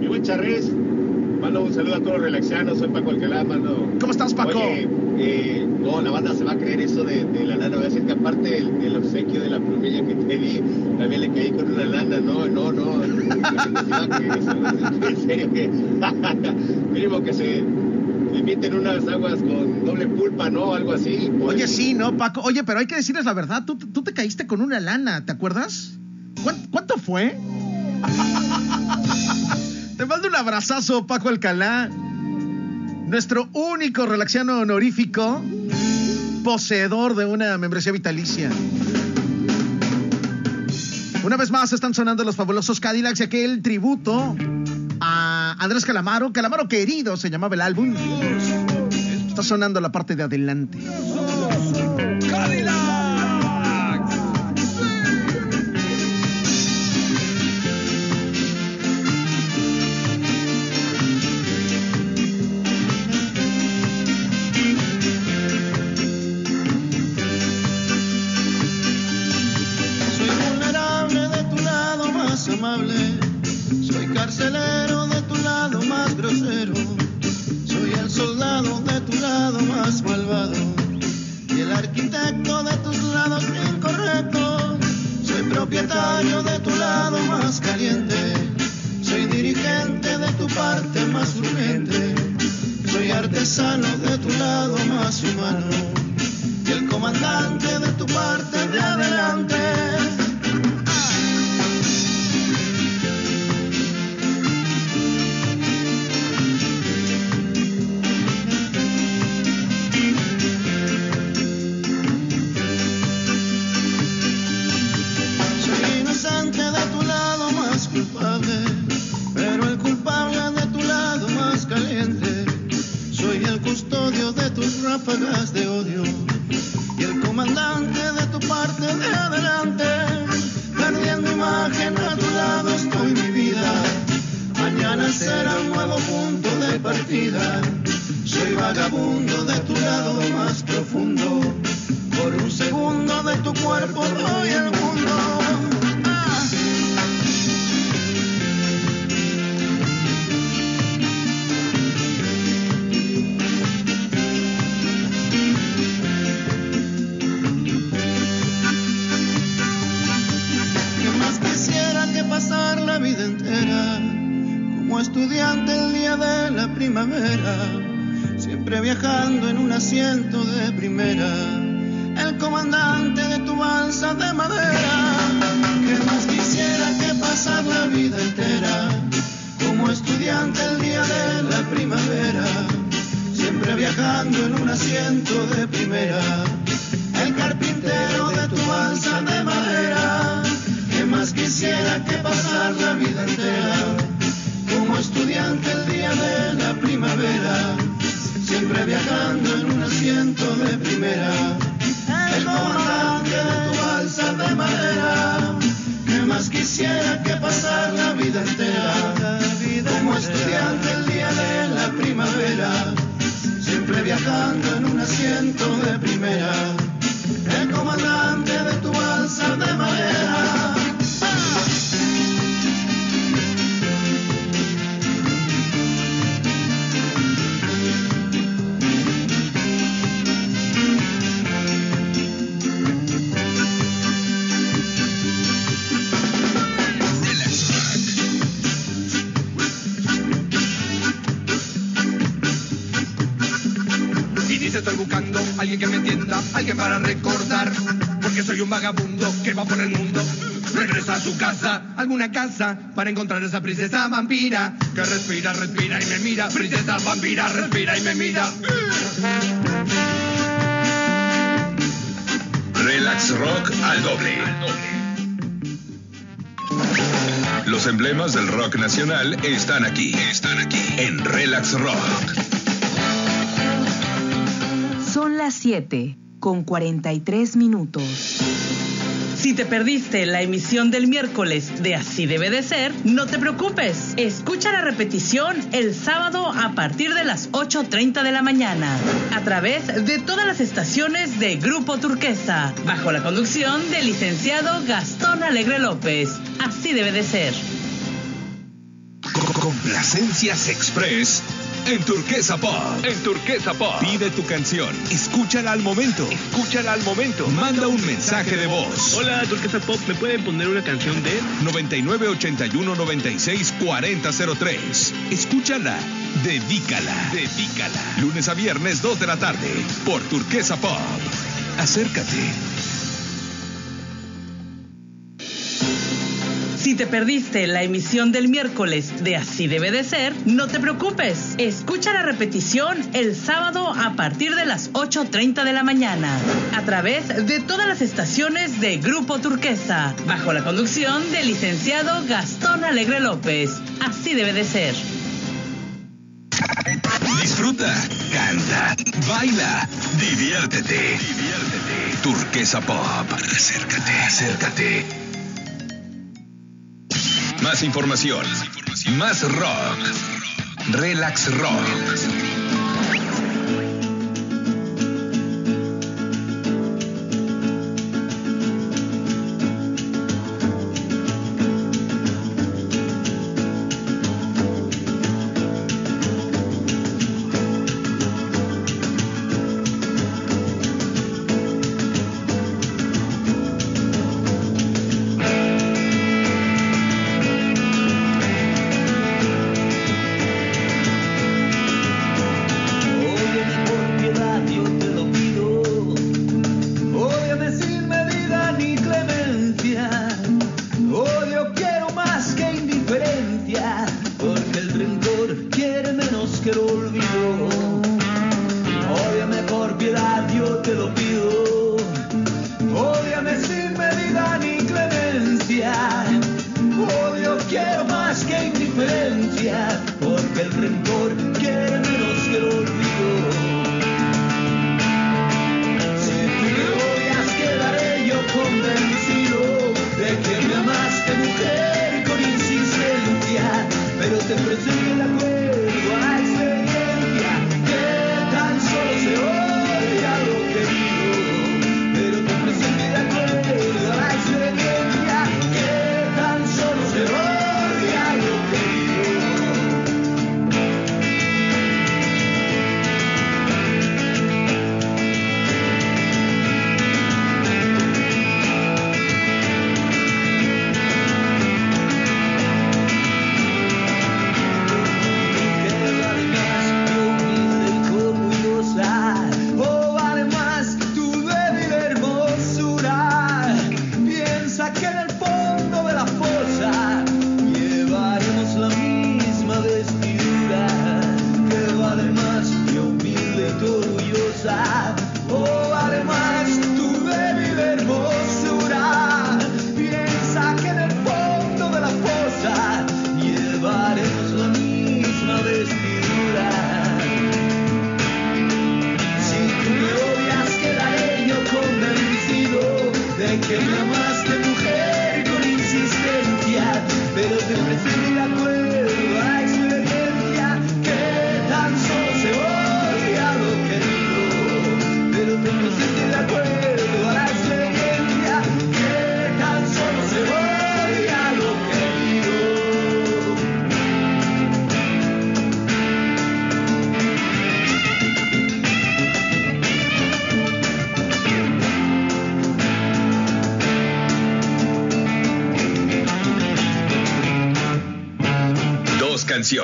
Mi 0.00 0.06
buen 0.08 0.22
Charres, 0.22 0.70
mando 1.40 1.62
un 1.64 1.72
saludo 1.72 1.96
a 1.96 2.00
todos 2.00 2.12
los 2.14 2.22
relaxianos, 2.22 2.78
soy 2.78 2.88
Paco 2.88 3.10
Alcalá, 3.10 3.44
mando. 3.44 3.88
¿Cómo 4.00 4.12
estás, 4.12 4.34
Paco? 4.34 4.58
Oye, 4.58 4.88
eh, 5.18 5.66
no, 5.80 6.00
la 6.00 6.10
banda 6.10 6.34
se 6.34 6.44
va 6.44 6.52
a 6.52 6.56
creer 6.58 6.80
eso 6.80 7.04
de, 7.04 7.24
de 7.24 7.44
la 7.44 7.56
lana. 7.56 7.76
Voy 7.76 7.86
a 7.86 7.88
decir 7.88 8.02
que 8.04 8.12
aparte 8.12 8.50
del, 8.50 8.78
del 8.80 8.96
obsequio 8.96 9.40
de 9.40 9.50
la 9.50 9.58
plumilla 9.60 10.04
que 10.06 10.14
te 10.14 10.38
di, 10.38 10.60
también 10.98 11.20
le 11.20 11.30
caí 11.32 11.50
con 11.50 11.72
una 11.72 11.84
lana. 11.84 12.20
No, 12.20 12.46
no, 12.46 12.72
no. 12.72 12.96
no 12.96 13.04
se 13.82 13.90
va 13.90 14.04
a 14.04 14.08
creer 14.08 14.38
eso, 14.38 14.54
no, 14.54 15.06
en 15.08 15.16
serio 15.16 15.52
que. 15.52 15.68
mínimo 16.92 17.22
que 17.22 17.32
se 17.32 17.62
limiten 18.32 18.74
unas 18.74 19.06
aguas 19.08 19.36
con 19.40 19.84
doble 19.84 20.06
pulpa, 20.06 20.50
¿no? 20.50 20.74
Algo 20.74 20.92
así. 20.92 21.30
pues. 21.38 21.56
Oye, 21.56 21.66
sí, 21.68 21.94
¿no, 21.94 22.16
Paco? 22.16 22.40
Oye, 22.42 22.64
pero 22.64 22.78
hay 22.80 22.86
que 22.86 22.96
decirles 22.96 23.24
la 23.24 23.34
verdad. 23.34 23.64
Tú, 23.64 23.76
tú 23.76 24.02
te 24.02 24.12
caíste 24.12 24.46
con 24.46 24.60
una 24.62 24.80
lana, 24.80 25.24
¿te 25.24 25.32
acuerdas? 25.32 25.98
¿Cuán- 26.42 26.66
¿Cuánto 26.70 26.96
fue? 26.96 27.36
Te 29.96 30.06
mando 30.06 30.28
un 30.28 30.36
abrazazo, 30.36 31.06
Paco 31.06 31.28
Alcalá. 31.28 31.88
Nuestro 31.88 33.48
único 33.52 34.06
relaxiano 34.06 34.58
honorífico, 34.60 35.42
poseedor 36.42 37.14
de 37.14 37.26
una 37.26 37.58
membresía 37.58 37.92
vitalicia. 37.92 38.50
Una 41.24 41.36
vez 41.36 41.50
más 41.50 41.72
están 41.72 41.94
sonando 41.94 42.24
los 42.24 42.34
fabulosos 42.34 42.80
Cadillacs 42.80 43.20
y 43.20 43.22
aquel 43.22 43.62
tributo 43.62 44.36
a 45.00 45.56
Andrés 45.58 45.84
Calamaro. 45.84 46.32
Calamaro 46.32 46.66
querido 46.66 47.16
se 47.16 47.30
llamaba 47.30 47.54
el 47.54 47.60
álbum. 47.60 47.94
Está 49.28 49.42
sonando 49.42 49.80
la 49.80 49.92
parte 49.92 50.16
de 50.16 50.24
adelante. 50.24 50.78
Soy 52.28 52.62
Soy 72.72 74.06
carcelero 74.14 75.06
de 75.08 75.20
tu 75.22 75.36
lado 75.44 75.82
más 75.82 76.16
grosero. 76.16 76.72
Soy 77.66 77.92
el 77.92 78.08
soldado 78.08 78.80
de 78.80 78.98
tu 79.02 79.20
lado 79.20 79.60
más 79.60 80.02
malvado. 80.02 80.56
Y 81.50 81.60
el 81.60 81.70
arquitecto 81.70 82.62
de 82.62 82.74
tus 82.78 82.96
lados 83.12 83.44
incorrectos. 83.74 84.78
Soy 85.22 85.42
propietario 85.50 86.42
de 86.42 86.58
tu 86.60 86.70
lado 86.70 87.18
más 87.24 87.60
caliente. 87.60 88.32
Soy 89.02 89.26
dirigente 89.26 90.16
de 90.16 90.32
tu 90.32 90.46
parte 90.46 91.04
más 91.12 91.36
urgente. 91.36 92.14
Soy 92.90 93.10
artesano 93.10 93.86
de 93.98 94.11
esa 253.52 253.60
princesa 253.60 254.08
vampira 254.08 254.74
que 254.94 255.04
respira, 255.04 255.52
respira 255.52 256.02
y 256.02 256.06
me 256.06 256.18
mira. 256.20 256.48
Princesa 256.48 256.96
vampira, 257.04 257.48
respira 257.48 257.98
y 257.98 258.00
me 258.00 258.14
mira. 258.14 258.50
Relax 262.72 263.38
Rock 263.38 263.72
al 263.82 264.02
doble. 264.04 264.38
Los 267.66 267.66
Los 267.66 267.86
emblemas 267.88 268.32
del 268.32 268.48
rock 268.48 268.76
nacional 268.76 269.34
están 269.44 269.84
aquí. 269.84 270.14
Están 270.30 270.58
aquí. 270.58 270.80
En 270.96 271.22
Relax 271.22 271.74
Rock. 271.74 272.32
Son 275.12 275.36
las 275.36 275.52
7 275.52 276.16
con 276.40 276.64
43 276.64 277.56
minutos. 277.56 278.81
Si 279.42 279.54
te 279.54 279.66
perdiste 279.66 280.24
la 280.24 280.40
emisión 280.40 280.92
del 280.92 281.08
miércoles 281.08 281.82
de 281.82 281.96
Así 281.96 282.26
debe 282.26 282.48
de 282.48 282.62
ser, 282.62 282.92
no 283.02 283.26
te 283.26 283.40
preocupes. 283.40 284.14
Escucha 284.16 284.70
la 284.70 284.82
repetición 284.82 285.56
el 285.72 285.96
sábado 285.96 286.46
a 286.46 286.76
partir 286.76 287.12
de 287.12 287.24
las 287.24 287.50
8.30 287.50 288.22
de 288.22 288.30
la 288.30 288.42
mañana, 288.42 288.96
a 289.34 289.40
través 289.40 290.06
de 290.06 290.20
todas 290.20 290.46
las 290.46 290.60
estaciones 290.60 291.40
de 291.40 291.56
Grupo 291.56 291.98
Turquesa, 291.98 292.72
bajo 292.86 293.10
la 293.10 293.24
conducción 293.24 293.90
del 293.90 294.06
licenciado 294.06 294.80
Gastón 294.86 295.42
Alegre 295.42 295.80
López. 295.80 296.38
Así 296.60 296.92
debe 296.92 297.10
de 297.10 297.24
ser. 297.24 297.52
Complacencias 299.60 300.68
Express 300.68 301.42
en 301.86 302.02
Turquesa 302.04 302.56
Pop. 302.56 303.04
En 303.04 303.22
Turquesa 303.22 303.74
Pop. 303.74 304.00
Pide 304.00 304.30
tu 304.30 304.44
canción. 304.44 304.94
Escúchala 305.10 305.72
al 305.72 305.80
momento. 305.80 306.28
Escúchala 306.30 306.92
al 306.92 307.02
momento. 307.02 307.46
Manda 307.48 307.88
un 307.88 308.04
mensaje 308.06 308.56
de 308.56 308.66
voz. 308.66 309.14
Hola, 309.14 309.42
Turquesa 309.48 309.80
Pop, 309.80 309.98
¿me 310.06 310.14
pueden 310.14 310.44
poner 310.44 310.68
una 310.68 310.82
canción 310.82 311.22
de 311.22 311.40
9981 311.62 312.94
96 312.94 313.74
4003. 313.84 315.14
Escúchala. 315.30 315.98
Dedícala. 316.44 317.30
Dedícala. 317.32 318.02
Lunes 318.20 318.48
a 318.48 318.54
viernes, 318.54 319.02
2 319.02 319.20
de 319.20 319.26
la 319.26 319.36
tarde. 319.36 319.68
Por 320.04 320.22
Turquesa 320.22 320.76
Pop. 320.76 320.98
Acércate. 321.78 322.71
Si 326.92 326.98
te 326.98 327.06
perdiste 327.06 327.66
la 327.66 327.82
emisión 327.82 328.32
del 328.32 328.50
miércoles 328.50 329.24
de 329.24 329.36
Así 329.36 329.66
debe 329.66 329.90
de 329.90 330.04
ser, 330.04 330.34
no 330.44 330.68
te 330.68 330.78
preocupes. 330.78 331.54
Escucha 331.56 332.12
la 332.12 332.20
repetición 332.20 332.98
el 333.14 333.34
sábado 333.34 333.94
a 333.94 334.12
partir 334.14 334.54
de 334.54 334.66
las 334.66 334.92
8.30 334.92 335.64
de 335.64 335.72
la 335.72 335.84
mañana, 335.84 336.38
a 336.76 336.82
través 336.82 337.46
de 337.46 337.60
todas 337.60 337.88
las 337.88 338.02
estaciones 338.02 338.78
de 338.82 338.98
Grupo 338.98 339.38
Turquesa, 339.38 340.14
bajo 340.26 340.52
la 340.52 340.62
conducción 340.62 341.32
del 341.32 341.46
licenciado 341.46 342.26
Gastón 342.26 342.84
Alegre 342.84 343.20
López. 343.20 343.70
Así 344.00 344.34
debe 344.34 344.52
de 344.52 344.64
ser. 344.64 344.94
Disfruta, 347.40 347.90
canta, 348.34 348.96
baila, 349.26 349.88
diviértete. 350.20 351.18
Diviértete. 351.18 352.18
Turquesa 352.22 352.82
Pop. 352.82 353.32
Acércate, 353.32 354.12
acércate. 354.26 355.21
Más 357.62 357.82
información. 357.84 358.44
Más 359.16 359.42
rock. 359.52 359.98
Relax 360.90 361.56
Rock. 361.58 362.61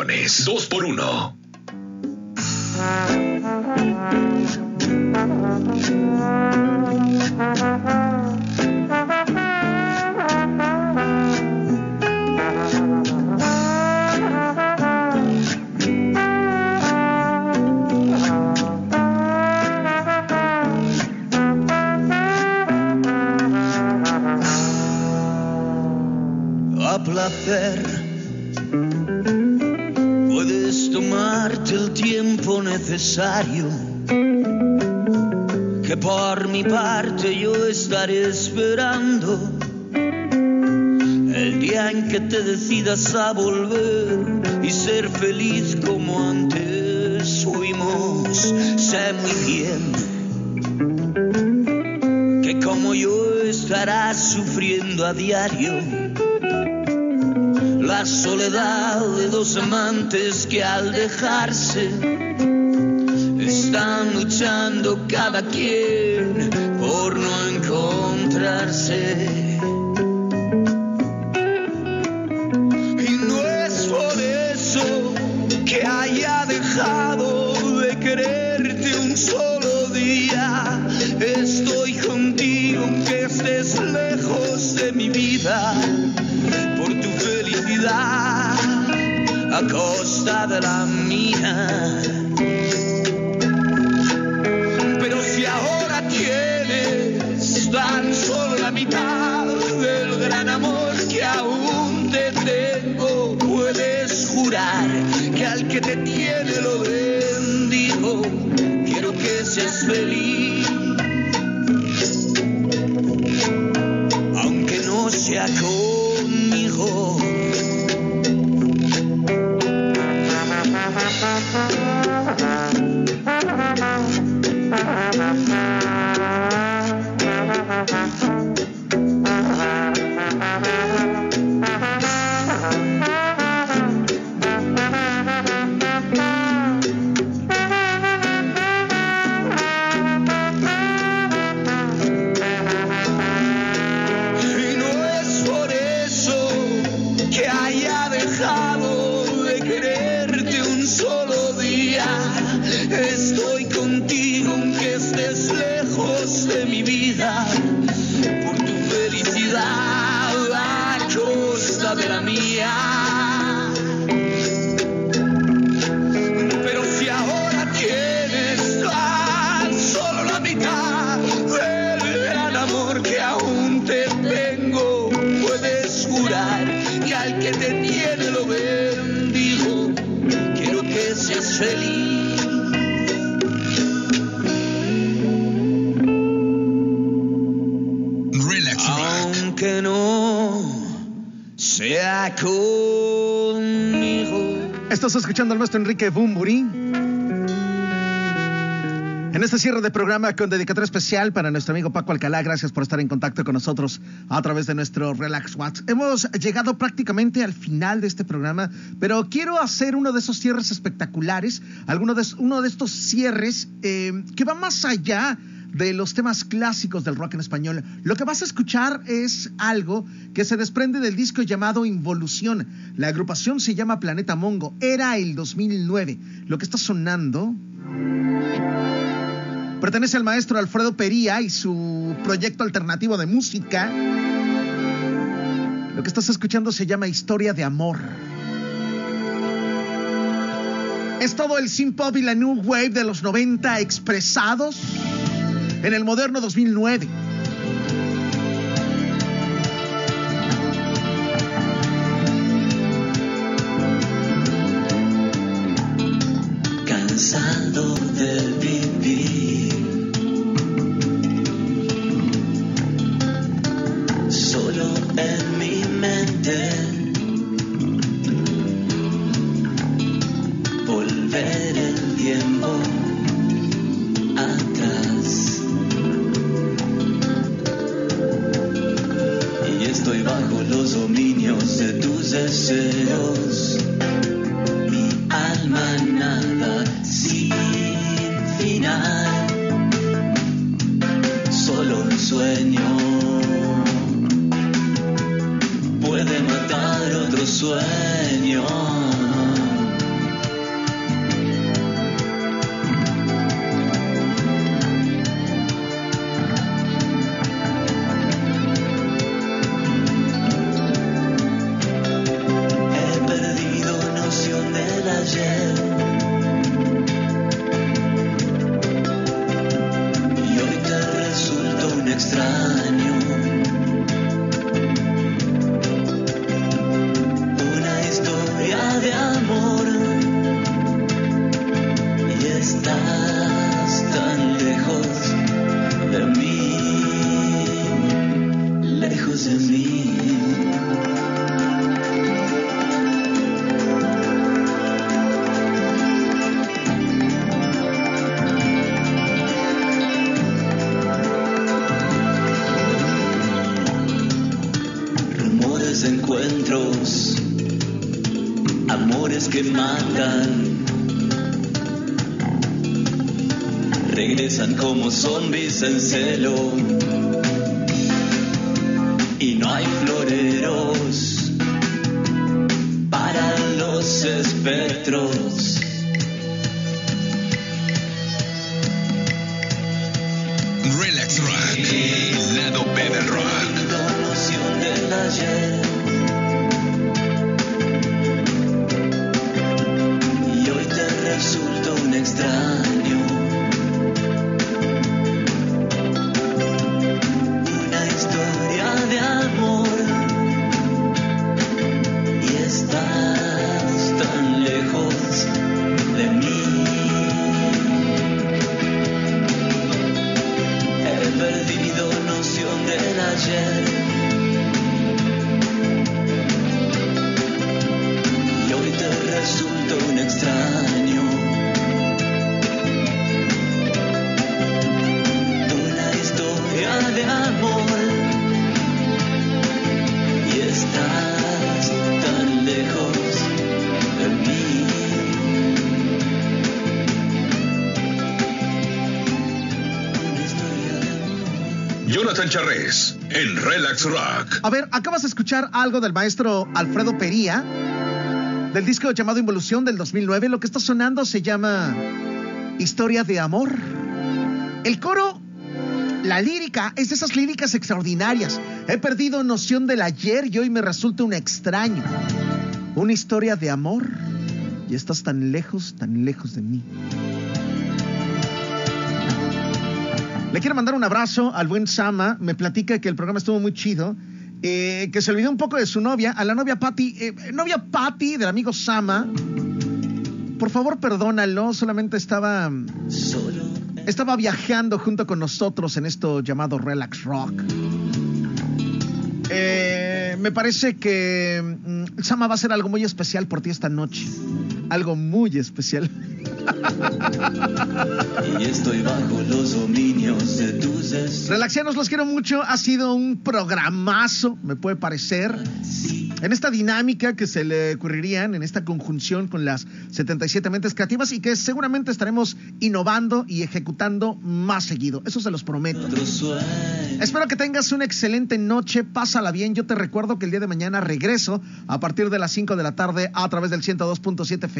condiciones. 0.09 0.44
2 0.44 0.66
por 0.66 0.85
uno. 0.85 1.38
Decidas 42.89 43.15
a 43.15 43.32
volver 43.32 44.40
y 44.62 44.70
ser 44.70 45.10
feliz 45.10 45.77
como 45.85 46.20
antes 46.20 47.44
fuimos. 47.44 48.55
Sé 48.77 49.12
muy 49.12 49.35
bien 49.47 49.93
que 52.43 52.59
como 52.65 52.94
yo 52.94 53.43
estarás 53.43 54.32
sufriendo 54.32 55.05
a 55.05 55.12
diario 55.12 55.74
la 57.81 58.06
soledad 58.06 59.06
de 59.19 59.28
dos 59.28 59.59
amantes 59.59 60.47
que 60.47 60.65
al 60.65 60.93
dejarse 60.93 61.90
están 63.40 64.15
luchando 64.15 65.05
cada 65.09 65.43
quien 65.43 66.48
por 66.81 67.19
no 67.19 67.48
encontrarse. 67.48 69.47
Que 75.69 75.86
haya 75.86 76.47
dejado 76.47 77.53
de 77.81 77.95
quererte 77.99 78.97
un 78.97 79.15
solo 79.15 79.89
día. 79.89 80.81
Estoy 81.20 81.93
contigo 81.93 82.85
aunque 82.85 83.24
estés 83.24 83.78
lejos 83.78 84.77
de 84.77 84.93
mi 84.93 85.11
vida. 85.11 85.74
Por 86.78 86.89
tu 87.03 87.11
felicidad 87.11 88.57
a 89.53 89.61
costa 89.70 90.47
de 90.47 90.61
la 90.62 90.86
mía. 90.86 91.88
Enrique 196.00 196.10
Bumburi. 196.10 196.58
En 199.34 199.42
este 199.42 199.58
cierre 199.58 199.80
de 199.80 199.90
programa 199.90 200.36
con 200.36 200.48
dedicatoria 200.48 200.84
especial 200.84 201.32
para 201.32 201.50
nuestro 201.50 201.72
amigo 201.72 201.90
Paco 201.90 202.12
Alcalá, 202.12 202.40
gracias 202.42 202.70
por 202.70 202.84
estar 202.84 203.00
en 203.00 203.08
contacto 203.08 203.42
con 203.42 203.54
nosotros 203.54 204.00
a 204.28 204.40
través 204.40 204.66
de 204.66 204.76
nuestro 204.76 205.12
Relax 205.12 205.56
Watch. 205.56 205.80
Hemos 205.88 206.30
llegado 206.30 206.78
prácticamente 206.78 207.42
al 207.42 207.52
final 207.52 208.00
de 208.00 208.06
este 208.06 208.24
programa, 208.24 208.70
pero 209.00 209.28
quiero 209.28 209.60
hacer 209.60 209.96
uno 209.96 210.12
de 210.12 210.20
esos 210.20 210.38
cierres 210.38 210.70
espectaculares, 210.70 211.62
alguno 211.88 212.14
de, 212.14 212.24
uno 212.38 212.62
de 212.62 212.68
estos 212.68 212.92
cierres 212.92 213.66
eh, 213.82 214.22
que 214.36 214.44
va 214.44 214.54
más 214.54 214.84
allá 214.84 215.36
de 215.73 215.93
los 215.93 216.15
temas 216.15 216.45
clásicos 216.45 217.05
del 217.05 217.16
rock 217.16 217.35
en 217.35 217.40
español. 217.40 217.85
Lo 218.03 218.16
que 218.16 218.24
vas 218.24 218.43
a 218.43 218.45
escuchar 218.45 219.03
es 219.07 219.51
algo 219.59 220.07
que 220.35 220.45
se 220.45 220.57
desprende 220.57 221.01
del 221.01 221.16
disco 221.16 221.43
llamado 221.43 221.85
Involución. 221.85 222.66
La 222.97 223.09
agrupación 223.09 223.61
se 223.61 223.74
llama 223.74 224.01
Planeta 224.01 224.36
Mongo. 224.36 224.74
Era 224.81 225.16
el 225.16 225.35
2009. 225.35 226.19
Lo 226.47 226.59
que 226.59 226.65
está 226.65 226.78
sonando 226.78 227.55
pertenece 229.81 230.16
al 230.16 230.24
maestro 230.24 230.59
Alfredo 230.59 230.97
Pería 230.97 231.40
y 231.40 231.51
su 231.51 232.16
proyecto 232.24 232.65
alternativo 232.65 233.16
de 233.16 233.27
música. 233.27 233.90
Lo 235.95 236.03
que 236.03 236.09
estás 236.09 236.28
escuchando 236.28 236.73
se 236.73 236.86
llama 236.86 237.09
Historia 237.09 237.53
de 237.53 237.65
Amor. 237.65 237.99
Es 241.20 241.35
todo 241.35 241.59
el 241.59 241.69
synth 241.69 241.97
pop 241.97 242.16
y 242.16 242.23
la 242.23 242.35
new 242.35 242.62
wave 242.62 242.90
de 242.90 243.03
los 243.03 243.24
90 243.24 243.81
expresados 243.81 244.81
en 245.82 245.94
el 245.94 246.05
moderno 246.05 246.40
2009. 246.40 247.09
cansado 256.86 257.94
de 257.94 258.32
vivir 258.60 260.12
solo 264.30 264.86
en 265.16 265.59
mi 265.59 265.84
mente 266.00 266.88
سلسله 365.80 366.47
Rock. 443.80 444.60
A 444.62 444.70
ver, 444.70 444.88
acabas 444.90 445.22
de 445.22 445.28
escuchar 445.28 445.70
algo 445.72 446.00
del 446.00 446.12
maestro 446.12 446.68
Alfredo 446.74 447.16
Pería, 447.16 447.62
del 448.74 448.84
disco 448.84 449.12
llamado 449.12 449.38
Involución 449.38 449.84
del 449.84 449.96
2009. 449.96 450.48
Lo 450.48 450.59
que 450.59 450.66
está 450.66 450.80
sonando 450.80 451.24
se 451.24 451.42
llama 451.42 451.94
Historia 452.78 453.22
de 453.22 453.38
Amor. 453.38 453.72
El 454.82 454.98
coro, 454.98 455.40
la 456.24 456.42
lírica, 456.42 456.92
es 456.96 457.10
de 457.10 457.14
esas 457.14 457.36
líricas 457.36 457.74
extraordinarias. 457.74 458.60
He 458.88 458.98
perdido 458.98 459.44
noción 459.44 459.86
del 459.86 460.02
ayer 460.02 460.46
y 460.52 460.59
hoy 460.59 460.70
me 460.70 460.82
resulta 460.82 461.22
un 461.22 461.32
extraño. 461.32 462.02
Una 462.96 463.12
historia 463.12 463.55
de 463.55 463.70
amor 463.70 464.09
y 464.90 464.96
estás 464.96 465.22
tan 465.22 465.52
lejos, 465.52 465.94
tan 465.96 466.24
lejos 466.24 466.55
de 466.55 466.62
mí. 466.62 466.82
Le 470.52 470.60
quiero 470.60 470.74
mandar 470.74 470.94
un 470.94 471.04
abrazo 471.04 471.54
al 471.54 471.68
buen 471.68 471.86
Sama. 471.86 472.36
Me 472.40 472.54
platica 472.54 472.98
que 473.00 473.08
el 473.08 473.14
programa 473.16 473.38
estuvo 473.38 473.60
muy 473.60 473.72
chido. 473.72 474.16
eh, 474.62 475.10
que 475.12 475.22
se 475.22 475.30
olvidó 475.30 475.50
un 475.50 475.56
poco 475.56 475.76
de 475.76 475.86
su 475.86 476.00
novia, 476.00 476.32
a 476.32 476.44
la 476.44 476.52
novia 476.54 476.76
Patty. 476.80 477.14
eh, 477.20 477.34
novia 477.52 477.84
Patty 477.90 478.36
del 478.38 478.48
amigo 478.48 478.72
Sama. 478.72 479.26
Por 480.58 480.70
favor, 480.70 480.98
perdónalo. 480.98 481.72
Solamente 481.74 482.16
estaba. 482.16 482.70
Estaba 484.06 484.36
viajando 484.36 484.98
junto 484.98 485.26
con 485.26 485.38
nosotros 485.38 485.96
en 485.96 486.06
esto 486.06 486.40
llamado 486.40 486.78
Relax 486.78 487.22
Rock. 487.24 487.62
Eh, 489.50 490.36
me 490.40 490.50
parece 490.50 490.96
que 490.96 491.62
mm, 491.86 492.22
Sama 492.22 492.48
va 492.48 492.54
a 492.54 492.56
hacer 492.56 492.72
algo 492.72 492.88
muy 492.88 493.04
especial 493.04 493.46
por 493.46 493.60
ti 493.60 493.70
esta 493.70 493.88
noche. 493.88 494.26
Algo 494.90 495.16
muy 495.16 495.59
especial. 495.59 496.10
Y 498.59 498.65
estoy 498.65 499.02
bajo 499.02 499.43
los 499.48 499.74
dominios 499.74 500.59
de 500.59 500.73
tus. 500.74 501.48
Relaxianos, 501.48 501.97
los 501.97 502.09
quiero 502.09 502.27
mucho. 502.27 502.62
Ha 502.62 502.77
sido 502.77 503.15
un 503.15 503.39
programazo, 503.39 504.59
me 504.62 504.77
puede 504.77 504.97
parecer. 504.97 505.56
En 506.43 506.52
esta 506.52 506.70
dinámica 506.70 507.35
que 507.35 507.47
se 507.47 507.65
le 507.65 507.94
ocurrirían, 507.94 508.55
en 508.55 508.62
esta 508.62 508.85
conjunción 508.85 509.48
con 509.48 509.65
las 509.65 509.86
77 510.10 510.70
mentes 510.70 510.94
creativas 510.94 511.32
y 511.32 511.40
que 511.40 511.56
seguramente 511.56 512.12
estaremos 512.12 512.56
innovando 512.78 513.44
y 513.48 513.62
ejecutando 513.62 514.35
más 514.36 514.85
seguido. 514.85 515.23
Eso 515.27 515.40
se 515.40 515.51
los 515.51 515.65
prometo. 515.65 516.06
Espero 517.20 517.48
que 517.48 517.56
tengas 517.56 517.90
una 517.90 518.05
excelente 518.05 518.56
noche. 518.59 519.02
Pásala 519.02 519.51
bien. 519.51 519.74
Yo 519.74 519.86
te 519.86 519.94
recuerdo 519.94 520.39
que 520.39 520.44
el 520.44 520.52
día 520.52 520.60
de 520.60 520.69
mañana 520.69 521.01
regreso 521.01 521.60
a 521.89 521.98
partir 521.98 522.31
de 522.31 522.39
las 522.39 522.52
5 522.52 522.77
de 522.77 522.82
la 522.82 522.94
tarde 522.94 523.31
a 523.35 523.48
través 523.48 523.70
del 523.70 523.82
102.7 523.82 524.65
FM. 524.65 524.77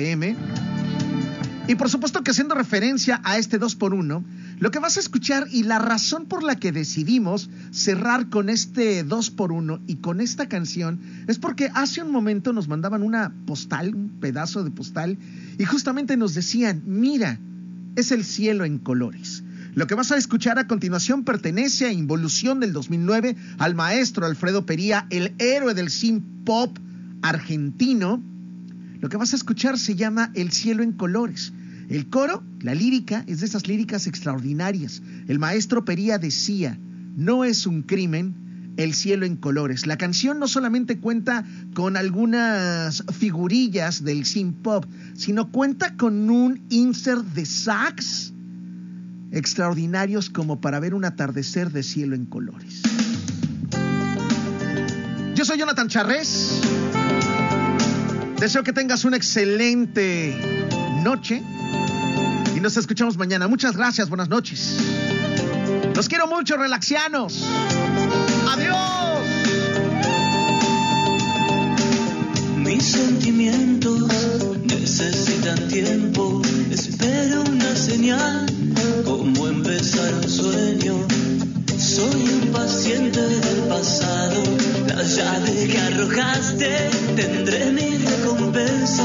Y 1.68 1.74
por 1.74 1.90
supuesto 1.90 2.22
que 2.22 2.30
haciendo 2.30 2.54
referencia 2.54 3.20
a 3.24 3.36
este 3.36 3.60
2x1, 3.60 4.24
lo 4.58 4.70
que 4.70 4.78
vas 4.78 4.96
a 4.96 5.00
escuchar 5.00 5.46
y 5.50 5.64
la 5.64 5.78
razón 5.78 6.26
por 6.26 6.42
la 6.42 6.56
que 6.56 6.72
decidimos 6.72 7.50
cerrar 7.70 8.28
con 8.30 8.48
este 8.48 9.04
2x1 9.04 9.80
y 9.86 9.96
con 9.96 10.20
esta 10.20 10.48
canción 10.48 10.98
es 11.26 11.38
porque 11.38 11.70
hace 11.74 12.02
un 12.02 12.10
momento 12.10 12.52
nos 12.52 12.68
mandaban 12.68 13.02
una 13.02 13.34
postal, 13.46 13.94
un 13.94 14.08
pedazo 14.20 14.64
de 14.64 14.70
postal, 14.70 15.18
y 15.58 15.64
justamente 15.64 16.16
nos 16.16 16.34
decían, 16.34 16.82
mira, 16.86 17.38
es 17.96 18.12
el 18.12 18.24
cielo 18.24 18.64
en 18.64 18.78
colores. 18.78 19.42
Lo 19.74 19.86
que 19.86 19.94
vas 19.94 20.10
a 20.10 20.16
escuchar 20.16 20.58
a 20.58 20.66
continuación 20.66 21.22
pertenece 21.22 21.86
a 21.86 21.92
Involución 21.92 22.60
del 22.60 22.72
2009 22.72 23.36
al 23.58 23.74
maestro 23.74 24.26
Alfredo 24.26 24.64
Pería, 24.64 25.06
el 25.10 25.34
héroe 25.38 25.74
del 25.74 25.90
synth 25.90 26.24
pop 26.44 26.78
argentino. 27.22 28.22
Lo 29.00 29.08
que 29.08 29.16
vas 29.16 29.32
a 29.32 29.36
escuchar 29.36 29.78
se 29.78 29.94
llama 29.94 30.30
El 30.34 30.50
cielo 30.50 30.82
en 30.82 30.92
colores. 30.92 31.52
El 31.88 32.08
coro, 32.08 32.42
la 32.60 32.74
lírica, 32.74 33.24
es 33.26 33.40
de 33.40 33.46
esas 33.46 33.66
líricas 33.66 34.06
extraordinarias. 34.06 35.02
El 35.26 35.38
maestro 35.38 35.84
Pería 35.84 36.18
decía, 36.18 36.78
no 37.16 37.44
es 37.44 37.66
un 37.66 37.82
crimen 37.82 38.34
el 38.76 38.94
cielo 38.94 39.26
en 39.26 39.36
colores. 39.36 39.86
La 39.86 39.96
canción 39.96 40.38
no 40.38 40.46
solamente 40.46 40.98
cuenta 40.98 41.44
con 41.74 41.96
algunas 41.96 43.04
figurillas 43.12 44.04
del 44.04 44.24
synth 44.24 44.56
pop, 44.62 44.86
sino 45.14 45.50
cuenta 45.50 45.96
con 45.96 46.30
un 46.30 46.60
insert 46.68 47.24
de 47.34 47.44
sax 47.44 48.32
extraordinarios 49.32 50.30
como 50.30 50.60
para 50.60 50.80
ver 50.80 50.94
un 50.94 51.04
atardecer 51.04 51.72
de 51.72 51.82
cielo 51.82 52.14
en 52.14 52.24
colores. 52.26 52.82
Yo 55.34 55.44
soy 55.44 55.58
Jonathan 55.58 55.88
Charres. 55.88 56.60
Deseo 58.40 58.62
que 58.62 58.73
tengas 58.73 59.05
una 59.05 59.16
excelente 59.16 60.32
noche 61.02 61.43
y 62.56 62.60
nos 62.60 62.77
escuchamos 62.77 63.16
mañana. 63.16 63.48
Muchas 63.48 63.77
gracias, 63.77 64.09
buenas 64.09 64.28
noches. 64.28 64.77
Los 65.94 66.09
quiero 66.09 66.28
mucho, 66.28 66.56
relaxianos. 66.56 67.44
Adiós. 68.48 69.19
Mis 72.59 72.85
sentimientos 72.85 74.09
necesitan 74.65 75.66
tiempo. 75.66 76.40
Espero 76.70 77.43
una 77.43 77.74
señal, 77.74 78.47
como 79.05 79.48
empezar 79.48 80.15
un 80.15 80.28
sueño. 80.28 81.17
Soy 81.98 82.28
un 82.28 82.52
paciente 82.52 83.20
del 83.20 83.58
pasado. 83.68 84.40
La 84.86 85.02
llave 85.02 85.66
que 85.66 85.78
arrojaste, 85.80 86.90
tendré 87.16 87.72
mi 87.72 87.98
recompensa 87.98 89.02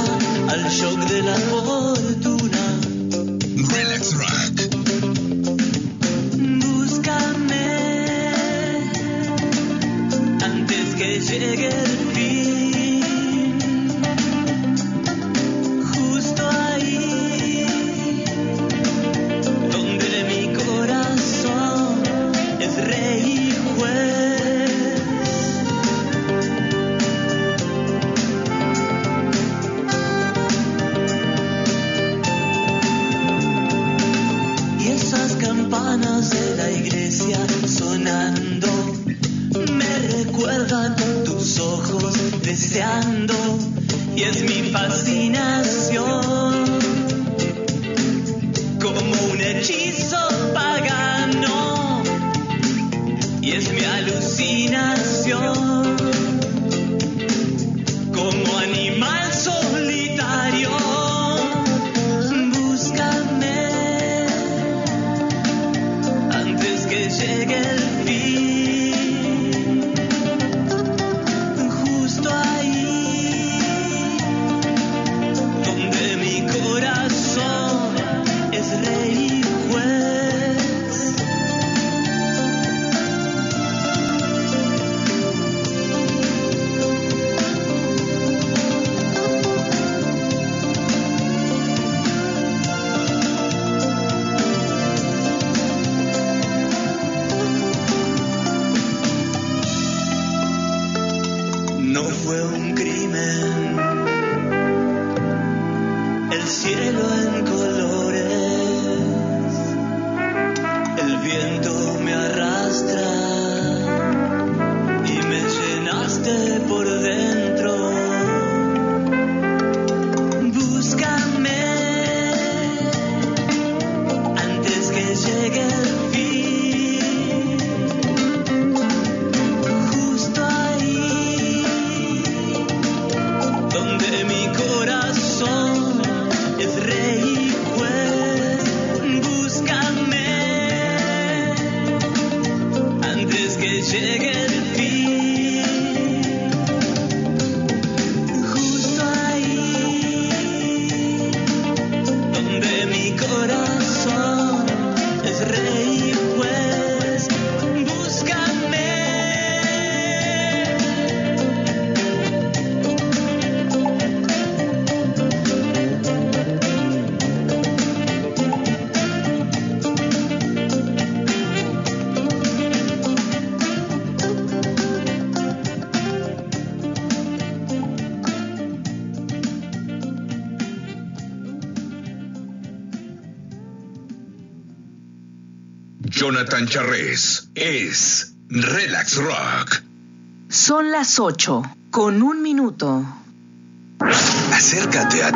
al 0.48 0.70
shock 0.70 1.00
de 1.10 1.24
la 1.24 1.34
fortuna. 1.34 2.64
Jonathan 186.44 186.68
es 187.56 188.34
Relax 188.50 189.16
Rock. 189.16 189.82
Son 190.50 190.92
las 190.92 191.18
8, 191.18 191.64
con 191.90 192.22
un 192.22 192.42
minuto. 192.42 193.06
Acércate 194.52 195.24
a 195.24 195.32